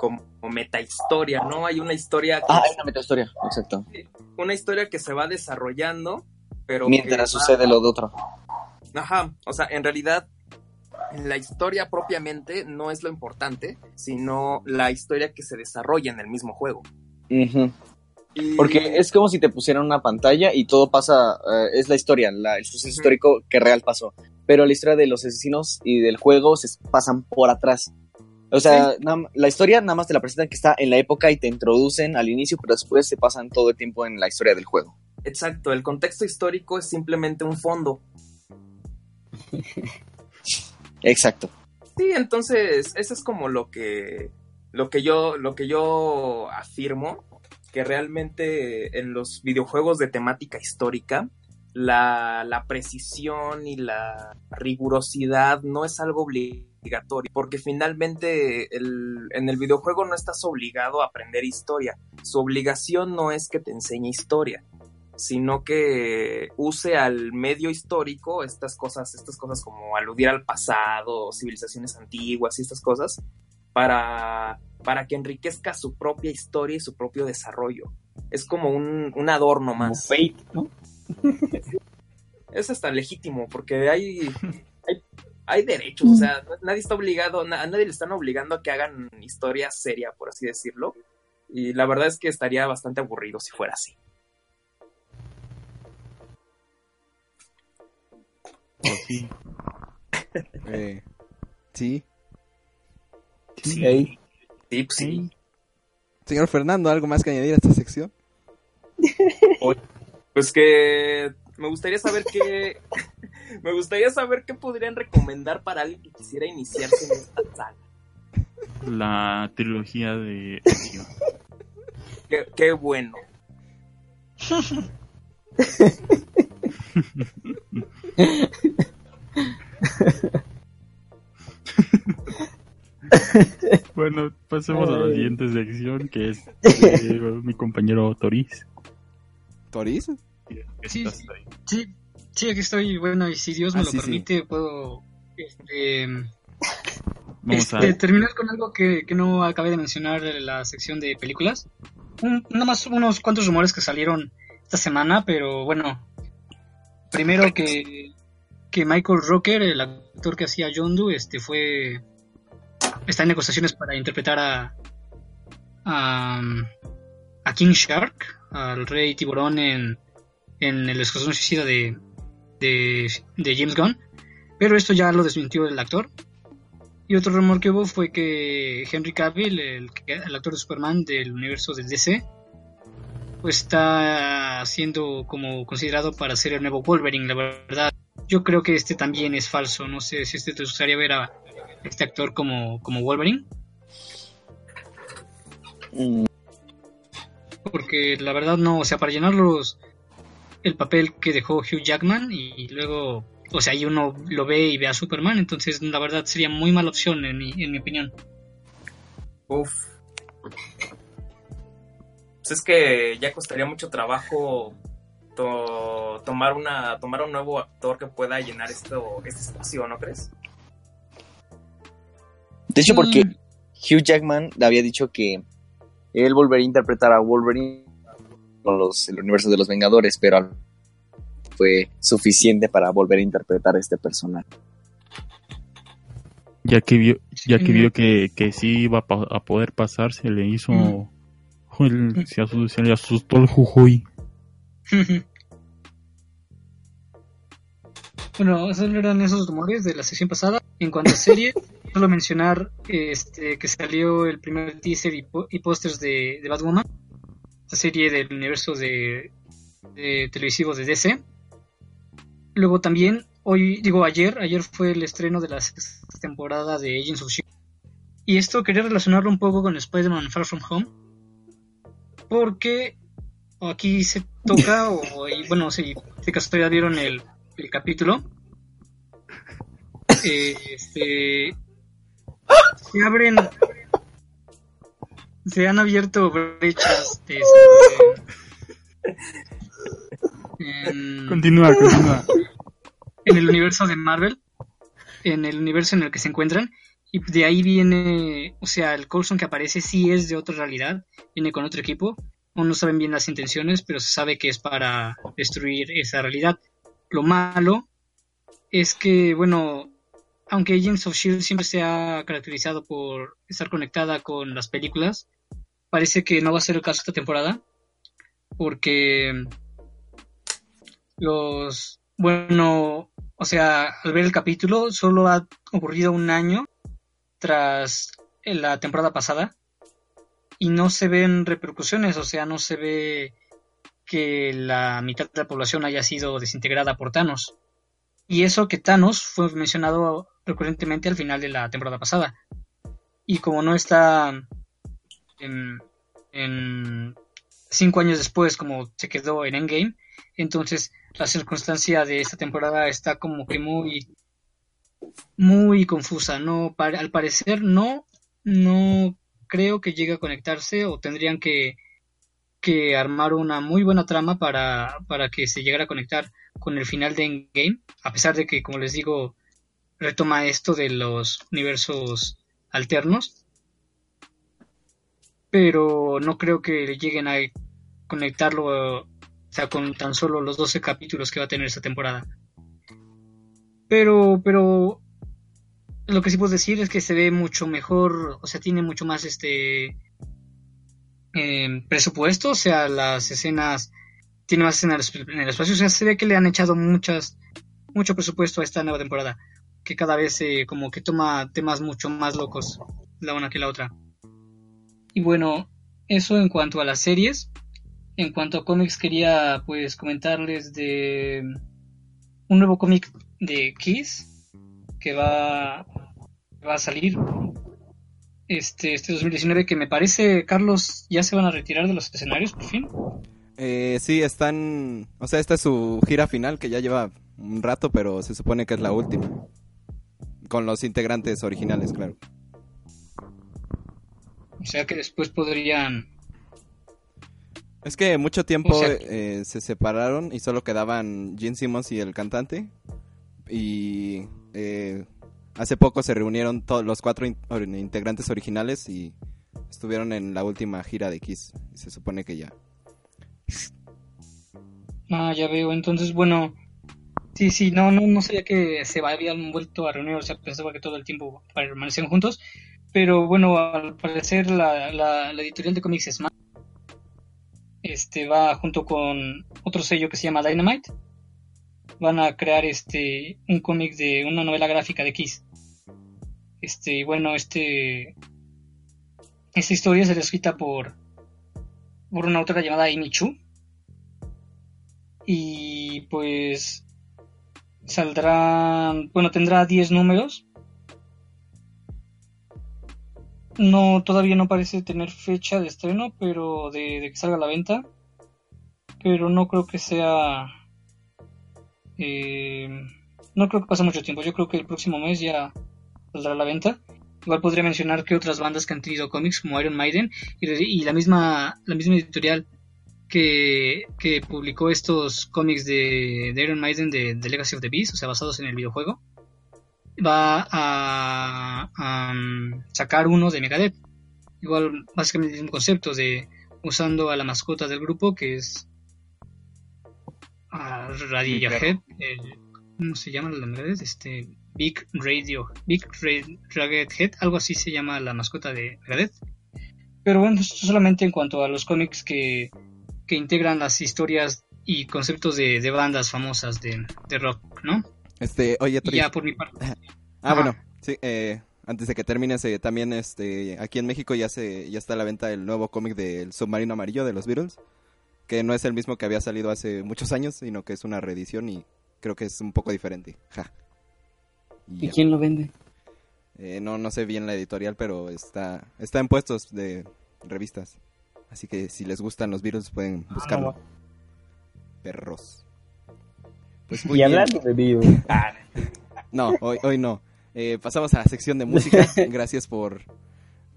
[0.00, 1.66] como metahistoria, ¿no?
[1.66, 3.84] Hay una historia que, Ah, hay una metahistoria, exacto.
[4.38, 6.24] una historia que se va desarrollando,
[6.66, 8.12] pero Mientras va- sucede lo de otro.
[8.94, 10.26] Ajá, o sea, en realidad
[11.24, 16.28] la historia propiamente no es lo importante, sino la historia que se desarrolla en el
[16.28, 16.82] mismo juego.
[17.28, 21.94] Y- Porque es como si te pusieran una pantalla y todo pasa, eh, es la
[21.94, 24.12] historia, la- el suceso histórico que real pasó.
[24.46, 27.92] Pero la historia de los asesinos y del juego se pasan por atrás.
[28.50, 28.94] O sea,
[29.34, 32.16] la historia nada más te la presentan que está en la época y te introducen
[32.16, 34.96] al inicio, pero después se pasan todo el tiempo en la historia del juego.
[35.24, 38.00] Exacto, el contexto histórico es simplemente un fondo.
[41.04, 41.48] Exacto.
[41.96, 44.30] Sí, entonces, eso es como lo que,
[44.72, 47.24] lo que yo, lo que yo afirmo,
[47.72, 51.28] que realmente en los videojuegos de temática histórica,
[51.72, 59.56] la, la precisión y la rigurosidad no es algo obligatorio, porque finalmente el- en el
[59.56, 61.96] videojuego no estás obligado a aprender historia.
[62.22, 64.62] Su obligación no es que te enseñe historia.
[65.16, 71.96] Sino que use al medio histórico estas cosas, estas cosas como aludir al pasado, civilizaciones
[71.96, 73.22] antiguas y estas cosas,
[73.72, 77.92] para, para que enriquezca su propia historia y su propio desarrollo.
[78.30, 80.06] Es como un, un adorno Como más.
[80.06, 80.68] Fate, ¿no?
[82.52, 84.20] Es hasta legítimo, porque hay,
[84.86, 85.02] hay,
[85.44, 89.10] hay derechos, o sea, nadie está obligado, a nadie le están obligando a que hagan
[89.20, 90.94] historia seria, por así decirlo.
[91.48, 93.96] Y la verdad es que estaría bastante aburrido si fuera así.
[99.06, 99.28] Sí.
[100.66, 101.02] Eh,
[101.72, 102.04] sí.
[103.62, 104.18] Sí, Ey.
[104.70, 105.30] sí, pues sí.
[106.26, 108.12] Señor Fernando, ¿algo más que añadir a esta sección?
[110.34, 112.82] Pues que me gustaría saber qué.
[113.62, 117.76] me gustaría saber qué podrían recomendar para alguien que quisiera iniciarse en esta saga.
[118.84, 120.60] La trilogía de.
[122.28, 123.14] Qué, qué bueno.
[133.94, 138.66] Bueno, pasemos a la siguiente sección que es de mi compañero Toris.
[139.70, 140.06] ¿Toris?
[140.82, 141.04] Sí, sí.
[141.34, 141.44] ahí.
[141.66, 141.86] Sí,
[142.32, 142.98] sí, aquí estoy.
[142.98, 144.02] Bueno, y si Dios me Ah, lo sí, sí.
[144.02, 145.02] permite, puedo
[145.36, 146.06] este,
[147.42, 151.00] Vamos a este, terminar con algo que, que no acabé de mencionar en la sección
[151.00, 151.68] de películas.
[152.22, 156.00] Un- nada más unos cuantos rumores que salieron esta semana, pero bueno.
[157.14, 158.12] Primero que,
[158.70, 162.02] que Michael Rocker, el actor que hacía John este fue
[163.06, 164.74] está en negociaciones para interpretar a
[165.84, 169.98] a, King Shark, al rey tiburón en,
[170.60, 171.96] en el escuadrón suicida de,
[172.60, 173.98] de, de James Gunn.
[174.58, 176.10] Pero esto ya lo desmintió el actor.
[177.06, 181.32] Y otro rumor que hubo fue que Henry Cavill, el, el actor de Superman del
[181.32, 182.24] universo del DC,
[183.48, 187.92] está siendo como considerado para ser el nuevo Wolverine, la verdad.
[188.28, 189.86] Yo creo que este también es falso.
[189.86, 191.32] No sé si este te gustaría ver a
[191.84, 193.44] este actor como, como Wolverine.
[197.70, 199.78] Porque la verdad no, o sea, para llenar los,
[200.62, 204.78] el papel que dejó Hugh Jackman y luego, o sea, ahí uno lo ve y
[204.78, 208.12] ve a Superman, entonces la verdad sería muy mala opción en mi, en mi opinión.
[209.46, 209.70] Uf.
[212.44, 214.74] Pues es que ya costaría mucho trabajo
[215.34, 220.30] to- tomar una tomar un nuevo actor que pueda llenar esto este espacio, ¿no crees?
[222.68, 223.34] De hecho, porque Mm,
[223.94, 225.42] Hugh Jackman había dicho que
[226.12, 227.84] él volvería a interpretar a Wolverine
[228.62, 230.50] con los, el universo de los Vengadores, pero
[231.56, 234.46] fue suficiente para volver a interpretar a este personaje.
[236.64, 237.16] Ya que vio,
[237.46, 237.72] ya que Sí.
[237.72, 240.72] vio que, que sí iba a, poder pasar, se le hizo.
[240.72, 241.13] Mm.
[241.76, 244.04] Joder, se, asustó, se le asustó el jujuy.
[248.36, 250.60] Bueno, esos eran esos rumores de la sesión pasada.
[250.80, 251.54] En cuanto a serie,
[251.92, 256.84] solo mencionar este, que salió el primer teaser y, po- y pósters de, de Batwoman,
[257.64, 259.30] esta serie del universo de,
[259.94, 261.22] de televisivo de DC.
[262.56, 267.22] Luego también, hoy, digo ayer, ayer fue el estreno de la sexta temporada de Agents
[267.22, 267.54] of S.H.I.E.L.D.
[268.26, 270.86] Y esto quería relacionarlo un poco con Spider-Man Far From Home,
[272.28, 272.96] porque
[273.60, 275.94] aquí se toca, o y, bueno, si
[276.24, 277.22] de casualidad vieron el,
[277.56, 278.22] el capítulo,
[280.24, 281.56] eh, este,
[282.76, 283.36] se abren,
[285.46, 288.24] se han abierto brechas de, este,
[290.58, 292.24] en, Continúa, continúa.
[293.24, 294.40] en el universo de Marvel,
[295.24, 296.70] en el universo en el que se encuentran,
[297.14, 301.06] y de ahí viene, o sea, el Coulson que aparece sí es de otra realidad,
[301.32, 302.16] viene con otro equipo,
[302.56, 306.58] aún no saben bien las intenciones, pero se sabe que es para destruir esa realidad.
[307.10, 307.88] Lo malo
[308.72, 309.92] es que, bueno,
[310.50, 315.28] aunque Agents of Shield siempre se ha caracterizado por estar conectada con las películas,
[315.90, 317.60] parece que no va a ser el caso esta temporada,
[318.56, 319.44] porque
[321.18, 326.66] los, bueno, o sea, al ver el capítulo, solo ha ocurrido un año
[327.44, 329.54] tras la temporada pasada
[330.58, 333.34] y no se ven repercusiones, o sea, no se ve
[334.06, 337.58] que la mitad de la población haya sido desintegrada por Thanos.
[338.26, 342.34] Y eso que Thanos fue mencionado recurrentemente al final de la temporada pasada.
[343.26, 344.32] Y como no está
[345.38, 345.82] en,
[346.32, 347.14] en
[347.68, 349.96] cinco años después, como se quedó en Endgame,
[350.38, 354.08] entonces la circunstancia de esta temporada está como que muy
[355.36, 356.38] muy confusa.
[356.38, 358.06] No, al parecer no,
[358.42, 361.76] no creo que llegue a conectarse o tendrían que,
[362.60, 366.86] que armaron una muy buena trama para, para que se llegara a conectar con el
[366.86, 369.34] final de Endgame, a pesar de que, como les digo,
[369.98, 372.38] retoma esto de los universos
[372.70, 373.44] alternos.
[375.50, 377.36] Pero no creo que lleguen a
[378.06, 379.08] conectarlo, o
[379.50, 382.26] sea, con tan solo los 12 capítulos que va a tener esta temporada.
[383.94, 385.00] Pero, pero
[386.08, 389.04] lo que sí puedo decir es que se ve mucho mejor, o sea, tiene mucho
[389.04, 389.96] más este
[391.32, 393.92] eh, presupuesto, o sea, las escenas,
[394.46, 397.38] tiene más escenas en el espacio, o sea, se ve que le han echado muchas,
[397.94, 399.38] mucho presupuesto a esta nueva temporada,
[399.84, 402.80] que cada vez eh, como que toma temas mucho más locos
[403.20, 403.94] la una que la otra.
[405.12, 405.70] Y bueno,
[406.08, 407.52] eso en cuanto a las series.
[408.16, 411.44] En cuanto a cómics, quería pues comentarles de
[412.48, 413.08] un nuevo cómic
[413.46, 414.50] de Kiss
[415.00, 415.86] que va,
[416.66, 417.16] va a salir
[418.48, 422.52] este, este 2019 que me parece, Carlos, ya se van a retirar de los escenarios
[422.52, 422.88] por fin.
[423.56, 425.08] Eh, sí, están...
[425.18, 428.66] O sea, esta es su gira final que ya lleva un rato, pero se supone
[428.66, 429.30] que es la última.
[430.48, 432.16] Con los integrantes originales, claro.
[434.60, 436.08] O sea que después podrían...
[437.84, 442.00] Es que mucho tiempo O sea- eh, se separaron y solo quedaban Gene Simmons y
[442.00, 442.68] el cantante.
[443.48, 445.04] Y eh,
[445.56, 449.12] hace poco se reunieron todos los cuatro integrantes originales y
[449.70, 451.52] estuvieron en la última gira de Kiss.
[451.74, 452.52] Se supone que ya.
[455.10, 455.72] Ah, ya veo.
[455.72, 456.54] Entonces, bueno,
[457.34, 460.72] sí, sí, no, no, no sabía que se habían vuelto a reunir, o sea, pensaba
[460.72, 462.40] que todo el tiempo permanecían juntos.
[462.92, 466.34] Pero bueno, al parecer la, la, editorial de cómics Smart
[467.82, 470.92] este, va junto con otro sello que se llama Dynamite.
[472.00, 475.44] Van a crear este un cómic de una novela gráfica de Kiss.
[476.60, 478.14] Este, bueno, este
[479.54, 480.94] esta historia será escrita por
[482.10, 483.36] por una autora llamada Amy Chu
[485.26, 486.84] y pues
[487.86, 490.46] saldrán, bueno, tendrá 10 números.
[493.58, 497.82] No, todavía no parece tener fecha de estreno, pero de que salga a la venta.
[499.02, 500.46] Pero no creo que sea...
[501.98, 502.68] eh,
[503.34, 504.22] no creo que pase mucho tiempo.
[504.22, 505.52] Yo creo que el próximo mes ya
[506.12, 506.78] saldrá a la venta.
[507.22, 510.92] Igual podría mencionar que otras bandas que han tenido cómics como Iron Maiden y, la
[510.92, 512.46] misma la misma editorial
[513.08, 517.96] que, que publicó estos cómics de, Iron Maiden de, de Legacy of the Beast, o
[517.96, 519.00] sea, basados en el videojuego,
[520.04, 523.74] va a, a, um, sacar uno de Megadeth.
[524.42, 526.28] Igual, básicamente el mismo concepto de
[526.62, 528.68] usando a la mascota del grupo, que es
[530.54, 532.38] a Radiohead, el-
[532.78, 533.82] ¿cómo se llama la de Megadeth?
[533.82, 539.12] Este, Big Radio, Big Ra- Radiohead, algo así se llama la mascota de Megadeth.
[540.04, 542.50] Pero bueno, esto solamente en cuanto a los cómics que,
[543.06, 547.82] que integran las historias y conceptos de, de bandas famosas de, de rock, ¿no?
[548.20, 548.96] Este, oye, Tris.
[548.96, 549.58] ya por mi parte.
[550.26, 550.34] Ah, Ajá.
[550.36, 554.70] bueno, sí, eh, antes de que termines, eh, también este, aquí en México ya se
[554.70, 557.58] ya está a la venta el nuevo cómic del Submarino Amarillo de los Beatles,
[558.26, 561.00] que no es el mismo que había salido hace muchos años, sino que es una
[561.00, 561.64] reedición y
[562.00, 563.16] creo que es un poco diferente.
[563.30, 563.52] Ja.
[564.68, 564.92] Y ¿Y ya.
[564.92, 565.50] quién lo vende?
[566.38, 569.84] Eh, no, no sé bien la editorial, pero está, está en puestos de
[570.26, 570.78] revistas.
[571.30, 573.54] Así que si les gustan los Beatles pueden buscarlo.
[574.82, 575.44] Perros.
[576.68, 577.12] Pues muy y bien.
[577.12, 578.02] hablando de Beatles.
[579.12, 580.02] No, hoy, hoy no.
[580.34, 581.86] Eh, pasamos a la sección de música.
[582.08, 582.82] Gracias por,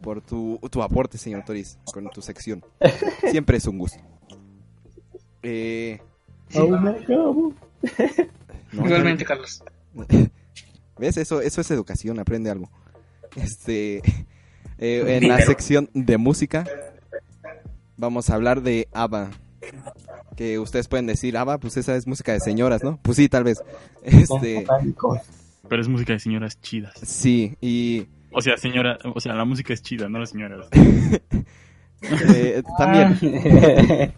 [0.01, 2.63] por tu, tu aporte, señor Toris, con tu sección.
[3.31, 3.97] Siempre es un gusto.
[5.43, 5.99] Eh,
[6.55, 7.53] Aún no acabo.
[8.71, 9.63] no, Igualmente, Carlos.
[10.97, 11.17] ¿Ves?
[11.17, 12.69] Eso, eso es educación, aprende algo.
[13.35, 13.97] Este,
[14.77, 16.65] eh, en la sección de música
[17.97, 19.31] vamos a hablar de ABBA.
[20.35, 22.99] Que ustedes pueden decir, ABBA, pues esa es música de señoras, ¿no?
[23.01, 23.63] Pues sí, tal vez.
[24.03, 24.65] Este,
[25.67, 26.93] Pero es música de señoras chidas.
[27.01, 30.67] sí, y O sea, señora, o sea, la música es chida, no las señoras.
[30.71, 34.13] eh, también.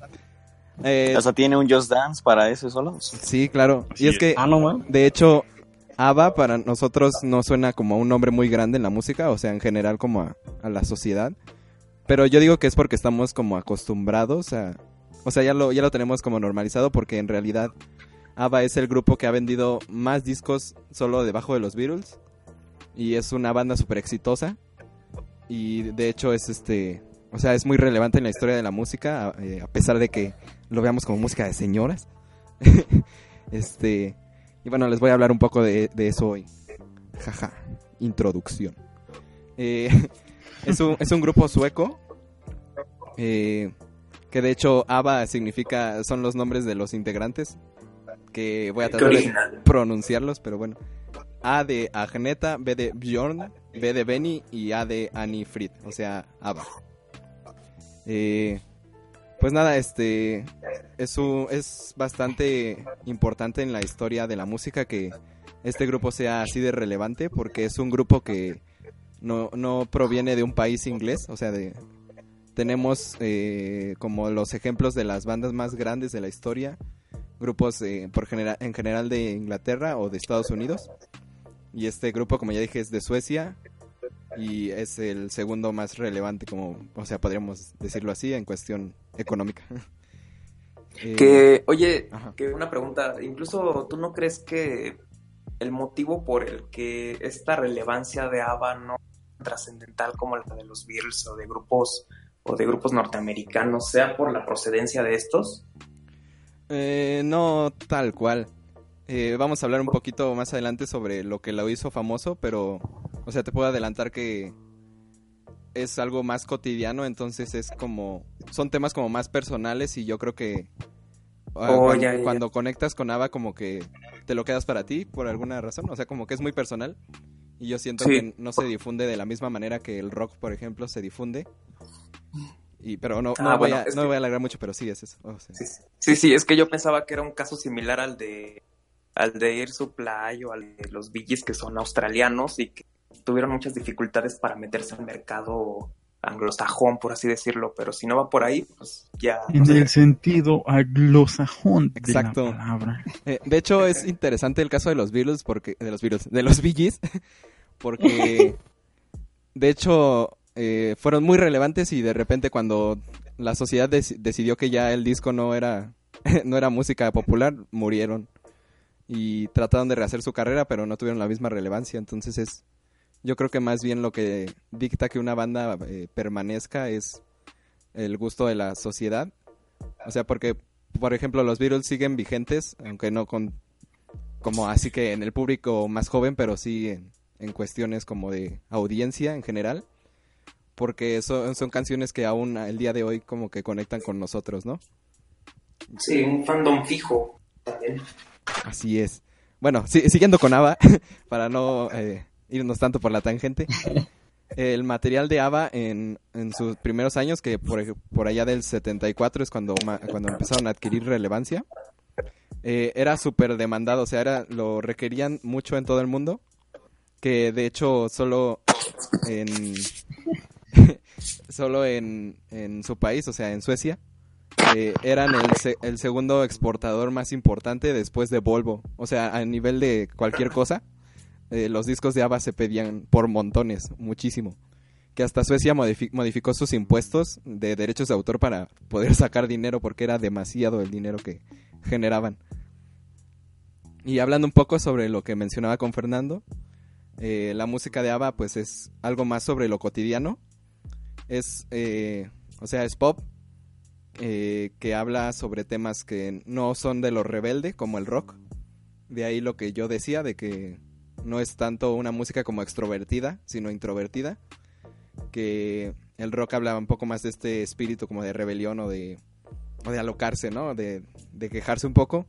[0.84, 2.98] Eh, O sea, tiene un Just Dance para eso solo.
[3.00, 3.88] sí, claro.
[3.98, 4.80] Y es que ah, no.
[4.88, 5.44] De hecho,
[5.98, 9.52] ABBA para nosotros no suena como un nombre muy grande en la música, o sea,
[9.52, 11.34] en general como a, a la sociedad.
[12.08, 14.78] Pero yo digo que es porque estamos como acostumbrados a...
[15.26, 17.72] O sea, ya lo, ya lo tenemos como normalizado porque en realidad
[18.36, 22.18] ABBA es el grupo que ha vendido más discos solo debajo de los Beatles.
[22.96, 24.56] Y es una banda súper exitosa.
[25.50, 27.04] Y de hecho es este...
[27.32, 30.00] O sea, es muy relevante en la historia de la música, a, eh, a pesar
[30.00, 30.34] de que
[30.70, 32.08] lo veamos como música de señoras.
[33.52, 34.16] este...
[34.64, 36.46] Y bueno, les voy a hablar un poco de, de eso hoy.
[37.20, 37.54] Jaja,
[38.00, 38.76] introducción.
[39.58, 39.90] Eh,
[40.66, 41.98] es, un, es un grupo sueco.
[43.18, 43.72] eh,
[44.30, 47.58] Que de hecho ABBA significa, son los nombres de los integrantes.
[48.34, 50.76] Que voy a tratar de pronunciarlos, pero bueno.
[51.42, 55.92] A de Agneta, B de Bjorn, B de Benny y A de Annie Fried, o
[55.94, 56.64] sea, ABBA.
[58.06, 58.60] Eh,
[59.40, 60.46] pues nada, este
[60.98, 65.12] es, un- es bastante importante en la historia de la música que
[65.64, 68.62] este grupo sea así de relevante porque es un grupo que
[69.22, 71.74] no, no proviene de un país inglés, o sea, de,
[72.54, 76.78] tenemos eh, como los ejemplos de las bandas más grandes de la historia,
[77.40, 80.90] grupos eh, por genera- en general de Inglaterra o de Estados Unidos.
[81.74, 83.56] Y este grupo, como ya dije, es de Suecia
[84.38, 89.64] y es el segundo más relevante, como, o sea, podríamos decirlo así, en cuestión económica.
[91.02, 92.34] Eh, Que, oye, Ajá.
[92.36, 94.98] que una pregunta, incluso tú no crees que
[95.60, 100.66] el motivo por el que esta relevancia de ABBA no es trascendental como la de
[100.66, 102.06] los Beatles o de grupos
[102.44, 105.66] o de grupos norteamericanos sea por la procedencia de estos?
[106.70, 108.48] Eh, no tal cual.
[109.08, 112.80] Eh, vamos a hablar un poquito más adelante sobre lo que lo hizo famoso, pero,
[113.26, 114.54] o sea, te puedo adelantar que
[115.82, 120.36] es algo más cotidiano, entonces es como, son temas como más personales y yo creo
[120.36, 120.68] que
[121.56, 122.24] ah, Oh, cuando, ya, ya.
[122.24, 123.84] cuando conectas con Ava como que
[124.26, 126.96] te lo quedas para ti por alguna razón, o sea, como que es muy personal
[127.60, 128.12] y yo siento Sí.
[128.12, 131.46] que no se difunde de la misma manera que el rock, por ejemplo, se difunde.
[132.82, 134.58] Y, pero no, no, Ah, voy, bueno, a, es no que- voy a alargar mucho,
[134.58, 135.18] pero sí es eso.
[135.52, 135.82] Sí, sí.
[136.00, 138.64] sí, sí, es que yo pensaba que era un caso similar al de
[139.16, 142.86] al de Air Supply o al de los Gees, que son australianos y que
[143.24, 145.90] tuvieron muchas dificultades para meterse al mercado
[146.22, 149.40] anglosajón, por así decirlo, pero si no va por ahí, pues ya...
[149.48, 149.78] no En sé.
[149.78, 152.46] el sentido anglosajón de Exacto.
[152.52, 153.04] la palabra.
[153.26, 156.44] Eh, de hecho, es interesante el caso de los Beatles, porque, de los Beatles, de
[156.44, 157.00] los Gees,
[157.78, 158.56] porque
[159.54, 162.98] de hecho eh, fueron muy relevantes y de repente cuando
[163.38, 165.94] la sociedad deci- decidió que ya el disco no era,
[166.44, 168.28] no era música popular, murieron
[169.08, 171.98] y trataron de rehacer su carrera, pero no tuvieron la misma relevancia.
[171.98, 172.64] Entonces es,
[173.24, 177.22] yo creo que más bien lo que dicta que una banda eh, permanezca es
[177.94, 179.30] el gusto de la sociedad.
[180.06, 180.56] O sea, porque,
[181.00, 183.54] por ejemplo, los Beatles siguen vigentes, aunque no con
[184.42, 188.62] como así que en el público más joven, pero sí en, en cuestiones como de
[188.70, 189.84] audiencia en general,
[190.76, 194.66] porque son, son canciones que aún el día de hoy como que conectan con nosotros,
[194.66, 194.80] ¿no?
[195.98, 198.02] Sí, un fandom fijo también.
[198.64, 199.22] Así es.
[199.60, 200.78] Bueno, si- siguiendo con ABBA,
[201.30, 203.68] para no eh, irnos tanto por la tangente,
[204.56, 209.44] el material de ABBA en, en sus primeros años, que por, por allá del 74
[209.44, 209.76] es cuando,
[210.10, 211.66] cuando empezaron a adquirir relevancia,
[212.64, 216.42] eh, era súper demandado, o sea, era, lo requerían mucho en todo el mundo,
[217.22, 218.62] que de hecho solo
[219.28, 219.76] en,
[221.50, 224.00] solo en, en su país, o sea, en Suecia,
[224.76, 228.84] eh, eran el, el segundo exportador más importante después de Volvo.
[228.98, 230.84] O sea, a nivel de cualquier cosa,
[231.52, 234.56] eh, los discos de ABBA se pedían por montones, muchísimo.
[235.16, 239.80] Que hasta Suecia modifi- modificó sus impuestos de derechos de autor para poder sacar dinero
[239.82, 241.42] porque era demasiado el dinero que
[241.84, 242.38] generaban.
[244.06, 246.44] Y hablando un poco sobre lo que mencionaba con Fernando,
[247.18, 250.40] eh, la música de ABBA pues es algo más sobre lo cotidiano.
[251.28, 252.30] Es, eh,
[252.62, 253.20] o sea, es pop,
[254.22, 258.36] eh, que habla sobre temas que no son de lo rebelde como el rock.
[259.10, 260.80] De ahí lo que yo decía de que
[261.24, 264.38] no es tanto una música como extrovertida, sino introvertida.
[265.32, 269.18] Que el rock habla un poco más de este espíritu como de rebelión o de,
[269.86, 270.76] o de alocarse, ¿no?
[270.76, 271.04] De,
[271.34, 272.26] de quejarse un poco.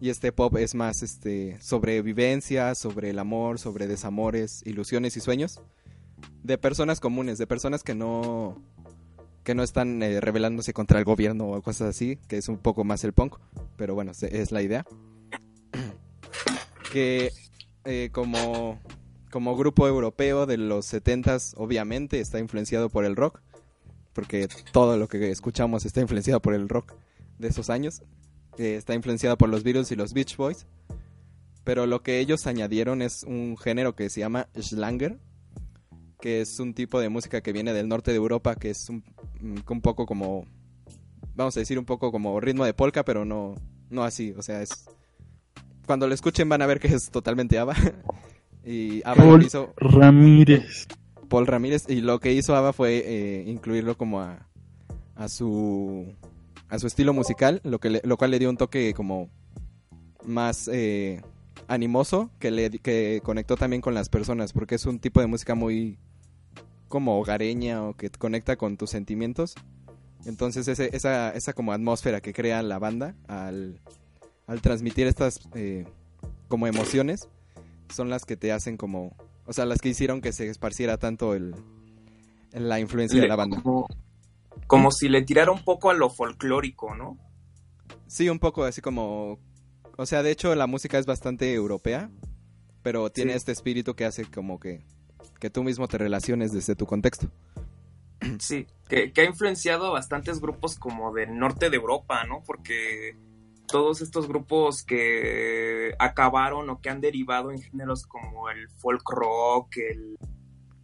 [0.00, 5.20] Y este pop es más este, sobre vivencia, sobre el amor, sobre desamores, ilusiones y
[5.20, 5.60] sueños.
[6.42, 8.62] De personas comunes, de personas que no,
[9.44, 12.82] que no están eh, rebelándose contra el gobierno o cosas así, que es un poco
[12.82, 13.36] más el punk,
[13.76, 14.84] pero bueno, es la idea.
[16.92, 17.32] Que
[17.84, 18.80] eh, como,
[19.30, 23.40] como grupo europeo de los 70s, obviamente está influenciado por el rock,
[24.12, 26.94] porque todo lo que escuchamos está influenciado por el rock
[27.38, 28.02] de esos años,
[28.58, 30.66] eh, está influenciado por los Beatles y los Beach Boys,
[31.64, 35.18] pero lo que ellos añadieron es un género que se llama Schlanger,
[36.20, 39.04] que es un tipo de música que viene del norte de Europa, que es un,
[39.40, 40.46] mm, un poco como,
[41.34, 43.56] vamos a decir un poco como ritmo de polka, pero no,
[43.90, 44.86] no así, o sea, es...
[45.86, 47.74] Cuando lo escuchen van a ver que es totalmente ABBA.
[48.64, 50.86] y ABBA Paul hizo Ramírez.
[51.28, 54.46] Paul Ramírez y lo que hizo ABBA fue eh, incluirlo como a,
[55.16, 56.14] a su
[56.68, 59.28] a su estilo musical, lo que le- lo cual le dio un toque como
[60.24, 61.20] más eh,
[61.68, 65.54] animoso que le que conectó también con las personas, porque es un tipo de música
[65.54, 65.98] muy
[66.88, 69.54] como hogareña o que conecta con tus sentimientos
[70.26, 73.80] Entonces ese- esa, esa como atmósfera que crea la banda al,
[74.46, 75.86] al transmitir estas eh,
[76.48, 77.28] como emociones
[77.92, 79.16] son las que te hacen como,
[79.46, 81.54] o sea, las que hicieron que se esparciera tanto el,
[82.52, 83.60] la influencia de la banda.
[83.62, 83.86] Como,
[84.66, 87.18] como si le tirara un poco a lo folclórico, ¿no?
[88.06, 89.38] Sí, un poco así como,
[89.96, 92.10] o sea, de hecho la música es bastante europea,
[92.82, 93.36] pero tiene Sí.
[93.38, 94.82] este espíritu que hace como que,
[95.40, 97.28] que tú mismo te relaciones desde tu contexto.
[98.38, 102.42] Sí, que, que ha influenciado a bastantes grupos como del norte de Europa, ¿no?
[102.46, 103.16] Porque
[103.74, 109.78] todos estos grupos que acabaron o que han derivado en géneros como el folk rock,
[109.78, 110.16] el,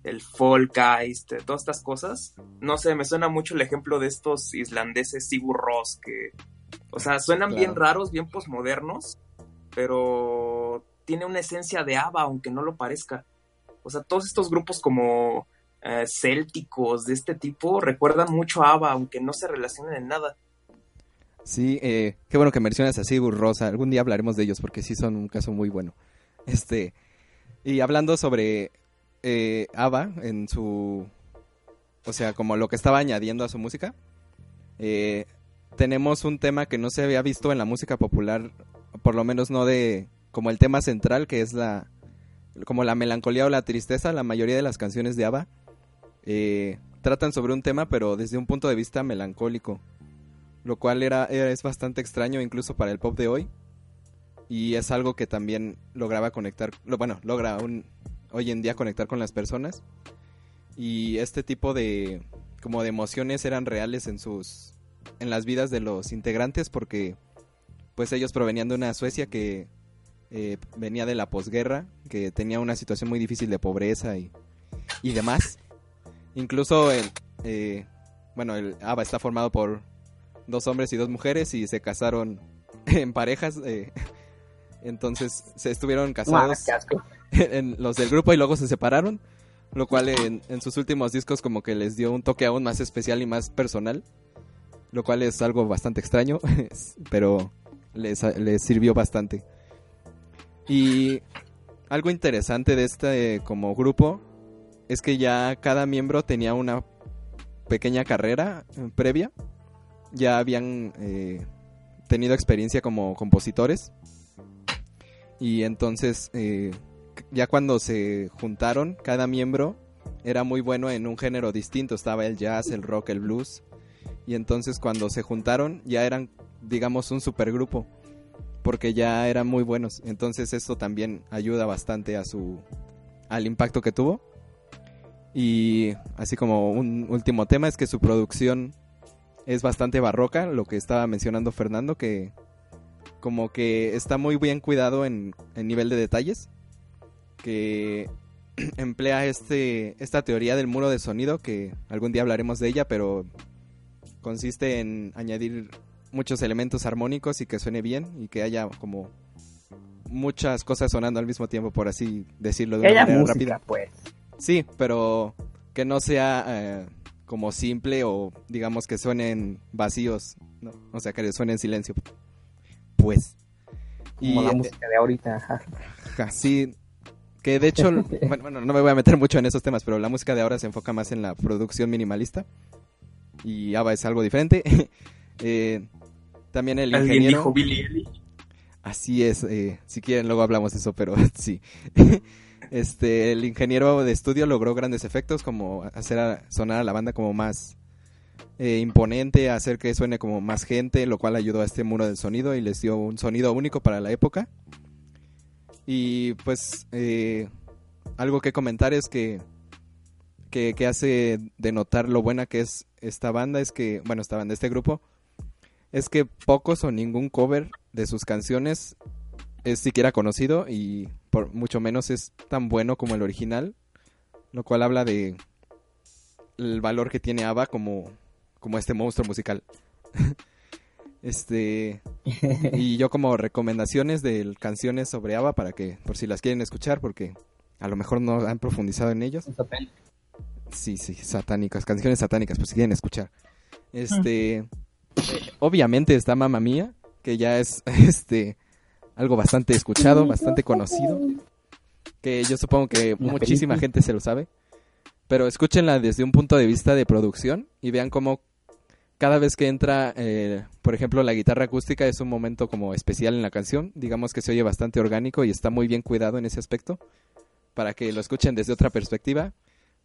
[0.02, 5.28] el folkgeist, todas estas cosas, no sé, me suena mucho el ejemplo de estos islandeses
[5.28, 6.32] Sigur Rós, que,
[6.90, 9.18] o sea, suenan bien raros, bien posmodernos,
[9.72, 13.24] pero tiene una esencia de ABBA, aunque no lo parezca.
[13.84, 15.46] O sea, todos estos grupos como
[15.80, 20.36] eh, célticos de este tipo recuerdan mucho a ABBA, aunque no se relacionen en nada.
[21.44, 23.38] Sí, eh, qué bueno que mencionas a Sigur.
[23.60, 25.94] Algún día hablaremos de ellos porque sí son un caso muy bueno.
[26.46, 26.92] Este,
[27.64, 28.70] y hablando sobre
[29.22, 31.06] eh, ABBA en su,
[32.04, 33.94] o sea, como lo que estaba añadiendo a su música,
[34.78, 35.26] eh,
[35.76, 38.50] tenemos un tema que no se había visto en la música popular,
[39.02, 41.86] por lo menos no de, como el tema central, que es la,
[42.64, 44.12] como la melancolía o la tristeza.
[44.12, 45.46] La mayoría de las canciones de ABBA
[46.24, 49.80] eh, tratan sobre un tema, pero desde un punto de vista melancólico
[50.64, 53.48] lo cual era, era- es bastante extraño incluso para el pop de hoy.
[54.48, 57.84] Y es algo que también lograba conectar lo, bueno logra un,
[58.32, 59.82] hoy en día conectar con las personas.
[60.76, 62.22] Y este tipo de
[62.62, 64.74] como de emociones eran reales en sus
[65.18, 67.16] en las vidas de los integrantes porque
[67.94, 69.66] pues ellos provenían de una Suecia que
[70.30, 74.30] eh, venía de la posguerra que tenía una situación muy difícil de pobreza y,
[75.02, 75.58] y demás.
[76.34, 77.04] Incluso el
[77.44, 77.86] eh,
[78.36, 79.80] bueno el ABBA está formado por
[80.50, 82.40] dos hombres y dos mujeres y se casaron
[82.86, 83.58] en parejas.
[83.64, 83.92] eh,
[84.82, 86.58] entonces se estuvieron Ah, casados
[87.32, 89.20] en los del grupo y luego se separaron.
[89.72, 92.80] Lo cual en, en sus últimos discos como que les dio un toque aún más
[92.80, 94.02] especial y más personal.
[94.90, 96.40] Lo cual es algo bastante extraño,
[97.08, 97.52] pero
[97.94, 99.44] les, les sirvió bastante.
[100.66, 101.22] Y
[101.88, 104.20] algo interesante de este como grupo
[104.88, 106.84] es que ya cada miembro tenía una
[107.68, 109.30] pequeña carrera eh, previa
[110.12, 111.46] ya habían eh,
[112.08, 113.92] tenido experiencia como compositores.
[115.38, 116.72] Y entonces eh,
[117.30, 119.76] ya cuando se juntaron cada miembro
[120.24, 121.94] era muy bueno en un género distinto.
[121.94, 123.62] Estaba el jazz el rock el blues.
[124.26, 126.30] Y entonces cuando se juntaron ya eran
[126.62, 127.86] digamos un supergrupo
[128.62, 130.02] porque ya eran muy buenos.
[130.04, 132.58] Entonces esto también ayuda bastante a su
[133.28, 134.20] al impacto que tuvo.
[135.32, 138.74] Y así como un último tema es que su producción
[139.46, 142.32] es bastante barroca, lo que estaba mencionando Fernando, que
[143.20, 146.48] como que está muy bien cuidado en, en nivel de detalles,
[147.36, 148.08] que
[148.76, 153.26] emplea este, esta teoría del muro de sonido, que algún día hablaremos de ella, pero
[154.20, 155.70] consiste en añadir
[156.12, 159.10] muchos elementos armónicos y que suene bien y que haya como
[160.08, 163.60] muchas cosas sonando al mismo tiempo, por así decirlo de una manera música, rápida.
[163.64, 163.90] pues.
[164.38, 165.34] Sí, pero
[165.72, 166.86] que no sea eh,
[167.30, 170.72] como simple o digamos que suenen vacíos, ¿no?
[170.92, 171.94] o sea, que suene en silencio.
[172.96, 173.36] Pues.
[174.20, 175.36] Y Como la eh, música de ahorita.
[175.36, 175.60] ajá.
[176.18, 176.74] así
[177.40, 177.92] que de hecho,
[178.26, 180.40] bueno, bueno, no me voy a meter mucho en esos temas, pero la música de
[180.40, 182.46] ahora se enfoca más en la producción minimalista
[183.44, 184.64] y ABBA es algo diferente.
[185.42, 185.88] Eh,
[186.50, 187.38] también el Alguien ingeniero.
[187.38, 188.06] dijo Billy.
[188.82, 191.62] Así es, eh, si quieren luego hablamos de eso, pero sí.
[192.70, 197.32] Este, el ingeniero de estudio logró grandes efectos como hacer sonar a la banda como
[197.32, 197.76] más
[198.58, 202.16] eh, imponente, hacer que suene como más gente, lo cual ayudó a este muro del
[202.16, 204.48] sonido y les dio un sonido único para la época.
[205.86, 207.48] Y pues eh,
[208.16, 209.40] algo que comentar es que,
[210.50, 214.54] que que hace denotar lo buena que es esta banda es que, bueno, esta banda,
[214.54, 215.00] este grupo,
[215.90, 218.96] es que pocos o ningún cover de sus canciones
[219.64, 223.74] es siquiera conocido y por mucho menos es tan bueno como el original,
[224.52, 225.36] lo cual habla de
[226.58, 228.10] el valor que tiene ABBA como,
[228.58, 229.62] como este monstruo musical.
[231.22, 232.00] este
[232.72, 237.00] y yo como recomendaciones de canciones sobre ABBA para que por si las quieren escuchar
[237.00, 237.34] porque
[237.78, 239.46] a lo mejor no han profundizado en ellos.
[240.72, 243.30] Sí, sí, satánicas, canciones satánicas, pues si quieren escuchar.
[243.92, 244.68] Este,
[245.58, 248.56] obviamente está Mamma Mía, que ya es este
[249.20, 251.20] algo bastante escuchado, bastante conocido,
[252.22, 253.80] que yo supongo que La muchísima película.
[253.80, 254.48] gente se lo sabe.
[255.28, 258.40] Pero escúchenla desde un punto de vista de producción y vean cómo
[259.18, 263.34] cada vez que entra, eh, por ejemplo, la guitarra acústica es un momento como especial
[263.34, 263.92] en la canción.
[263.94, 266.98] Digamos que se oye bastante orgánico y está muy bien cuidado en ese aspecto.
[267.74, 269.52] Para que lo escuchen desde otra perspectiva,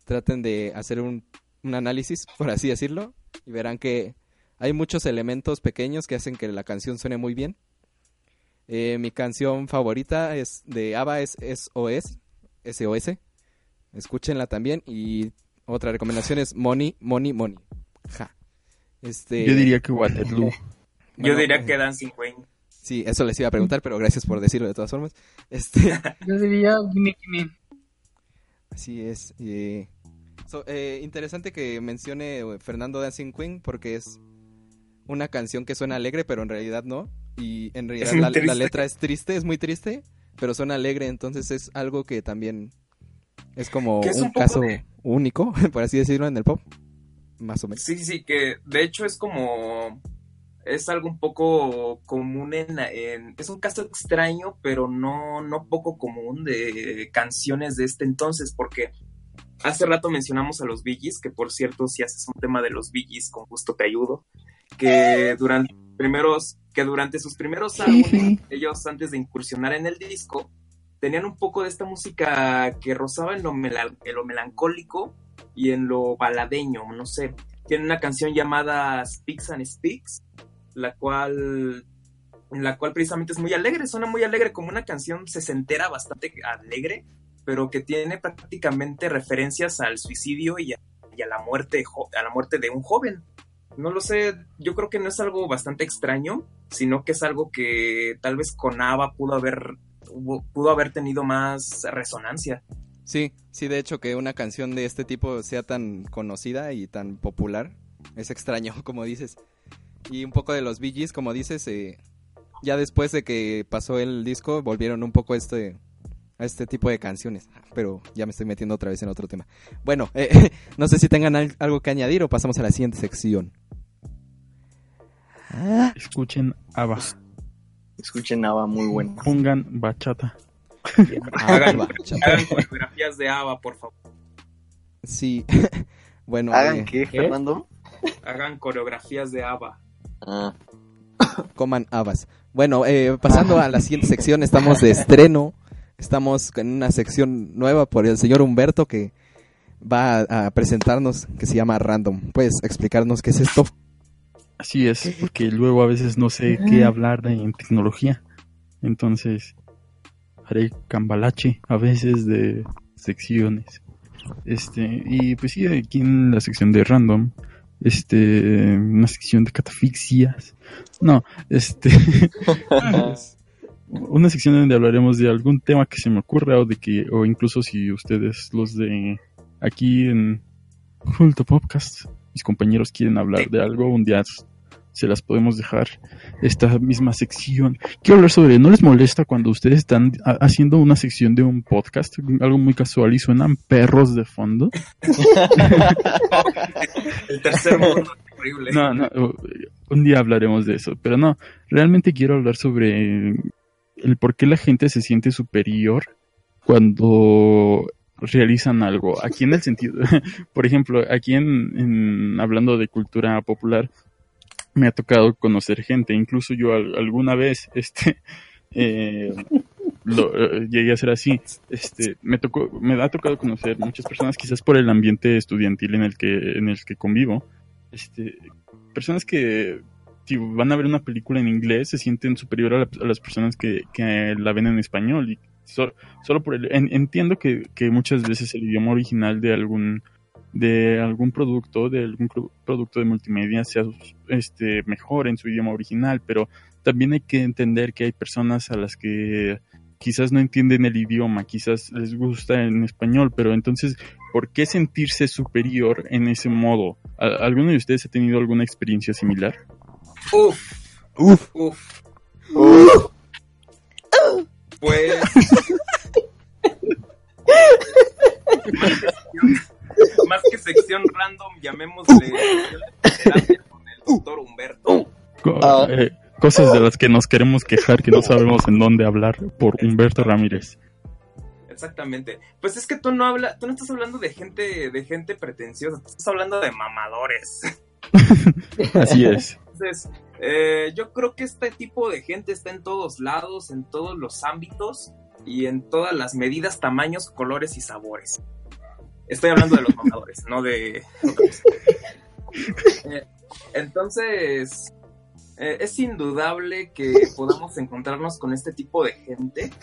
[0.03, 1.23] traten de hacer un,
[1.63, 3.13] un análisis, por así decirlo,
[3.45, 4.15] y verán que
[4.59, 7.55] hay muchos elementos pequeños que hacen que la canción suene muy bien.
[8.67, 12.17] Eh, mi canción favorita es de ABBA es SOS,
[12.63, 13.17] SOS.
[13.93, 14.81] Escúchenla también.
[14.85, 15.31] Y
[15.65, 17.57] otra recomendación es Money, Money, Money.
[18.09, 18.35] Ja.
[19.01, 20.49] Este, Yo diría que Waterloo.
[21.17, 22.35] Yo diría eh, que Dancing Queen.
[22.69, 25.13] Sí, eso les iba a preguntar, pero gracias por decirlo de todas formas.
[25.49, 25.79] Este,
[26.27, 27.49] Yo diría Gimme Gimme.
[28.69, 29.33] Así es.
[29.39, 29.87] eh,
[30.47, 34.19] so- eh, interesante que mencione Fernando Dancing Queen porque es
[35.07, 37.09] una canción que suena alegre, pero en realidad no.
[37.37, 40.03] Y en realidad la, letra es triste, es muy triste,
[40.39, 41.07] pero suena alegre.
[41.07, 42.71] Entonces es algo que también
[43.55, 46.61] es como Que es un, caso de- único, por así decirlo, en el pop.
[47.39, 47.83] Más o menos.
[47.83, 50.01] Sí, sí, que de hecho es como.
[50.63, 55.97] Es algo un poco común en, en- Es un caso extraño, pero no, no poco
[55.97, 58.91] común de canciones de este entonces, porque
[59.63, 62.89] hace rato mencionamos a los Gees, que por cierto, si haces un tema de los
[62.91, 64.25] Gees, con gusto te ayudo.
[64.77, 66.57] Que durante primeros.
[66.75, 70.51] Que durante sus primeros álbumes, ellos antes de incursionar en el disco,
[70.99, 75.15] tenían un poco de esta música que rozaba en lo, en lo melancólico
[75.55, 77.33] y en lo baladeño, no sé.
[77.67, 80.21] Tienen una canción llamada Speaks and Speaks,
[80.73, 81.85] la cual,
[82.51, 87.05] la cual precisamente es muy alegre, suena muy alegre, como una canción sesentera bastante alegre,
[87.45, 90.79] pero que tiene prácticamente referencias al suicidio y a,
[91.15, 91.83] y a la muerte,
[92.17, 93.23] a la muerte de un joven.
[93.77, 97.51] No lo sé, yo creo que no es algo bastante extraño, sino que es algo
[97.51, 99.77] que tal vez con Ava pudo haber,
[100.53, 102.63] pudo haber tenido más resonancia.
[103.03, 107.17] Sí, sí, de hecho que una canción de este tipo sea tan conocida y tan
[107.17, 107.71] popular
[108.15, 109.35] es extraño, como dices.
[110.09, 111.97] Y un poco de los Bee como dices, eh,
[112.63, 115.77] ya después de que pasó el disco volvieron un poco este,
[116.37, 117.49] a este tipo de canciones.
[117.73, 119.47] Pero ya me estoy metiendo otra vez en otro tema.
[119.83, 122.97] Bueno, eh, no sé si tengan al- algo que añadir o pasamos a la siguiente
[122.97, 123.51] sección.
[125.95, 126.99] Escuchen ABBA.
[127.97, 129.21] Escuchen Ava, muy buena.
[129.23, 130.35] Pongan bachata.
[131.33, 132.19] Hagan, chao.
[132.23, 133.95] hagan coreografías de Ava, por favor.
[135.03, 135.45] Sí,
[136.25, 137.67] bueno, ¿Hagan eh, qué, Fernando?
[138.23, 139.79] Hagan coreografías de Ava.
[140.21, 140.53] Ah,
[141.55, 142.27] coman habas.
[142.53, 145.53] Bueno, eh, pasando a la siguiente sección, estamos de estreno.
[145.97, 149.13] Estamos en una sección nueva por el señor Humberto que
[149.81, 152.31] va a, a presentarnos, que se llama Random.
[152.33, 153.65] ¿Puedes explicarnos qué es esto?
[154.57, 158.23] Así es, porque luego a veces no sé qué hablar de, en tecnología.
[158.81, 159.55] Entonces,
[160.45, 162.63] haré cambalache a veces de
[162.95, 163.81] secciones.
[164.45, 167.31] Este, y pues sí, aquí en la sección de random,
[167.81, 170.55] este, una sección de catafixias.
[171.01, 171.89] No, este,
[173.87, 177.25] una sección donde hablaremos de algún tema que se me ocurra o de que, o
[177.25, 179.19] incluso si ustedes, los de
[179.59, 180.41] aquí en
[181.17, 182.05] Culto Podcast,
[182.35, 184.21] mis compañeros quieren hablar de algo, un día
[184.91, 185.87] se las podemos dejar
[186.41, 187.77] esta misma sección.
[188.03, 191.63] Quiero hablar sobre, ¿no les molesta cuando ustedes están ha- haciendo una sección de un
[191.63, 194.69] podcast, algo muy casual y suenan perros de fondo?
[197.29, 198.71] El tercer mundo es horrible.
[198.73, 199.09] No, no,
[199.89, 201.37] un día hablaremos de eso, pero no,
[201.69, 203.29] realmente quiero hablar sobre
[203.97, 206.03] el por qué la gente se siente superior
[206.65, 207.87] cuando
[208.17, 209.23] realizan algo.
[209.23, 209.93] Aquí en el sentido,
[210.53, 213.89] por ejemplo, aquí en, hablando de cultura popular,
[214.73, 218.17] me ha tocado conocer gente, incluso yo al- alguna vez, este,
[218.71, 219.33] eh,
[220.03, 221.39] lo, eh, llegué a ser así.
[221.69, 226.03] Este, me tocó, me ha tocado conocer muchas personas, quizás por el ambiente estudiantil en
[226.03, 227.45] el que, en el que convivo,
[227.91, 228.37] este,
[228.93, 229.81] personas que
[230.25, 233.83] si van a ver una película en inglés se sienten superior a las personas que,
[233.93, 235.93] que la ven en español y so-
[236.23, 240.01] solo por el, en- entiendo que, que muchas veces el idioma original de algún
[240.53, 243.83] de algún producto, de algún pro- producto de multimedia sea
[244.29, 246.47] este mejor en su idioma original, pero
[246.81, 249.59] también hay que entender que hay personas a las que
[249.97, 253.97] quizás no entienden el idioma, quizás les gusta en español, pero entonces,
[254.31, 256.97] ¿por qué sentirse superior en ese modo?
[257.17, 259.55] ¿Al- ¿Alguno de ustedes ha tenido alguna experiencia similar?
[260.31, 260.57] Uf,
[261.17, 263.11] Uf, uf.
[264.85, 265.19] Pues.
[270.27, 272.31] Más que sección random, llamémosle
[273.23, 275.09] terapia con el doctor Humberto.
[275.41, 279.37] Co- eh, cosas de las que nos queremos quejar que no sabemos en dónde hablar
[279.59, 280.77] por Humberto Ramírez.
[281.69, 282.39] Exactamente.
[282.61, 286.01] Pues es que tú no hablas, tú no estás hablando de gente, de gente pretenciosa,
[286.01, 287.61] tú estás hablando de mamadores.
[288.93, 289.57] Así es.
[289.75, 294.17] Entonces, eh, yo creo que este tipo de gente está en todos lados, en todos
[294.17, 295.11] los ámbitos
[295.45, 298.41] y en todas las medidas, tamaños, colores y sabores.
[299.27, 301.03] Estoy hablando de los mamadores, no de.
[303.03, 303.27] Eh,
[303.73, 304.93] entonces,
[305.57, 309.73] eh, es indudable que podamos encontrarnos con este tipo de gente,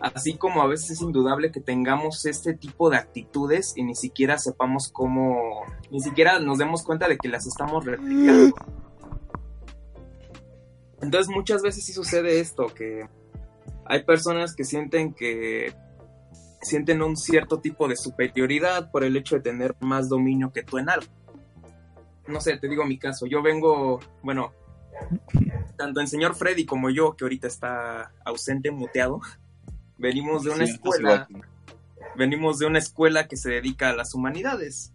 [0.00, 4.36] así como a veces es indudable que tengamos este tipo de actitudes y ni siquiera
[4.36, 5.62] sepamos cómo,
[5.92, 8.56] ni siquiera nos demos cuenta de que las estamos replicando.
[11.00, 13.08] Entonces muchas veces sí sucede esto, que
[13.84, 15.72] hay personas que sienten que
[16.62, 20.78] sienten un cierto tipo de superioridad por el hecho de tener más dominio que tú
[20.78, 21.06] en algo.
[22.26, 24.52] No sé, te digo mi caso, yo vengo, bueno,
[25.76, 29.20] tanto el señor Freddy como yo, que ahorita está ausente, muteado,
[29.98, 31.28] venimos de una Sí, escuela,
[32.16, 34.92] venimos de una escuela que se dedica a las humanidades.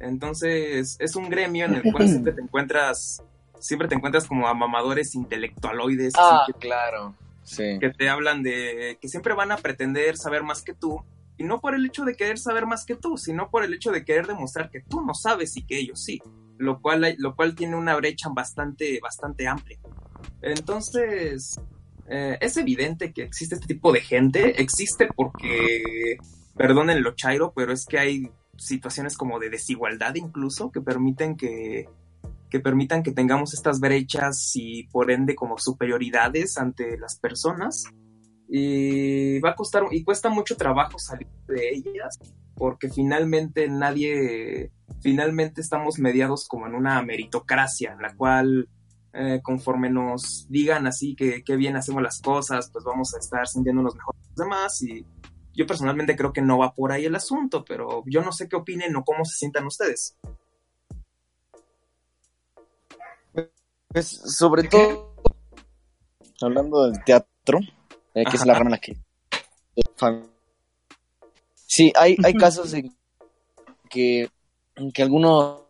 [0.00, 3.22] Entonces, es un gremio en el cual siempre te encuentras,
[3.64, 7.14] siempre te encuentras como a mamadores intelectualoides, Ah, que claro.
[7.42, 7.78] Sí.
[7.80, 11.02] que te hablan de que siempre van a pretender saber más que tú,
[11.36, 13.90] y no por el hecho de querer saber más que tú, sino por el hecho
[13.90, 16.20] de querer demostrar que tú no sabes y que ellos sí,
[16.58, 19.78] lo cual, hay- lo cual tiene una brecha bastante, bastante amplia.
[20.42, 21.58] Entonces,
[22.08, 26.18] eh, es evidente que existe este tipo de gente, existe porque,
[26.56, 31.88] perdonen lo chairo, pero es que hay situaciones como de desigualdad incluso que permiten que
[32.54, 37.82] que permitan que tengamos estas brechas y por ende como superioridades ante las personas.
[38.48, 42.16] Y va a costar y cuesta mucho trabajo salir de ellas
[42.54, 44.70] porque finalmente nadie
[45.02, 48.68] finalmente estamos mediados como en una meritocracia en la cual
[49.12, 53.48] eh, conforme nos digan así que, que bien hacemos las cosas pues vamos a estar
[53.48, 54.80] sintiéndonos mejor que los demás.
[54.82, 55.04] Y
[55.54, 58.54] yo personalmente creo que no va por ahí el asunto pero yo no sé qué
[58.54, 60.16] opinen o cómo se sientan ustedes
[63.94, 65.14] Pues, sobre todo,
[66.42, 67.60] hablando del teatro,
[68.12, 68.96] eh, que es la rama en la que...
[71.54, 72.92] Sí, hay, hay casos en
[73.88, 74.28] que,
[74.74, 75.62] en que algunos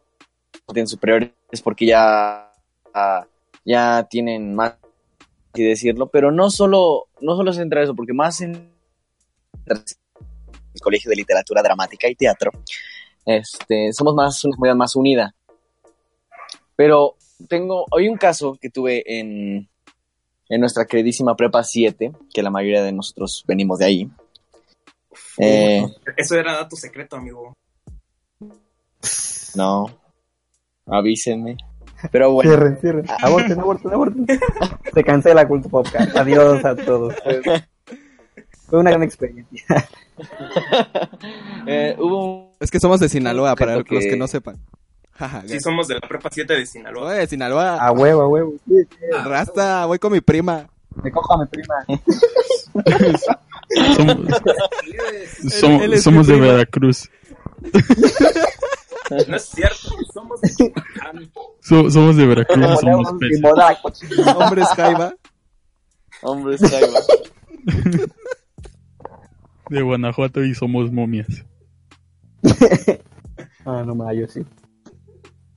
[0.73, 2.51] tienen superiores porque ya,
[2.95, 3.27] ah,
[3.63, 4.79] ya tienen más,
[5.53, 8.73] así decirlo, pero no solo, no solo se centra en eso, porque más en
[9.67, 12.53] el Colegio de Literatura Dramática y Teatro,
[13.27, 15.35] este, somos más una comunidad más unida.
[16.75, 19.69] Pero tengo, hoy un caso que tuve en,
[20.49, 24.11] en nuestra queridísima Prepa 7, que la mayoría de nosotros venimos de ahí.
[25.39, 25.85] Eh,
[26.17, 27.55] Eso era dato secreto, amigo.
[29.55, 29.87] no,
[30.87, 31.57] avísenme.
[32.13, 33.07] Pero bueno, Cierren, cierren.
[33.23, 34.27] Aborten, aborten, aborten.
[34.93, 36.15] Se cancela Culto Podcast.
[36.17, 37.15] Adiós a todos.
[38.69, 39.65] Fue una gran experiencia.
[41.67, 42.51] eh, hubo un...
[42.61, 44.59] Es que somos de Sinaloa, para los que no sepan.
[45.47, 47.13] Sí, somos de la prepa 7 de Sinaloa.
[47.13, 47.77] Oye, Sinaloa.
[47.79, 48.55] A huevo, a huevo.
[48.67, 48.97] Sí, sí.
[49.25, 50.67] Rasta, voy con mi prima.
[51.03, 51.75] Me cojo a mi prima.
[53.97, 54.17] Somos,
[55.61, 56.39] som- él es somos de.
[56.41, 57.11] Veracruz.
[59.29, 61.31] No es cierto, somos de Michoacán.
[61.61, 63.43] So- somos de Veracruz, Como somos peces.
[64.35, 65.15] Hombres Jaiba.
[66.23, 67.01] Hombre, Saiba.
[69.69, 71.45] De Guanajuato y somos momias.
[73.67, 74.45] Ah, no yo sí.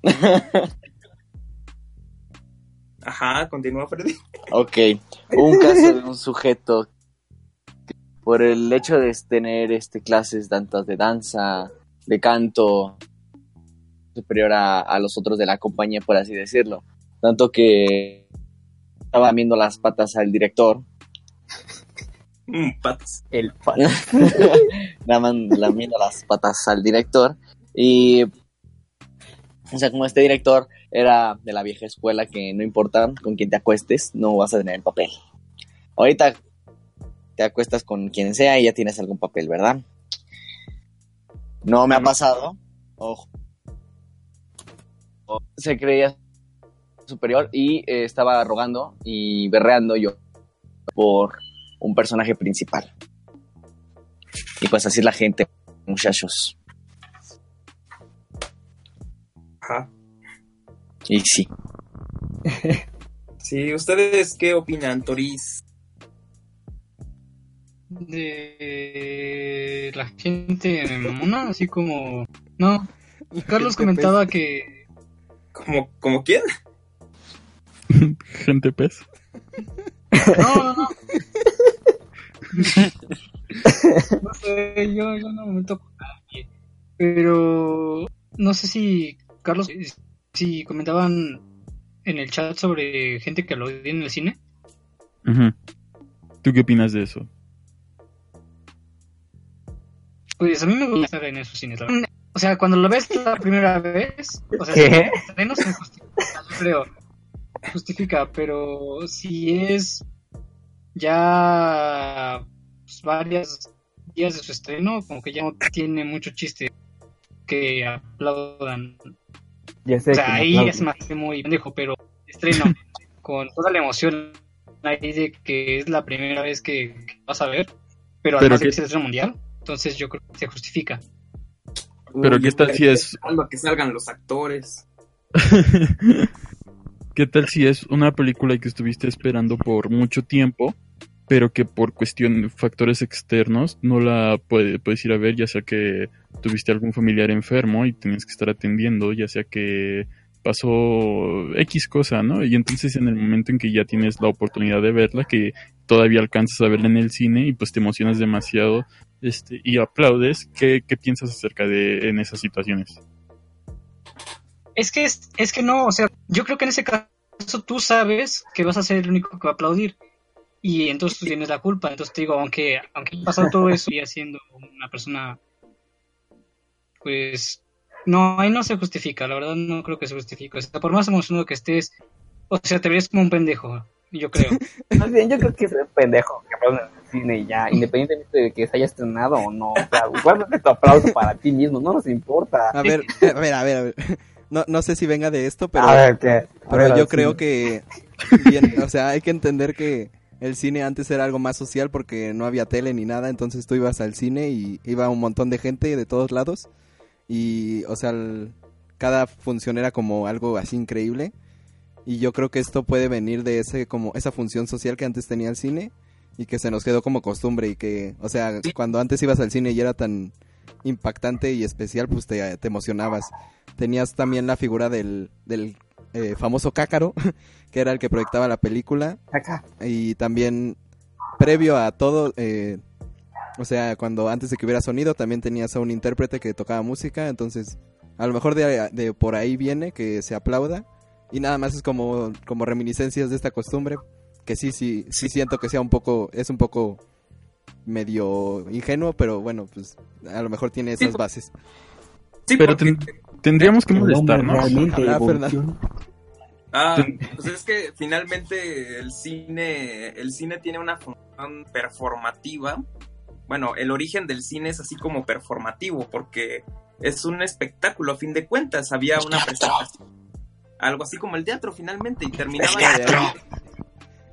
[3.01, 4.15] Ajá, continúa Freddy.
[4.51, 4.77] Ok,
[5.37, 6.89] un caso de un sujeto
[7.85, 11.71] que por el hecho de tener este clases tantas de danza,
[12.05, 12.97] de canto,
[14.13, 16.83] superior a, a los otros de la compañía, por así decirlo.
[17.21, 18.27] Tanto que
[18.99, 20.81] estaba viendo las patas al director,
[22.47, 23.25] Mm, patas.
[23.29, 23.79] El fan.
[25.05, 27.35] nada más lamiendo las patas al director.
[27.73, 28.23] Y,
[29.71, 33.49] o sea, como este director era de la vieja escuela que no importa con quién
[33.49, 35.09] te acuestes, no vas a tener el papel.
[35.95, 36.33] Ahorita
[37.35, 39.81] te acuestas con quien sea y ya tienes algún papel, ¿verdad?
[41.63, 42.55] No me ha pasado.
[42.95, 43.27] Ojo.
[45.57, 46.15] Se creía
[47.05, 50.17] superior y eh, estaba rogando y berreando yo
[50.93, 51.37] por
[51.79, 52.93] un personaje principal.
[54.61, 55.47] Y pues así es la gente,
[55.85, 56.57] muchachos.
[59.67, 59.89] Ajá.
[61.09, 61.47] Y sí.
[63.39, 65.63] Sí, ¿ustedes qué opinan, Toris?
[67.89, 72.25] de la gente mamona, así como...
[72.57, 72.87] No,
[73.47, 74.87] Carlos Gente comentaba que...
[75.51, 76.41] ¿Cómo, ¿Como quién?
[78.45, 78.99] Gente pez.
[80.37, 80.87] No, no, no.
[84.21, 86.49] No sé, yo, yo no me meto con nadie.
[86.97, 88.05] Pero
[88.37, 89.69] no sé si Carlos
[90.33, 91.39] si comentaban
[92.03, 94.37] en el chat sobre gente que lo en el cine.
[96.41, 97.25] ¿Tú qué opinas de eso?
[100.37, 101.79] Pues a mí me gusta estar en esos cines.
[102.33, 105.09] O sea, cuando lo ves la primera vez, o sea, ¿Qué?
[105.37, 106.85] si no se justifica, yo creo.
[107.71, 110.03] Justifica, pero si es
[110.93, 112.45] ya
[112.83, 113.69] pues, varios
[114.13, 116.71] días de su estreno, como que ya no tiene mucho chiste
[117.47, 118.97] que aplaudan.
[119.85, 120.69] Ya sé O sea, ahí aplauden.
[120.69, 121.95] es más muy pendejo, pero
[122.27, 122.65] estreno
[123.21, 124.33] con toda la emoción
[124.83, 127.65] ahí de que es la primera vez que, que vas a ver,
[128.21, 130.99] pero Pero además es el estreno mundial, entonces yo creo que se justifica.
[132.21, 133.17] Pero Uy, ¿qué tal si es
[133.49, 134.87] que salgan los actores.
[137.15, 140.75] ¿Qué tal si es una película que estuviste esperando por mucho tiempo,
[141.27, 145.61] pero que por cuestión factores externos no la puede- puedes ir a ver, ya sea
[145.61, 146.09] que
[146.41, 150.07] tuviste algún familiar enfermo y tienes que estar atendiendo, ya sea que
[150.43, 152.43] pasó X cosa, ¿no?
[152.45, 155.51] Y entonces en el momento en que ya tienes la oportunidad de verla, que
[155.85, 158.85] todavía alcanzas a verla en el cine y pues te emocionas demasiado
[159.21, 162.99] este, y aplaudes, ¿qué, qué piensas acerca de en esas situaciones?
[164.75, 167.07] Es que es, es que no, o sea, yo creo que en ese caso
[167.65, 169.97] tú sabes que vas a ser el único que va a aplaudir
[170.61, 171.89] y entonces tú tienes la culpa.
[171.89, 175.39] Entonces te digo, aunque aunque haya pasado todo eso y siendo una persona,
[177.01, 177.61] pues
[178.05, 179.27] no, ahí no se justifica.
[179.27, 180.57] La verdad no creo que se justifique.
[180.57, 181.93] O sea, por más emocionado que estés,
[182.47, 183.85] o sea, te verías como un pendejo.
[184.11, 184.49] Yo creo.
[184.97, 187.67] Más bien, yo creo que es el pendejo que aplauden en el cine y ya,
[187.69, 189.73] independientemente de que se haya estrenado o no.
[189.73, 192.69] O sea, guárdate tu aplauso para ti mismo, no nos importa.
[192.69, 193.95] A ver, a ver, a ver, a ver.
[194.49, 196.29] No, no sé si venga de esto, pero, a ver, ¿qué?
[196.29, 197.09] A pero ver, yo sí.
[197.09, 197.83] creo que,
[198.49, 200.09] bien, o sea, hay que entender que
[200.39, 203.75] el cine antes era algo más social porque no había tele ni nada, entonces tú
[203.75, 206.69] ibas al cine y iba un montón de gente de todos lados
[207.27, 208.53] y, o sea, el-
[208.97, 211.33] cada función era como algo así increíble
[212.05, 215.27] y yo creo que esto puede venir de ese como esa función social que antes
[215.27, 215.91] tenía el cine
[216.37, 219.51] y que se nos quedó como costumbre y que, o sea, cuando antes ibas al
[219.51, 220.31] cine y era tan
[220.83, 223.25] impactante y especial, pues te, te emocionabas.
[223.75, 225.75] Tenías también la figura del, del
[226.13, 227.13] eh, famoso cácaro,
[227.71, 229.63] que era el que proyectaba la película Acá.
[229.81, 230.77] y también
[231.39, 232.77] previo a todo, eh,
[233.59, 236.81] o sea, cuando antes de que hubiera sonido, también tenías a un intérprete que tocaba
[236.81, 237.77] música, entonces
[238.17, 240.85] a lo mejor de, de por ahí viene que se aplauda
[241.31, 243.97] y nada más es como, como reminiscencias de esta costumbre,
[244.45, 246.97] que sí, sí, sí siento que sea un poco, es un poco
[247.85, 249.95] medio ingenuo, pero bueno, pues
[250.33, 251.51] a lo mejor tiene esas Sí, bases.
[252.47, 252.95] Sí, Pero porque...
[253.93, 255.25] ten- tendríamos que molestarnos.
[256.73, 256.95] Ah,
[257.35, 262.83] pues es que finalmente el cine, el cine tiene una función performativa.
[263.47, 266.63] Bueno, el origen del cine es así como performativo, porque
[266.99, 268.91] es un espectáculo a fin de cuentas.
[268.91, 270.29] Había una presentación,
[270.79, 272.73] algo así como el teatro finalmente, y terminaban,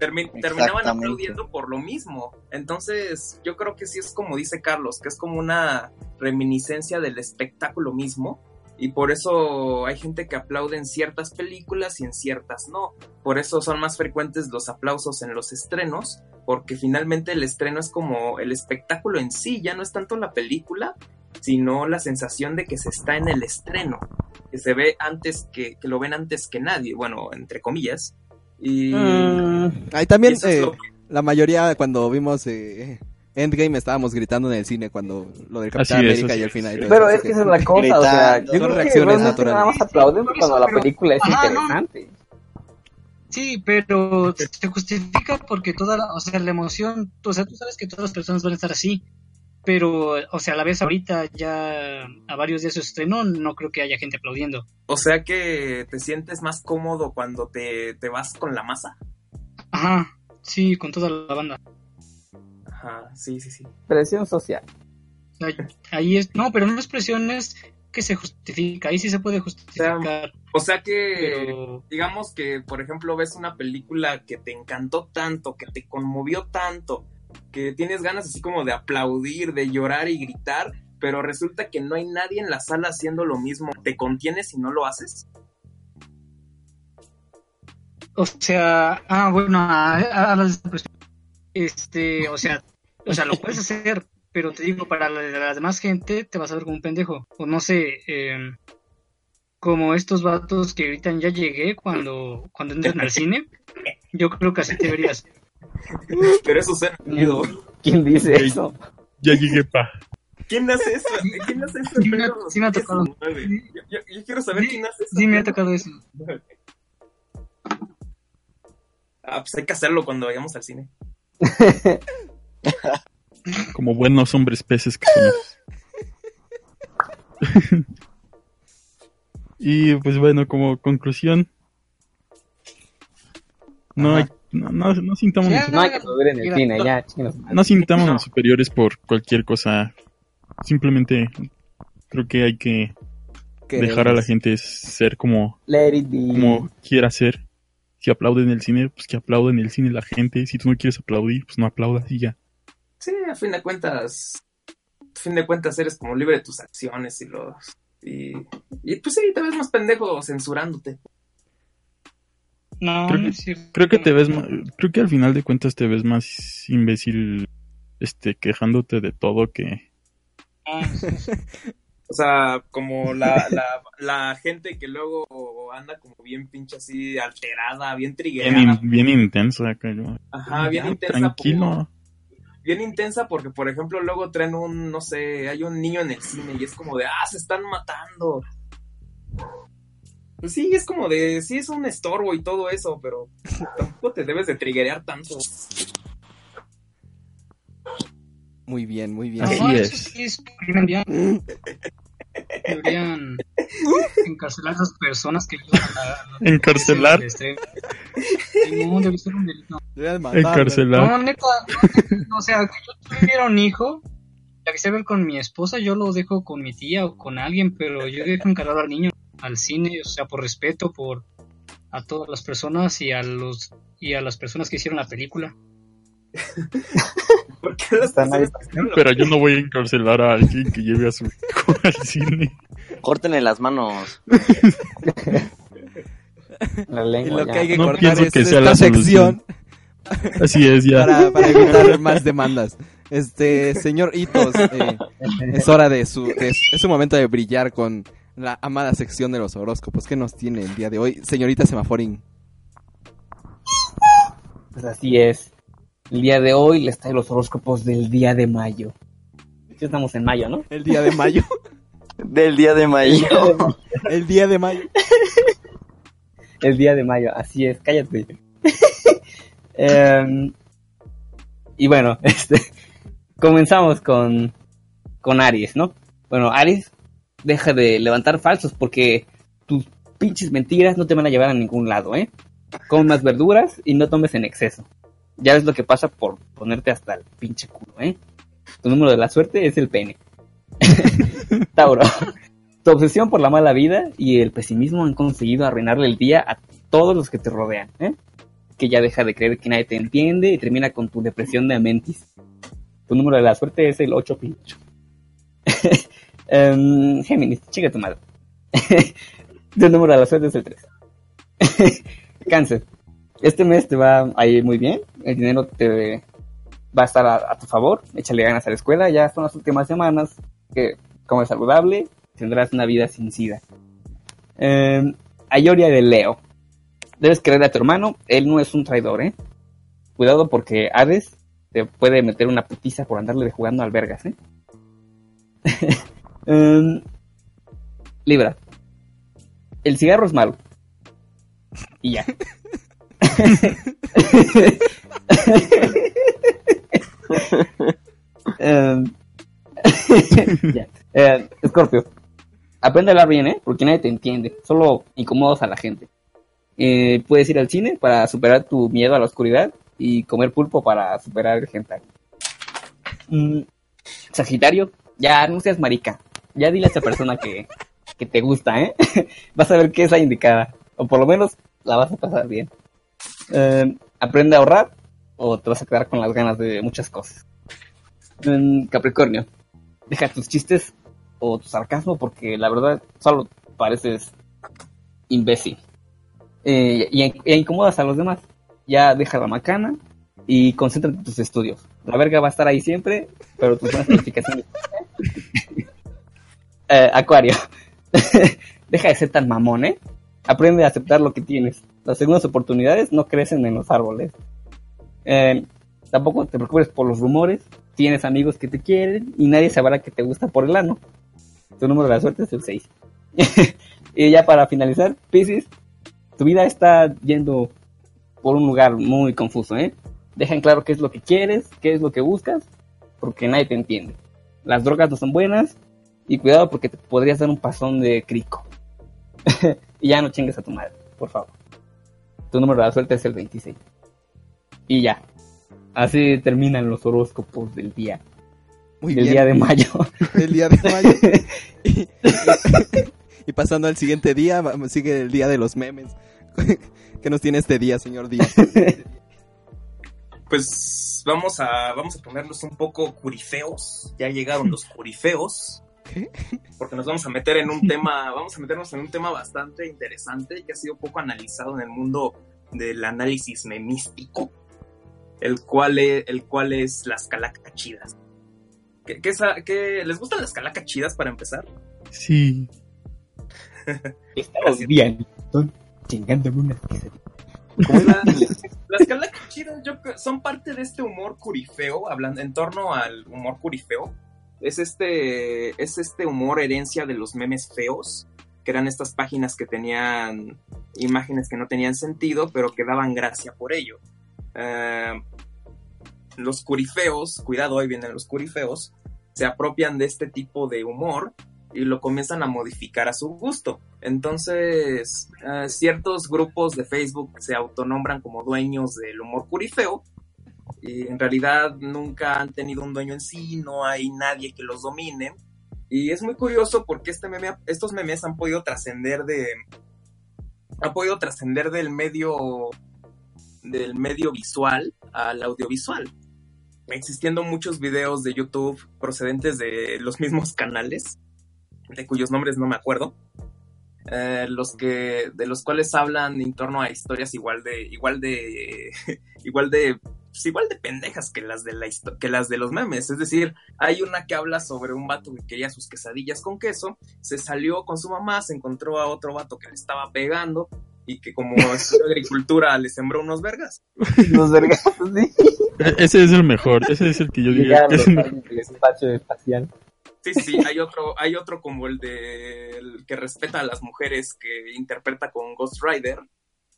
[0.01, 2.33] termi- terminaban aplaudiendo por lo mismo.
[2.51, 7.19] Entonces, yo creo que sí es como dice Carlos, que es como una reminiscencia del
[7.19, 8.43] espectáculo mismo.
[8.77, 12.95] Y por eso hay gente que aplaude en ciertas películas y en ciertas no.
[13.23, 17.89] Por eso son más frecuentes los aplausos en los estrenos, porque finalmente el estreno es
[17.91, 20.95] como el espectáculo en sí, ya no es tanto la película,
[21.41, 23.99] sino la sensación de que se está en el estreno,
[24.51, 28.15] que se ve antes que, que lo ven antes que nadie, bueno, entre comillas.
[28.59, 30.71] Y, Mm, Ahí también eh, que-
[31.09, 32.99] la mayoría cuando vimos eh,
[33.37, 36.53] Endgame estábamos gritando en el cine cuando lo del Capitán es, América y el es.
[36.53, 36.75] final.
[36.75, 38.75] y todo Pero eso, es que esa es la cosa, o sea, yo creo que
[38.75, 39.55] reacciones realmente naturales.
[39.55, 41.61] nada más cuando la pero- película es Ajá, no.
[41.63, 42.11] interesante.
[43.31, 47.77] Sí, pero se justifica porque toda la, o sea, la emoción, o sea, tú sabes
[47.77, 49.03] que todas las personas van a estar así,
[49.65, 53.57] pero, o sea, a la vez ahorita ya a varios días de su estreno no
[53.57, 54.65] creo que haya gente aplaudiendo.
[54.87, 58.97] O sea que te sientes más cómodo cuando te, te vas con la masa.
[59.73, 61.61] Ajá, sí, con toda la banda.
[62.85, 63.67] Ajá, sí, sí, sí.
[63.89, 64.63] Presión social.
[65.91, 67.57] Ahí es, no, pero no es presión, es
[67.91, 72.81] que se justifica, ahí sí se puede justificar, O sea que, pero digamos que, por
[72.81, 77.05] ejemplo, ves una película que te encantó tanto, que te conmovió tanto,
[77.53, 81.95] que tienes ganas así como de aplaudir, de llorar y gritar, pero resulta que no
[81.95, 83.71] hay nadie en la sala haciendo lo mismo.
[83.83, 85.27] ¿Te contienes si no lo haces?
[88.17, 90.95] O sea, ah, bueno, a- a- hablas de esta cuestión.
[91.53, 92.63] Este, o sea,
[93.07, 96.51] o sea, lo puedes hacer, pero te digo, para la, la demás gente te vas
[96.53, 97.27] a ver como un pendejo.
[97.39, 98.39] O no sé, eh,
[99.61, 103.47] como estos vatos que gritan ya llegué cuando, cuando entran al cine.
[104.13, 105.25] Yo creo que así te verías.
[106.45, 107.43] Pero eso suena miedo.
[107.83, 108.75] ¿Quién dice eso?
[109.21, 109.91] Ya llegué, pa.
[110.49, 111.09] ¿Quién hace eso?
[111.47, 112.03] ¿Quién hace eso?
[112.03, 113.17] Sí me ha- en pleno sí me ha 2019?
[113.17, 113.41] tocado.
[113.75, 115.17] Yo, yo- yo quiero saber Sí, quién hace eso.
[115.17, 115.91] Sí, me ha tocado eso.
[116.13, 116.43] 2019.
[119.23, 120.89] Ah, pues hay que hacerlo cuando vayamos al cine.
[123.75, 125.59] Como buenos hombres peces que somos.
[129.59, 131.49] y pues bueno, como conclusión.
[133.97, 136.79] No, hay, no, no, no sintamos Ya, No hay que ver en el Mira, cine,
[136.79, 137.37] no- ya, chingados.
[137.37, 137.55] madre.
[137.55, 139.95] no sintámonos superiores por cualquier cosa.
[140.63, 141.29] Simplemente
[142.09, 142.95] creo que hay que
[143.69, 145.61] dejar a la gente ser como,
[146.09, 147.47] como quiera ser.
[147.99, 150.47] Si aplauden el cine, pues que aplauden el cine la gente.
[150.47, 152.37] Si tú no quieres aplaudir, pues no aplaudas y ya.
[152.99, 154.43] Sí, a fin de cuentas.
[154.69, 157.55] A fin de cuentas eres como libre de tus acciones y los.
[158.03, 158.33] Y,
[158.83, 160.99] y pues sí, te ves más pendejo censurándote.
[162.81, 163.63] No, Creo no que- es cierto.
[163.73, 164.47] Creo que te ves ma-
[164.77, 167.49] creo que al final de cuentas te ves más imbécil
[168.01, 169.91] este quejándote de todo que
[170.67, 171.07] Ah, sí.
[172.07, 173.65] O sea, como la, la,
[173.99, 178.79] la gente que luego anda como bien pinche así, alterada, bien bien, trigueada.
[178.83, 180.15] bien intenso acá yo.
[180.31, 181.19] Ajá, bien Ya, intensa.
[181.19, 181.89] Tranquilo.
[182.65, 186.23] Bien intensa porque, por ejemplo, luego traen un, no sé, hay un niño en el
[186.23, 188.43] cine y es como de, ah, se están matando.
[190.37, 193.29] Pues sí, es como de, sí, es un estorbo y todo eso, pero
[193.77, 195.37] tampoco te debes de triguear tanto.
[198.67, 199.45] Muy bien, muy bien.
[199.45, 199.75] Así
[200.17, 200.43] es.
[202.67, 203.37] Deberían
[204.27, 207.21] encarcelar a esas personas que ayudan a la- Encarcelar.
[207.21, 209.79] No, debe ser un delito.
[210.51, 211.09] Encarcelar.
[211.09, 211.47] No, neta,
[212.29, 214.03] no, o sea, que yo tuviera un hijo,
[214.65, 217.39] la que se ve con mi esposa, yo lo dejo con mi tía o con
[217.39, 219.11] alguien, pero yo dejo encargado al niño
[219.43, 221.25] al cine, o sea, por respeto por
[221.91, 223.71] a todas las personas y a los
[224.01, 225.55] y a las personas que hicieron la película.
[227.61, 228.45] ¿Por qué las Están ahí.
[228.95, 232.57] Pero yo no voy a encarcelar a alguien que lleve a su hijo al cine.
[233.01, 234.23] Córtenle las manos.
[236.89, 237.53] La Y lengua, lo ya.
[237.53, 239.43] que hay que No cortar pienso es que sea esta la sección
[240.41, 241.01] Así es, ya.
[241.07, 242.77] para, para evitar más demandas.
[243.11, 244.99] Este, señor Hitos, eh,
[245.55, 248.05] es hora de su, de- es su momento de brillar con
[248.37, 250.07] la amada sección de los horóscopos.
[250.07, 251.21] ¿Qué nos tiene el día de hoy?
[251.23, 252.21] Señorita Semaforín.
[254.73, 255.53] Pues así es.
[256.15, 258.93] El día de hoy les traigo los horóscopos del día de mayo.
[259.77, 260.63] Sí estamos en mayo, ¿no?
[260.71, 261.43] El día de mayo.
[262.19, 263.27] Del día de mayo.
[264.09, 264.81] El día de mayo.
[266.63, 268.29] El día de mayo, así es, cállate.
[269.77, 270.53] Em,
[271.77, 272.61] y bueno, este,
[273.41, 274.53] comenzamos con,
[275.21, 275.95] con Aries, ¿no?
[276.29, 276.93] Bueno, Aries,
[277.43, 279.27] deja de levantar falsos porque
[279.67, 279.89] tus
[280.19, 282.31] pinches mentiras no te van a llevar a ningún lado, ¿eh?
[282.87, 284.85] Come más verduras y no tomes en exceso.
[285.37, 288.17] Ya ves lo que pasa por ponerte hasta el pinche culo, ¿eh?
[288.83, 290.17] Tu número de la suerte es el pene.
[291.75, 292.03] Tauro,
[292.83, 296.59] tu obsesión por la mala vida y el pesimismo han conseguido arruinarle el día a
[296.91, 298.15] todos los que te rodean, ¿eh?
[298.77, 301.77] Que ya deja de creer que nadie te entiende y termina con tu depresión de
[301.77, 302.27] amentis.
[303.07, 304.77] Tu número de la suerte es el 8 pincho.
[306.47, 308.19] Em, Géminis, chica tu madre.
[309.79, 310.87] tu número de la suerte es el 3.
[312.49, 312.85] Cáncer.
[313.41, 315.01] Este mes te va a ir muy bien.
[315.25, 316.23] El dinero te
[316.97, 318.03] va a estar a, a tu favor.
[318.15, 319.11] Échale ganas a la escuela.
[319.11, 320.37] Ya son las últimas semanas
[320.73, 320.93] que
[321.27, 322.07] comes saludable.
[322.37, 323.61] Tendrás una vida sin sida.
[324.59, 325.03] Eh,
[325.51, 326.39] Ayoria de Leo.
[327.19, 328.17] Debes creer a tu hermano.
[328.29, 329.35] Él no es un traidor, ¿eh?
[330.17, 331.37] Cuidado porque Hades
[331.73, 334.35] te puede meter una putiza por andarle jugando albergas, ¿eh?
[336.47, 337.03] Em,
[338.27, 338.57] Libra.
[339.83, 340.57] El cigarro es malo.
[342.03, 342.27] Y ya.
[348.59, 349.05] Em.
[351.17, 352.05] Eh, Scorpio.
[352.81, 353.61] Aprende a hablar bien, ¿eh?
[353.63, 354.57] Porque nadie te entiende.
[354.65, 356.09] Solo incomodas a la gente.
[356.77, 360.83] Eh, puedes ir al cine para superar tu miedo a la oscuridad y comer pulpo
[360.83, 362.01] para superar el hentai.
[363.29, 363.61] Mm,
[364.33, 366.19] Sagitario, ya no seas marica.
[366.55, 367.69] Ya dile a esa persona que,
[368.19, 368.95] que te gusta, ¿eh?
[369.55, 370.75] vas a ver que es la indicada.
[370.97, 372.69] O por lo menos la vas a pasar bien.
[373.53, 374.91] Eh, aprende a ahorrar
[375.37, 377.47] o te vas a quedar con las ganas de muchas cosas.
[378.45, 379.47] Mm, Capricornio,
[380.09, 380.95] deja tus chistes
[381.39, 384.33] o tu sarcasmo porque la verdad solo pareces
[385.29, 385.79] imbécil.
[386.65, 388.39] Eh, y, y incomodas a los demás.
[388.87, 389.95] Ya deja la macana
[390.47, 391.87] y concéntrate en tus estudios.
[392.05, 393.29] La verga va a estar ahí siempre,
[393.59, 394.65] pero tus buenas calificaciones.
[396.87, 397.55] Eh, Acuario,
[398.91, 399.99] deja de ser tan mamón, ¿eh?
[400.47, 401.83] Aprende a aceptar lo que tienes.
[402.05, 404.33] Las segundas oportunidades no crecen en los árboles.
[405.25, 405.65] Eh,
[406.11, 407.63] tampoco te preocupes por los rumores,
[407.95, 410.99] tienes amigos que te quieren y nadie sabrá que te gusta por el ano.
[411.79, 412.89] Tu número de la suerte es el 6.
[414.15, 415.67] y ya para finalizar, Pisces,
[416.37, 417.71] tu vida está yendo
[418.43, 419.95] por un lugar muy confuso, ¿eh?
[420.37, 422.69] Deja claro qué es lo que quieres, qué es lo que buscas,
[423.21, 424.15] porque nadie te entiende.
[424.65, 425.77] Las drogas no son buenas
[426.29, 428.65] y cuidado porque te podrías dar un pasón de crico.
[430.01, 431.49] y ya no chingues a tu madre, por favor.
[432.51, 433.77] Tu número de la suerte es el 26.
[434.89, 435.23] Y ya.
[435.95, 438.21] Así terminan los horóscopos del día.
[439.01, 439.35] Muy del bien.
[439.35, 439.91] día de mayo.
[440.35, 441.15] El día de mayo.
[441.85, 442.09] y,
[443.47, 446.17] y pasando al siguiente día, sigue el día de los memes.
[447.23, 448.55] ¿Qué nos tiene este día, señor Díaz?
[450.49, 454.15] Pues vamos a, vamos a ponernos un poco curifeos.
[454.19, 455.83] Ya llegaron los curifeos.
[456.05, 456.31] ¿Qué?
[456.79, 459.87] Porque nos vamos a meter en un tema, vamos a meternos en un tema bastante
[459.87, 462.35] interesante que ha sido poco analizado en el mundo
[462.73, 464.51] del análisis memístico,
[465.41, 468.17] el cual es, el cual es las calacachidas.
[469.07, 471.65] ¿Qué, qué, les gustan las calacachidas para empezar?
[472.11, 472.69] Sí.
[474.37, 475.27] Estamos bien.
[476.09, 477.21] Chingándome una quesadilla.
[477.77, 483.27] Las, las calacachidas yo creo- son parte de este humor curifeo, hablando en torno al
[483.27, 484.15] humor curifeo.
[484.61, 488.27] Es este, es este humor herencia de los memes feos,
[488.65, 490.59] que eran estas páginas que tenían
[490.97, 493.99] imágenes que no tenían sentido, pero que daban gracia por ello.
[494.55, 495.23] Eh,
[496.37, 498.93] los curifeos, cuidado, hoy vienen los curifeos,
[499.35, 501.35] se apropian de este tipo de humor
[501.73, 503.81] y lo comienzan a modificar a su gusto.
[504.01, 510.05] Entonces, eh, ciertos grupos de Facebook se autonombran como dueños del humor curifeo
[510.81, 514.83] y en realidad nunca han tenido un dueño en sí, no hay nadie que los
[514.83, 515.35] domine.
[515.89, 519.47] Y es muy curioso porque este meme, estos memes han podido trascender de
[520.81, 522.71] han podido trascender del medio
[523.65, 526.09] del medio visual al audiovisual
[526.89, 531.19] existiendo muchos videos de YouTube procedentes de los mismos canales,
[531.89, 533.15] de cuyos nombres no me acuerdo,
[534.11, 538.91] eh, los que de los cuales hablan en torno a historias igual de igual de
[539.45, 539.99] igual de
[540.31, 541.87] pues, igual de pendejas que las de la
[542.21, 545.47] que las de los memes, es decir, hay una que habla sobre un vato que
[545.47, 549.59] quería sus quesadillas con queso, se salió con su mamá, se encontró a otro vato
[549.59, 550.69] que le estaba pegando
[551.07, 553.83] y que como estudió agricultura le sembró unos vergas.
[554.31, 555.33] Los vergazos, sí.
[555.79, 556.83] E- Ese es el mejor.
[556.91, 558.43] Ese es el que yo diría que es el mejor.
[559.13, 559.69] espacial.
[560.23, 563.83] Sí, sí, sí, hay otro, hay otro como el de el que respeta a las
[563.83, 566.19] mujeres que interpreta con Ghost Rider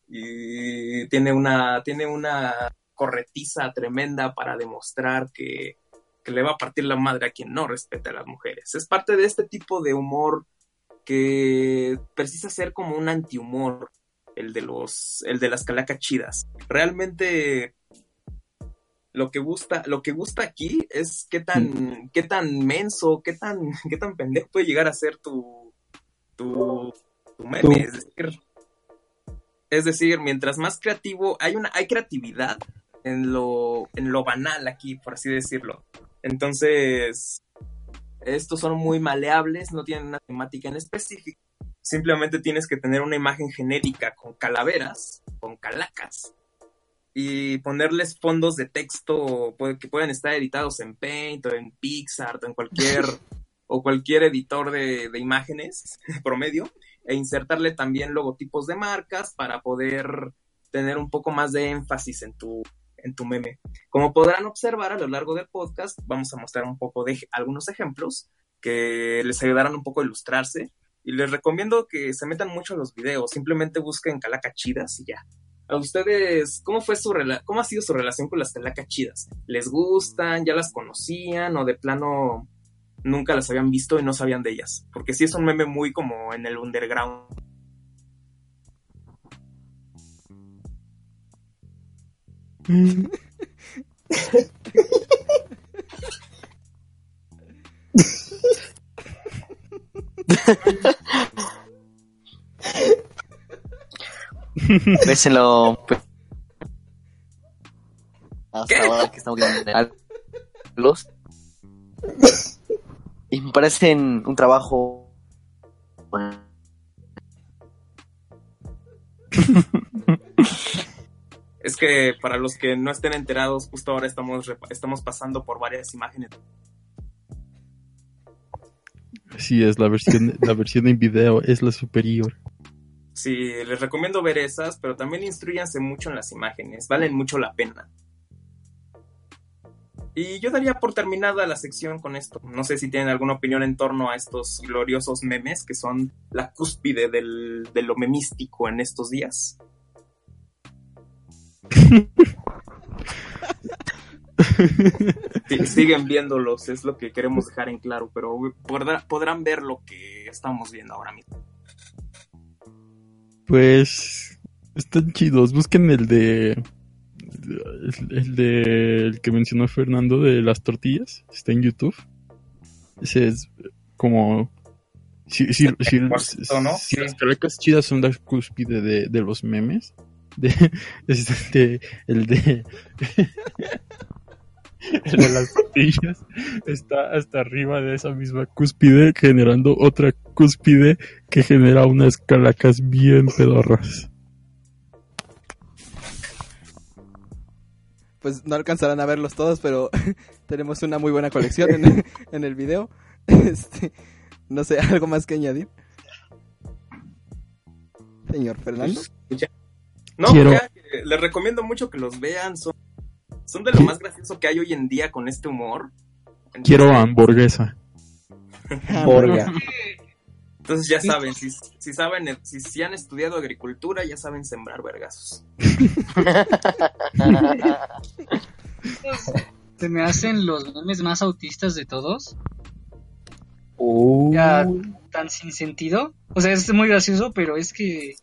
[0.08, 5.78] y tiene una, tiene una corretiza tremenda para demostrar que,
[6.24, 8.74] que le va a partir la madre a quien no respeta a las mujeres.
[8.74, 10.44] Es parte de este tipo de humor
[11.04, 13.90] que precisa ser como un antihumor,
[14.36, 16.46] el de los, el de las calacas chidas.
[16.68, 17.74] Realmente
[19.12, 23.58] lo que gusta, lo que gusta aquí es qué tan, qué tan menso, qué tan,
[23.90, 25.72] qué tan pendejo puede llegar a ser tu,
[26.36, 26.92] tu,
[27.36, 27.80] tu meme.
[27.82, 28.40] Es decir,
[29.70, 32.58] es decir, mientras más creativo, hay una, hay creatividad
[33.04, 35.84] en lo, en lo banal aquí, por así decirlo.
[36.22, 37.42] Entonces,
[38.20, 41.40] estos son muy maleables, no tienen una temática en específico.
[41.86, 46.34] Simplemente tienes que tener una imagen genérica con calaveras, con calacas,
[47.14, 52.46] y ponerles fondos de texto que pueden estar editados en Paint o en Pixar o
[52.48, 53.04] en cualquier
[53.68, 56.68] o cualquier editor de, de imágenes promedio
[57.04, 60.32] e insertarle también logotipos de marcas para poder
[60.72, 62.64] tener un poco más de énfasis en tu
[62.96, 63.60] en tu meme.
[63.90, 67.68] Como podrán observar a lo largo del podcast, vamos a mostrar un poco de algunos
[67.68, 68.28] ejemplos
[68.60, 70.72] que les ayudarán un poco a ilustrarse
[71.06, 75.04] y les recomiendo que se metan mucho a los videos, simplemente busquen calacas chidas y
[75.06, 75.24] ya.
[75.68, 79.28] A ustedes, ¿cómo fue su rela- cómo ha sido su relación con las calacas chidas?
[79.46, 80.44] ¿Les gustan?
[80.44, 81.56] ¿Ya las conocían?
[81.56, 82.48] ¿O de plano
[83.04, 84.86] nunca las habían visto y no sabían de ellas?
[84.92, 87.24] Porque sí es un meme muy como en el underground.
[105.06, 105.84] Déselo.
[105.86, 106.00] pues.
[108.52, 109.70] Hasta ahora que estamos viendo
[110.76, 111.08] los
[113.30, 115.10] Y me parecen un trabajo.
[116.08, 116.38] bueno,
[121.60, 125.92] Es que para los que no estén enterados, justo ahora estamos, estamos pasando por varias
[125.94, 126.30] imágenes.
[129.36, 132.38] Así es, la versión, la versión en video es la superior.
[133.12, 137.52] Sí, les recomiendo ver esas, pero también instruyanse mucho en las imágenes, valen mucho la
[137.52, 137.90] pena.
[140.14, 142.40] Y yo daría por terminada la sección con esto.
[142.44, 146.52] No sé si tienen alguna opinión en torno a estos gloriosos memes que son la
[146.52, 149.58] cúspide del, de lo memístico en estos días.
[155.48, 158.36] Sí, siguen viéndolos, es lo que queremos dejar en claro, pero
[158.66, 161.44] podrá- podrán ver lo que estamos viendo ahora mismo.
[163.46, 164.38] Pues
[164.74, 165.52] están chidos.
[165.52, 168.62] Busquen el de el, el de
[169.06, 171.24] el que mencionó Fernando de las tortillas.
[171.32, 171.94] Está en YouTube.
[173.00, 173.48] Ese es
[173.96, 174.50] como
[175.28, 176.70] si, si, si- Cuarto, ¿no?
[176.78, 179.94] si las calecas chidas son la cúspide de, de los memes.
[180.36, 180.52] De,
[181.06, 182.64] este, el de
[185.04, 186.24] el de las tortillas
[186.66, 190.98] está hasta arriba de esa misma cúspide generando otra cúspide
[191.30, 194.10] que genera unas calacas bien pedorras.
[198.20, 199.90] Pues no alcanzarán a verlos todos, pero
[200.46, 202.90] tenemos una muy buena colección en, en el video.
[203.26, 203.92] Este,
[204.48, 205.68] no sé, ¿algo más que añadir?
[208.30, 209.00] Señor Fernando.
[210.18, 212.72] No, Quiero- ya, eh, les recomiendo mucho que los vean, son,
[213.46, 215.90] son de lo más gracioso que hay hoy en día con este humor.
[216.46, 217.76] Entonces, Quiero hamburguesa.
[219.04, 219.52] Borga.
[220.58, 221.48] Entonces ya saben, si,
[221.78, 225.44] si saben, si, si han estudiado agricultura, ya saben sembrar vergazos.
[229.78, 232.36] Se me hacen los memes más autistas de todos.
[233.76, 234.66] Uh, Ya
[235.12, 236.14] tan sin sentido.
[236.34, 238.14] O sea, es muy gracioso, pero es que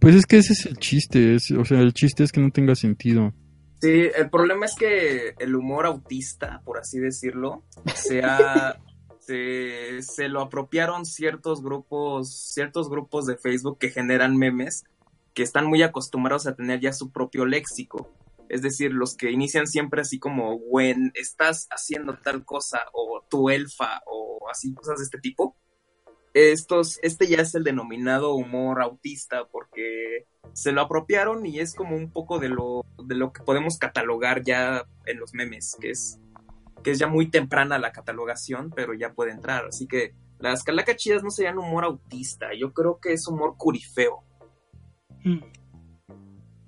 [0.00, 2.50] Pues es que ese es el chiste, es- o sea, el chiste es que no
[2.50, 3.32] tenga sentido.
[3.80, 7.62] Sí, el problema es que el humor autista, por así decirlo,
[7.94, 8.76] se, ha-
[9.20, 14.84] se, se lo apropiaron ciertos grupos, ciertos grupos de Facebook que generan memes
[15.34, 18.10] que están muy acostumbrados a tener ya su propio léxico.
[18.48, 23.50] Es decir, los que inician siempre así como, when estás haciendo tal cosa, o tu
[23.50, 25.54] elfa, o así cosas de este tipo.
[26.34, 31.96] Estos, este ya es el denominado humor autista, porque se lo apropiaron y es como
[31.96, 36.18] un poco de lo, de lo que podemos catalogar ya en los memes, que es,
[36.82, 39.66] que es ya muy temprana la catalogación, pero ya puede entrar.
[39.66, 44.22] Así que las calacas chidas no serían humor autista, yo creo que es humor curifeo.
[45.24, 45.38] mm,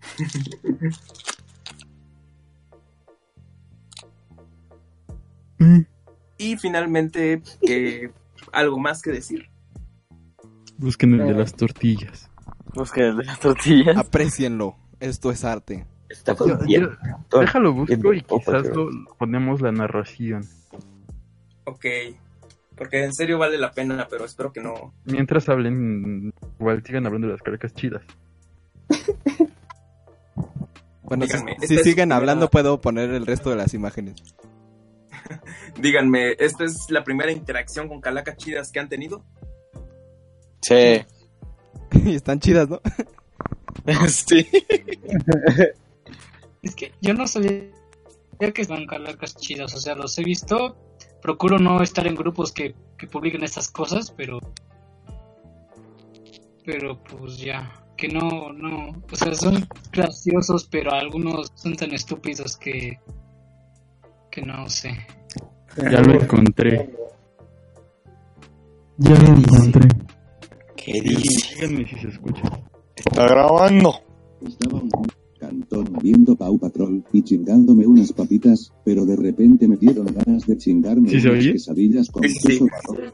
[5.61, 5.83] Mm,
[6.39, 8.11] Y finalmente, que
[8.51, 9.51] algo más que decir.
[10.79, 12.30] Busquen el de las tortillas.
[12.75, 13.97] Busca el de las tortillas.
[13.97, 14.77] Aprecienlo.
[15.01, 15.87] Esto es arte.
[16.09, 16.89] está Yo- bien.
[17.33, 20.45] yo- déjalo busco y quizás lo- ponemos la narración.
[21.65, 21.87] Ok.
[22.77, 24.93] Porque en serio vale la pena, pero espero que no.
[25.05, 28.03] Mientras hablen, igual sigan hablando de las caracas chidas.
[31.03, 34.15] Bueno, si, Díganme, siguen la hablando primera- puedo poner el resto de las imágenes.
[35.81, 39.25] Díganme, ¿esta es la primera interacción con calacas chidas que han tenido?
[40.63, 41.05] Sí.
[42.05, 42.81] y están chidas, ¿no?
[44.09, 44.47] sí.
[46.63, 47.71] es que yo no sabía
[48.53, 49.75] que estaban calacas chidas.
[49.75, 50.77] O sea, los he visto.
[51.21, 54.39] Procuro no estar en grupos que, que publiquen estas cosas, pero.
[56.65, 57.73] Pero pues ya.
[57.97, 59.03] Que no, no.
[59.13, 62.99] O sea, son graciosos, pero algunos son tan estúpidos que.
[64.31, 65.07] Que no sé.
[65.77, 66.91] Ya lo encontré.
[68.97, 69.89] Ya lo encontré.
[70.93, 71.55] ¿Qué dice?
[71.55, 72.43] Díganme si se escucha.
[72.97, 73.95] Está grabando.
[74.47, 74.91] Estaba un
[75.39, 80.57] cantón viendo Pau Patrol y chingándome unas papitas, pero de repente me dieron ganas de
[80.57, 81.53] chingarme ¿Sí unas oye?
[81.53, 82.47] quesadillas con Sí, sí.
[82.49, 83.13] queso marrón.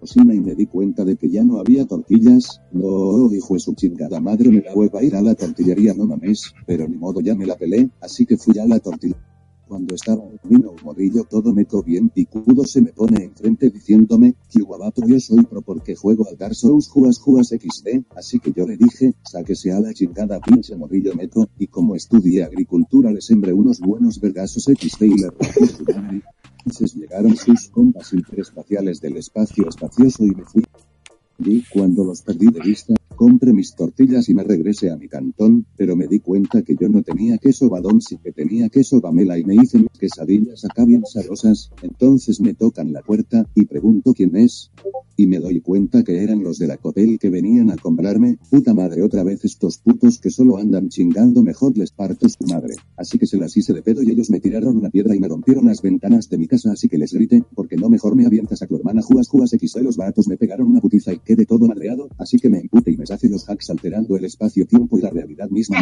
[0.00, 2.60] Cocina y me di cuenta de que ya no había tortillas.
[2.72, 6.06] No, hijo de su chingada madre, me la hueva a ir a la tortillería, no
[6.06, 6.52] mames.
[6.66, 9.16] Pero ni modo, ya me la pelé, así que fui a la tortilla.
[9.72, 14.92] Cuando estaba vino un morrillo todo meco bien picudo se me pone enfrente diciéndome, Chihuahua
[15.06, 18.76] yo soy pro porque juego al Dark Souls jugas jugas XD, así que yo le
[18.76, 23.80] dije, sáquese a la chingada pinche morrillo meco, y como estudié agricultura le sembré unos
[23.80, 26.22] buenos vergazos XD y le rompí su madre.
[26.58, 30.64] Entonces llegaron sus compas interespaciales del espacio espacioso y me fui.
[31.38, 32.92] Y cuando los perdí de vista,
[33.22, 36.88] compré mis tortillas y me regresé a mi cantón, pero me di cuenta que yo
[36.88, 40.84] no tenía queso badón, sí que tenía queso bamela y me hice mis quesadillas acá
[40.84, 41.70] bien sabrosas.
[41.82, 44.72] Entonces me tocan la puerta y pregunto quién es.
[45.14, 48.38] Y me doy cuenta que eran los de la Cotel que venían a comprarme.
[48.50, 52.74] Puta madre, otra vez estos putos que solo andan chingando, mejor les parto su madre.
[52.96, 55.28] Así que se las hice de pedo y ellos me tiraron una piedra y me
[55.28, 58.62] rompieron las ventanas de mi casa, así que les grité, porque no mejor me avientas
[58.62, 61.68] a tu hermana, jugas, jugas XD, los vatos me pegaron una putiza y quedé todo
[61.68, 65.10] madreado, así que me empute y me hace los hacks alterando el espacio-tiempo y la
[65.10, 65.74] realidad putiza.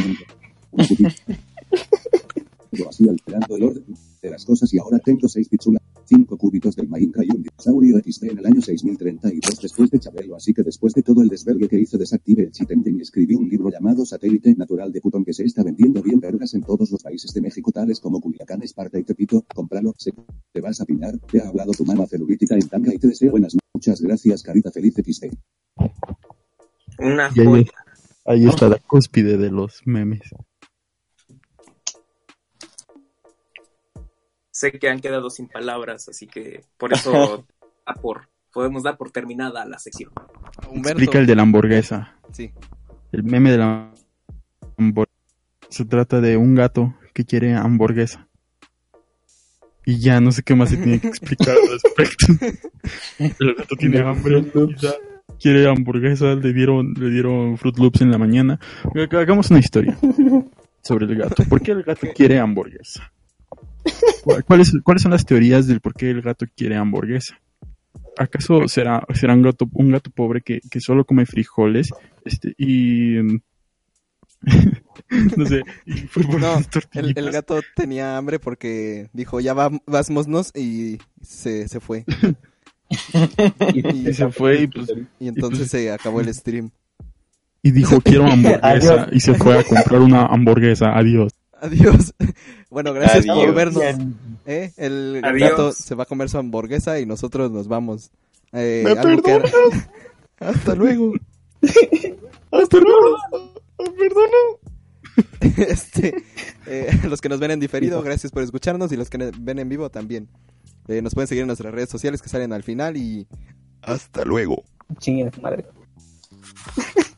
[2.89, 3.85] así alterando el orden
[4.23, 7.98] de las cosas y ahora tengo seis pichulas, cinco cúbitos del Mainca y un dinosaurio
[7.98, 11.69] XD en el año 6032 después de Chabelo, así que después de todo el desvergue
[11.69, 15.32] que hice desactive el engine y escribí un libro llamado Satélite Natural de Putón que
[15.32, 18.98] se está vendiendo bien vergas en todos los países de México tales como Culiacán, Esparta
[18.98, 20.12] y Tepito, cómpralo, que
[20.52, 23.31] te vas a piñar, te ha hablado tu mamá celulítica en tanga y te deseo
[23.32, 24.01] buenas noches.
[24.01, 25.35] Gracias, carita feliz XD.
[27.01, 27.72] Una Y ahí, joya.
[28.27, 30.20] ahí está la cúspide de los memes.
[34.51, 37.47] Sé que han quedado sin palabras, así que por eso
[37.86, 40.10] da por, podemos dar por terminada la sección.
[40.68, 40.90] Humberto.
[40.90, 42.16] Explica el de la hamburguesa.
[42.32, 42.52] Sí.
[43.12, 43.93] El meme de la
[44.77, 45.10] hamburguesa.
[45.70, 48.28] Se trata de un gato que quiere hamburguesa.
[49.86, 52.27] Y ya no sé qué más se tiene que explicar al respecto.
[53.39, 54.43] El gato tiene hambre
[55.41, 58.59] quiere hamburguesa, le dieron, le dieron Fruit Loops en la mañana.
[58.95, 59.99] Haga- Hagamos una historia
[60.83, 61.43] sobre el gato.
[61.49, 63.12] ¿Por qué el gato quiere hamburguesa?
[64.25, 67.39] ¿Cuál- ¿Cuáles, ¿Cuáles son las teorías del por qué el gato quiere hamburguesa?
[68.19, 71.89] ¿Acaso será, será un gato, un gato pobre que, que solo come frijoles
[72.25, 73.15] este, y
[75.37, 76.59] no sé, y fútbol No,
[76.95, 82.05] el gato tenía hambre porque dijo, ya va, vámonos y se, se fue.
[83.75, 86.71] y se fue y pues Y entonces se acabó el stream.
[87.62, 91.33] y dijo quiero hamburguesa y se fue a comprar una hamburguesa, adiós.
[91.61, 92.15] Adiós.
[92.71, 93.47] Bueno, gracias Adiós.
[93.47, 93.83] por vernos.
[94.47, 94.73] ¿eh?
[94.77, 95.51] El Adiós.
[95.51, 98.12] gato se va a comer su hamburguesa y nosotros nos vamos.
[98.53, 99.43] Eh, ¿Me que-
[100.39, 101.15] Hasta luego.
[102.53, 104.61] Hasta luego.
[105.41, 106.15] Este,
[106.67, 109.69] eh, los que nos ven en diferido, gracias por escucharnos y los que ven en
[109.69, 110.29] vivo también.
[110.89, 113.27] Eh, nos pueden seguir en nuestras redes sociales que salen al final y
[113.82, 114.65] hasta luego.
[115.01, 115.65] Su madre.